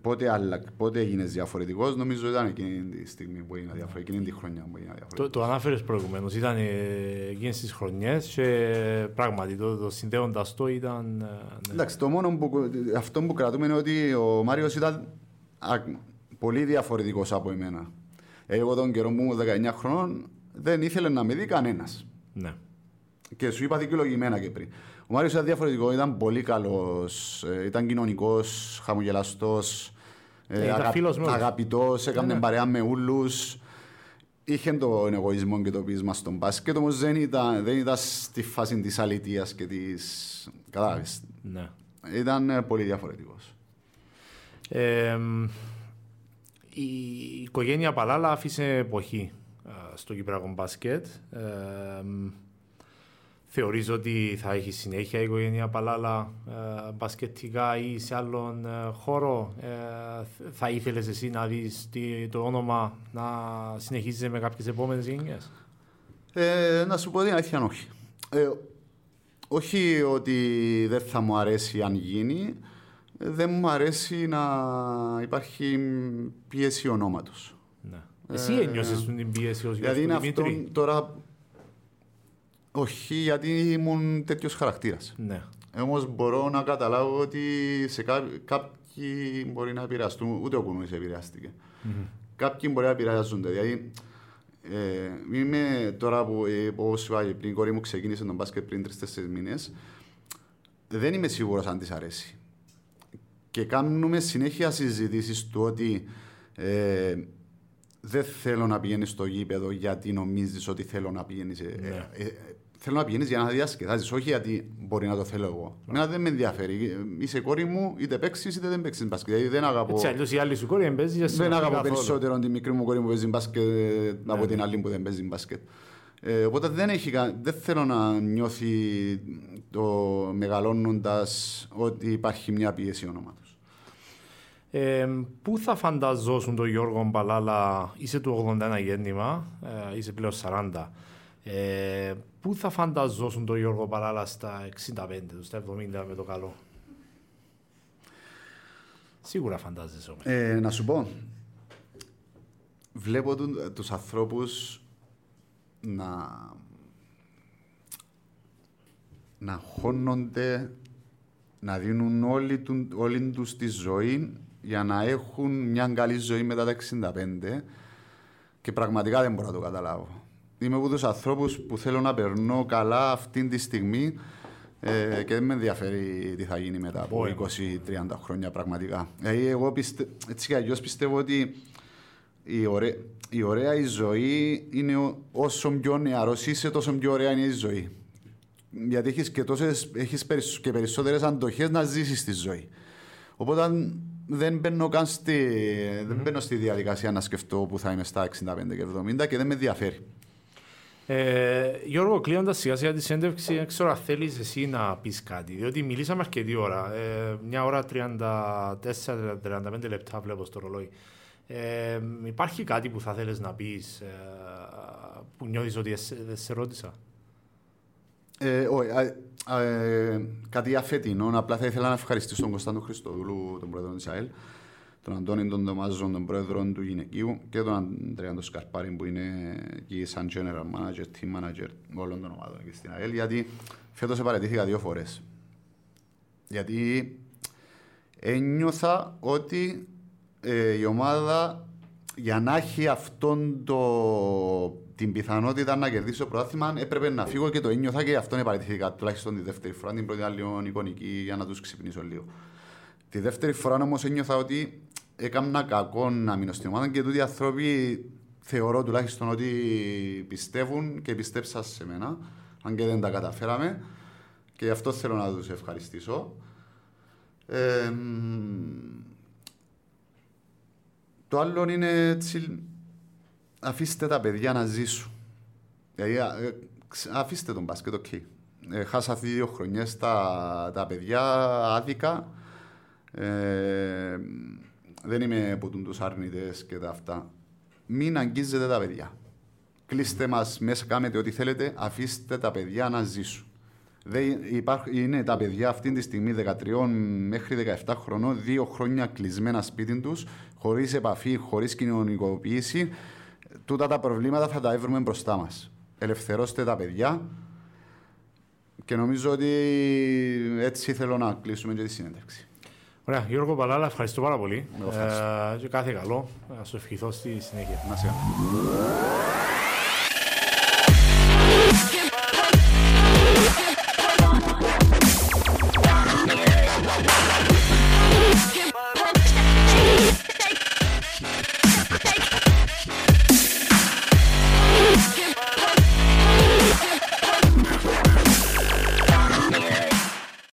πότε, 0.00 0.30
άλλα, 0.30 0.60
πότε 0.76 1.00
έγινε 1.00 1.24
διαφορετικός. 1.24 1.96
Νομίζω 1.96 2.28
ήταν 2.28 2.46
εκείνη 2.46 2.82
τη 2.82 3.08
στιγμή 3.08 3.42
που 3.42 3.54
έγινε 3.54 3.72
διαφορετικό, 3.72 4.16
εκείνη 4.16 4.30
τη 4.30 4.38
χρονιά 4.38 4.62
που 4.70 4.76
έγινε 4.76 4.92
διαφορετικός. 4.94 5.30
Το, 5.30 5.38
το 5.38 5.44
ανάφερες 5.44 5.82
προηγουμένως. 5.82 6.34
Ήταν 6.34 6.56
ε, 6.56 6.60
εκείνες 7.30 7.60
τις 7.60 7.72
χρονιές 7.72 8.26
και 8.26 9.08
πράγματι 9.14 9.56
το, 9.56 9.76
το 9.76 9.90
συνδέοντας 9.90 10.54
το 10.54 10.68
ήταν. 10.68 11.20
Ε, 11.20 11.24
ναι. 11.68 11.72
Εντάξει, 11.72 11.98
το 11.98 12.08
μόνο 12.08 12.36
που, 12.36 12.70
αυτό 12.96 13.22
που 13.22 13.32
κρατούμε 13.32 13.66
είναι 13.66 13.74
ότι 13.74 14.14
ο 14.14 14.42
Μάριος 14.44 14.74
ήταν 14.76 15.08
α, 15.58 15.78
πολύ 16.38 16.64
διαφορετικός 16.64 17.32
από 17.32 17.50
εμένα. 17.50 17.90
Εγώ 18.46 18.74
τον 18.74 18.92
καιρό 18.92 19.10
μου 19.10 19.36
19 19.68 19.72
χρόνων 19.74 20.30
δεν 20.52 20.82
ήθελε 20.82 21.08
να 21.08 21.24
με 21.24 21.34
δει 21.34 21.46
κανένας. 21.46 22.06
Ναι. 22.32 22.54
Και 23.36 23.50
σου 23.50 23.64
είπα 23.64 23.78
δικαιολογημένα 23.78 24.38
και 24.38 24.50
πριν. 24.50 24.68
Ο 25.06 25.14
Μάριος 25.14 25.32
ήταν 25.32 25.44
διαφορετικό, 25.44 25.92
ήταν 25.92 26.16
πολύ 26.16 26.42
καλός, 26.42 27.42
ε, 27.42 27.64
ήταν 27.64 27.86
κοινωνικός, 27.86 28.80
χαμογελαστός, 28.84 29.92
ε, 30.48 30.70
αγα... 30.70 30.92
αγαπητός, 31.26 32.06
έκανε 32.06 32.26
ναι, 32.26 32.34
ναι. 32.34 32.40
παρέα 32.40 32.66
με 32.66 32.80
όλου. 32.80 33.24
Είχε 34.44 34.72
τον 34.72 35.14
εγωισμό 35.14 35.62
και 35.62 35.70
το 35.70 35.82
πείσμα 35.82 36.14
στον 36.14 36.36
μπάσκετ, 36.36 36.76
όμως 36.76 36.98
δεν 36.98 37.16
ήταν, 37.16 37.64
δεν 37.64 37.76
ήταν 37.76 37.96
στη 37.96 38.42
φάση 38.42 38.80
της 38.80 38.98
αλήθεια 38.98 39.46
και 39.56 39.66
τη. 39.66 39.76
Κατάλαβες. 40.70 41.22
Ναι. 41.42 41.68
Ήταν 42.14 42.50
ε, 42.50 42.62
πολύ 42.62 42.82
διαφορετικός. 42.82 43.54
Ε, 44.68 45.18
η 46.74 46.84
οικογένεια 47.42 47.92
Παλάλα 47.92 48.30
άφησε 48.30 48.64
εποχή 48.64 49.32
στο 49.94 50.14
Κυπριακό 50.14 50.52
μπάσκετ. 50.54 51.06
Ε, 51.30 51.40
θεωρείς 53.56 53.88
ότι 53.88 54.38
θα 54.40 54.52
έχει 54.52 54.70
συνέχεια 54.70 55.20
η 55.20 55.22
οικογένεια 55.22 55.68
Παλάλα 55.68 56.32
ε, 56.48 56.92
μπασκετικά 56.92 57.78
ή 57.78 57.98
σε 57.98 58.14
άλλον 58.14 58.66
ε, 58.66 58.90
χώρο; 58.92 59.54
Ε, 59.60 60.48
θα 60.52 60.70
ήθελες 60.70 61.08
εσύ 61.08 61.30
να 61.30 61.46
δεις 61.46 61.88
το 62.30 62.44
όνομα 62.44 62.98
να 63.12 63.22
συνεχίζεις 63.76 64.28
με 64.30 64.38
κάποιες 64.38 64.66
επόμενες 64.66 65.06
γενιές; 65.06 65.50
Ε, 66.32 66.84
να 66.88 66.96
σου 66.96 67.10
πω 67.10 67.22
την 67.22 67.32
αλήθεια, 67.32 67.62
όχι. 67.62 67.88
Ε, 68.30 68.50
όχι 69.48 70.02
ότι 70.02 70.86
δεν 70.88 71.00
θα 71.00 71.20
μου 71.20 71.36
αρέσει 71.36 71.82
αν 71.82 71.94
γίνει, 71.94 72.54
δεν 73.18 73.50
μου 73.50 73.68
αρέσει 73.68 74.26
να 74.26 74.42
υπάρχει 75.22 75.78
πίεση 76.48 76.88
ονόματος. 76.88 77.56
Ναι. 77.90 78.02
Εσύ 78.34 78.52
ε, 78.52 78.62
ένιωσες 78.62 79.04
την 79.04 79.32
πίεση 79.32 79.66
ως 79.66 79.78
Δηλαδή 79.78 80.02
είναι 80.02 80.14
αυτό 80.14 80.44
τώρα... 80.72 81.22
Όχι, 82.76 83.14
γιατί 83.14 83.72
ήμουν 83.72 84.24
τέτοιος 84.24 84.54
χαρακτήρας. 84.54 85.14
Ναι. 85.16 85.42
Όμως 85.78 86.06
μπορώ 86.14 86.48
να 86.50 86.62
καταλάβω 86.62 87.18
ότι 87.18 87.40
σε 87.88 88.02
κά... 88.02 88.24
κάποιοι 88.44 89.50
μπορεί 89.52 89.72
να 89.72 89.82
επηρεαστούν, 89.82 90.42
ούτε 90.42 90.56
ο 90.56 90.62
Κουνούης 90.62 90.92
επηρεάστηκε. 90.92 91.52
Mm-hmm. 91.52 92.06
Κάποιοι 92.36 92.70
μπορεί 92.72 92.86
να 92.86 92.92
επηρεάζονται. 92.92 93.48
Δηλαδή, 93.48 93.90
ε, 94.62 95.36
είμαι 95.38 95.94
τώρα 95.98 96.24
που, 96.24 96.46
ε, 96.46 96.72
όπως 96.76 97.06
είπα 97.08 97.34
πριν, 97.38 97.50
η 97.50 97.52
κόρη 97.52 97.72
μου 97.72 97.80
ξεκίνησε 97.80 98.24
τον 98.24 98.34
μπάσκετ 98.34 98.64
πριν 98.64 98.82
τρει-τέσσερι 98.82 99.28
μήνες 99.28 99.72
δεν 100.88 101.14
είμαι 101.14 101.28
σίγουρος 101.28 101.66
αν 101.66 101.78
της 101.78 101.90
αρέσει. 101.90 102.36
Και 103.50 103.64
κάνουμε 103.64 104.20
συνέχεια 104.20 104.70
συζητήσεις 104.70 105.46
του 105.46 105.60
ότι 105.60 106.04
ε, 106.54 107.16
δεν 108.00 108.24
θέλω 108.24 108.66
να 108.66 108.80
πηγαίνεις 108.80 109.10
στο 109.10 109.24
γήπεδο 109.24 109.70
γιατί 109.70 110.12
νομίζεις 110.12 110.68
ότι 110.68 110.82
θέλω 110.82 111.10
να 111.10 111.24
πηγαίνεις. 111.24 111.60
Ε, 111.60 111.76
Ναι. 111.80 112.08
ε, 112.12 112.24
ε, 112.24 112.32
θέλω 112.84 112.96
να 112.96 113.04
πηγαίνεις 113.04 113.28
για 113.28 113.38
να 113.38 113.48
διασκεδάζεις, 113.48 114.12
όχι 114.12 114.28
γιατί 114.28 114.70
μπορεί 114.78 115.06
να 115.06 115.16
το 115.16 115.24
θέλω 115.24 115.44
εγώ. 115.44 115.76
Εμένα 115.88 116.06
δεν 116.06 116.20
με 116.20 116.28
ενδιαφέρει. 116.28 116.96
Είσαι 117.18 117.40
κόρη 117.40 117.64
μου, 117.64 117.94
είτε 117.98 118.18
παίξεις 118.18 118.56
είτε 118.56 118.68
δεν 118.68 118.80
παίξεις 118.80 119.06
μπάσκετ. 119.08 119.34
Δηλαδή 119.34 119.50
δεν 119.52 119.64
αγαπώ. 119.64 119.92
Έτσι 119.94 120.06
αλλιώς 120.06 120.32
η 120.32 120.38
άλλη 120.38 120.54
σου 120.56 120.66
κόρη 120.66 120.82
δεν 120.82 120.94
παίζεις 120.94 121.16
για 121.16 121.26
Δεν 121.26 121.34
συμμετοχή 121.34 121.60
αγαπώ 121.60 121.74
καθόλου. 121.76 121.94
περισσότερο 121.94 122.38
τη 122.38 122.48
μικρή 122.48 122.72
μου 122.72 122.84
κόρη 122.84 123.00
που 123.00 123.06
παίζει 123.06 123.26
μπάσκετ 123.26 123.62
από 124.26 124.40
ναι. 124.40 124.46
την 124.46 124.62
άλλη 124.62 124.78
που 124.78 124.88
δεν 124.88 125.02
παίζει 125.02 125.22
μπάσκετ. 125.22 125.60
Ε, 126.20 126.44
οπότε 126.44 126.68
δεν, 126.68 126.88
έχει, 126.88 127.10
κα- 127.10 127.34
δεν 127.42 127.54
θέλω 127.54 127.84
να 127.84 128.20
νιώθει 128.20 128.68
το 129.70 129.82
μεγαλώνοντας 130.34 131.66
ότι 131.72 132.10
υπάρχει 132.12 132.52
μια 132.52 132.72
πίεση 132.72 133.08
ονόματος. 133.08 133.58
Ε, 134.70 135.08
πού 135.42 135.58
θα 135.58 135.74
φανταζόσουν 135.74 136.56
τον 136.56 136.68
Γιώργο 136.68 137.04
Μπαλάλα, 137.04 137.92
είσαι 137.96 138.20
του 138.20 138.56
81 138.60 138.78
γέννημα, 138.82 139.46
ε, 139.92 139.96
είσαι 139.96 140.12
πλέον 140.12 140.32
40. 140.32 140.90
Ε, 141.44 142.14
πού 142.40 142.54
θα 142.54 142.70
φανταζόσουν 142.70 143.46
τον 143.46 143.58
Γιώργο 143.58 143.86
Μπαλάλα 143.86 144.26
στα 144.26 144.68
65, 144.94 145.20
στα 145.40 145.62
70 145.70 146.04
με 146.08 146.14
το 146.14 146.22
καλό; 146.22 146.54
Σίγουρα 149.20 149.58
φαντάζεσαι 149.58 150.10
όμως. 150.10 150.24
Ε, 150.26 150.58
να 150.60 150.70
σου 150.70 150.84
πω, 150.84 151.08
βλέπω 152.92 153.36
του, 153.36 153.72
τους 153.72 153.90
ανθρώπους 153.90 154.80
να, 155.80 156.28
να 159.38 159.52
χώνονται, 159.52 160.70
να 161.60 161.78
δίνουν 161.78 162.24
όλη, 162.24 162.58
του, 162.58 162.88
όλη 162.94 163.30
τους 163.30 163.56
τη 163.56 163.68
ζωή 163.68 164.36
για 164.62 164.84
να 164.84 165.02
έχουν 165.02 165.50
μια 165.50 165.88
καλή 165.88 166.18
ζωή 166.18 166.42
μετά 166.42 166.64
τα 166.64 166.76
65 166.90 167.62
και 168.60 168.72
πραγματικά 168.72 169.22
δεν 169.22 169.34
μπορώ 169.34 169.46
να 169.46 169.52
το 169.52 169.60
καταλάβω. 169.60 170.23
Είμαι 170.64 170.76
από 170.76 170.88
τους 170.88 171.04
ανθρώπους 171.04 171.58
που 171.58 171.78
θέλω 171.78 172.00
να 172.00 172.14
περνώ 172.14 172.64
καλά 172.68 173.12
αυτή 173.12 173.48
τη 173.48 173.58
στιγμή 173.58 174.14
ε, 174.80 175.22
και 175.26 175.34
δεν 175.34 175.42
με 175.44 175.52
ενδιαφέρει 175.54 176.34
τι 176.36 176.44
θα 176.44 176.58
γίνει 176.58 176.78
μετά 176.78 177.02
από 177.02 177.16
Μπορεί. 177.16 177.36
20-30 177.38 178.16
χρόνια 178.22 178.50
πραγματικά. 178.50 179.08
Δηλαδή, 179.18 179.46
εγώ 179.46 179.72
πιστε... 179.72 180.08
έτσι 180.30 180.46
κι 180.46 180.54
αλλιώς 180.54 180.80
πιστεύω 180.80 181.16
ότι 181.16 181.54
η, 182.44 182.66
ωραί... 182.66 183.04
η 183.30 183.42
ωραία 183.42 183.74
η 183.74 183.84
ζωή 183.84 184.66
είναι 184.70 184.96
ο- 184.96 185.18
όσο 185.32 185.70
πιο 185.70 185.98
νεαρός 185.98 186.46
είσαι, 186.46 186.70
τόσο 186.70 186.92
πιο 186.92 187.12
ωραία 187.12 187.30
είναι 187.30 187.40
η 187.46 187.50
ζωή. 187.50 187.88
Γιατί 188.88 189.08
έχεις 189.08 189.30
και, 189.30 189.44
τόσες, 189.44 189.90
έχεις 189.94 190.26
περισ- 190.26 190.60
και 190.60 190.70
περισσότερες 190.72 191.22
αντοχές 191.22 191.70
να 191.70 191.82
ζήσεις 191.82 192.24
τη 192.24 192.32
ζωή. 192.32 192.68
Οπότε 193.36 193.62
αν 193.62 194.00
δεν 194.26 194.58
μπαίνω 194.58 194.88
καν 194.88 195.06
στη, 195.06 195.46
δεν 196.06 196.16
μπαίνω 196.22 196.40
στη 196.40 196.54
διαδικασία 196.56 197.12
να 197.12 197.20
σκεφτώ 197.20 197.58
που 197.68 197.78
θα 197.78 197.92
είμαι 197.92 198.04
στα 198.04 198.28
65 198.28 198.30
και 198.76 198.84
70 199.24 199.28
και 199.28 199.36
δεν 199.36 199.46
με 199.46 199.54
ενδιαφέρει. 199.54 200.00
Ε, 201.06 201.70
Γιώργο, 201.84 202.20
κλείνοντας 202.20 202.58
σιγά 202.58 202.76
σιγά 202.76 202.92
τη 202.92 203.00
συνέντευξη, 203.02 203.54
δεν 203.54 203.66
ξέρω 203.66 203.90
αν 203.90 203.96
θέλεις 203.96 204.38
εσύ 204.38 204.66
να 204.66 204.96
πεις 204.96 205.22
κάτι. 205.22 205.54
Διότι 205.54 205.82
μιλήσαμε 205.82 206.20
αρκετή 206.20 206.54
ώρα. 206.54 206.94
Ε, 206.94 207.36
μια 207.48 207.64
ώρα 207.64 207.84
34-35 207.84 209.88
λεπτά 209.88 210.20
βλέπω 210.20 210.44
στο 210.44 210.58
ρολόι. 210.58 210.88
Ε, 211.46 212.00
υπάρχει 212.24 212.64
κάτι 212.64 212.88
που 212.88 213.00
θα 213.00 213.14
θέλεις 213.14 213.40
να 213.40 213.52
πεις 213.54 214.02
που 215.38 215.46
νιώθεις 215.46 215.76
ότι 215.76 215.92
εσ- 215.92 216.14
δεν 216.26 216.36
σε 216.36 216.52
ρώτησα; 216.52 216.94
Ε, 218.38 218.66
όχι, 218.66 218.90
α, 218.90 219.14
α, 219.46 219.60
ε, 219.62 220.28
κάτι 220.48 220.76
αφετινό, 220.76 221.30
απλά 221.38 221.56
θα 221.56 221.66
ήθελα 221.66 221.88
να 221.88 221.94
ευχαριστήσω 221.94 222.40
τον 222.42 222.50
Κωνσταντό 222.50 222.80
Χριστοδούλου, 222.80 223.56
τον 223.60 223.70
πρόεδρο 223.70 223.94
της 223.94 224.06
ΑΕΛ, 224.08 224.26
τον 225.04 225.16
Αντώνη 225.16 225.48
τον 225.48 225.64
Ντομάζο, 225.64 226.08
τον 226.12 226.26
πρόεδρο 226.26 226.64
του 226.74 226.82
γυναικείου 226.82 227.40
και 227.48 227.62
τον 227.62 227.74
Αντρέα 227.74 228.34
τον 228.34 228.42
Σκαρπάρη 228.42 228.90
που 228.90 229.04
είναι 229.04 229.56
εκεί 229.76 230.04
σαν 230.04 230.28
general 230.34 230.78
manager, 230.78 231.04
team 231.04 231.38
manager 231.38 231.68
όλων 231.94 232.20
των 232.20 232.30
ομάδων 232.30 232.58
εκεί 232.60 232.76
στην 232.76 232.90
ΑΕΛ, 232.90 233.12
γιατί 233.12 233.46
φέτος 233.92 234.22
παρατήθηκα 234.22 234.64
δύο 234.64 234.78
φορές. 234.78 235.22
Γιατί 236.48 237.18
ένιωθα 238.20 239.16
ότι 239.20 239.88
ε, 240.40 240.72
η 240.72 240.84
ομάδα 240.84 241.68
για 242.16 242.40
να 242.40 242.56
έχει 242.56 242.88
αυτόν 242.88 243.64
το, 243.64 243.78
την 244.94 245.12
πιθανότητα 245.12 245.76
να 245.76 245.90
κερδίσει 245.90 246.18
το 246.18 246.26
πρωτάθλημα 246.26 246.74
έπρεπε 246.76 247.10
να 247.10 247.26
φύγω 247.26 247.48
και 247.48 247.60
το 247.60 247.68
ένιωθα 247.68 248.04
και 248.04 248.10
γι' 248.10 248.16
αυτό 248.16 248.36
παρατηθήκα 248.36 248.92
τουλάχιστον 248.92 249.34
τη 249.36 249.42
δεύτερη 249.42 249.74
φορά. 249.74 249.92
Την 249.94 250.06
πρώτη 250.06 250.20
ήταν 250.20 250.34
λίγο 250.34 250.62
εικονική 250.66 251.20
για 251.24 251.36
να 251.36 251.46
τους 251.46 251.60
ξυπνήσω 251.60 252.02
λίγο. 252.02 252.24
Τη 253.08 253.18
δεύτερη 253.18 253.52
φορά 253.52 253.74
όμως 253.74 254.04
ένιωθα 254.04 254.36
ότι 254.36 254.83
έκανα 255.16 255.62
κακό 255.62 256.10
να 256.10 256.36
μείνω 256.36 256.52
στην 256.52 256.68
ομάδα 256.68 256.88
και 256.88 257.02
τούτοι 257.02 257.16
οι 257.16 257.20
άνθρωποι 257.20 258.04
θεωρώ 258.40 258.82
τουλάχιστον 258.82 259.28
ότι 259.28 259.46
πιστεύουν 260.28 261.02
και 261.02 261.14
πιστέψαν 261.14 261.64
σε 261.64 261.86
μένα, 261.86 262.18
αν 262.62 262.76
και 262.76 262.86
δεν 262.86 263.00
τα 263.00 263.10
καταφέραμε. 263.10 263.82
Και 264.56 264.64
γι' 264.64 264.70
αυτό 264.70 264.92
θέλω 264.92 265.14
να 265.14 265.32
τους 265.32 265.50
ευχαριστήσω. 265.50 266.36
Ε, 267.46 267.90
μ, 267.90 269.04
το 271.28 271.40
άλλο 271.40 271.68
είναι 271.68 272.08
έτσι, 272.08 272.58
αφήστε 273.60 274.06
τα 274.06 274.20
παιδιά 274.20 274.52
να 274.52 274.66
ζήσουν. 274.66 275.12
Δηλαδή, 275.94 276.18
α, 276.18 276.36
ε, 276.38 276.58
ξ- 276.88 277.10
αφήστε 277.12 277.52
τον 277.52 277.64
μπάσκετ, 277.64 277.94
οκ. 277.94 278.12
Ε, 278.70 278.84
χάσα 278.84 279.14
δύο 279.14 279.46
χρονιές 279.46 279.96
τα, 279.96 280.70
τα 280.74 280.86
παιδιά 280.86 281.20
άδικα. 281.74 282.28
Ε, 283.12 284.18
δεν 285.04 285.20
είμαι 285.20 285.52
από 285.52 285.68
τους 285.68 286.00
αρνητές 286.00 286.64
και 286.68 286.78
τα 286.78 286.88
αυτά. 286.90 287.30
Μην 287.86 288.18
αγγίζετε 288.18 288.66
τα 288.68 288.78
παιδιά. 288.78 289.12
Κλείστε 289.86 290.26
μας 290.26 290.58
μέσα, 290.58 290.84
κάνετε 290.86 291.18
ό,τι 291.18 291.30
θέλετε, 291.30 291.72
αφήστε 291.76 292.38
τα 292.38 292.50
παιδιά 292.50 292.88
να 292.88 293.02
ζήσουν. 293.02 293.46
Δεν 294.04 294.38
υπάρχ- 294.50 294.94
είναι 294.94 295.22
τα 295.22 295.36
παιδιά 295.36 295.68
αυτή 295.68 295.92
τη 295.92 296.00
στιγμή 296.00 296.32
13 296.32 296.86
μέχρι 297.28 297.56
17 297.56 297.94
χρονών, 297.96 298.40
δύο 298.42 298.64
χρόνια 298.64 299.06
κλεισμένα 299.06 299.62
σπίτι 299.62 300.00
τους, 300.00 300.26
χωρίς 300.56 300.94
επαφή, 300.94 301.36
χωρίς 301.36 301.74
κοινωνικοποίηση. 301.74 302.90
Τούτα 303.64 303.86
τα 303.86 304.00
προβλήματα 304.00 304.48
θα 304.48 304.60
τα 304.60 304.78
βρούμε 304.78 304.98
μπροστά 305.00 305.36
μας. 305.36 305.70
Ελευθερώστε 305.98 306.64
τα 306.64 306.76
παιδιά 306.76 307.20
και 308.84 308.96
νομίζω 308.96 309.30
ότι 309.30 309.46
έτσι 310.58 310.92
θέλω 310.92 311.18
να 311.18 311.32
κλείσουμε 311.42 311.74
και 311.74 311.82
τη 311.82 311.88
συνέντευξη. 311.88 312.48
Ωραία, 313.04 313.24
Γιώργο 313.28 313.54
Παλάλα, 313.54 313.86
ευχαριστώ 313.86 314.20
πάρα 314.20 314.38
πολύ. 314.38 314.66
Εγώ 314.80 314.88
ευχαριστώ. 314.88 315.24
Ε, 315.54 315.56
και 315.60 315.68
κάθε 315.68 315.92
καλό. 315.92 316.28
Να 316.58 316.64
σου 316.64 316.76
ευχηθώ 316.76 317.10
στη 317.10 317.40
συνέχεια. 317.40 317.82
Να 317.88 317.96
σε 317.96 318.06
καλά. 318.06 318.18
Give 318.20 319.73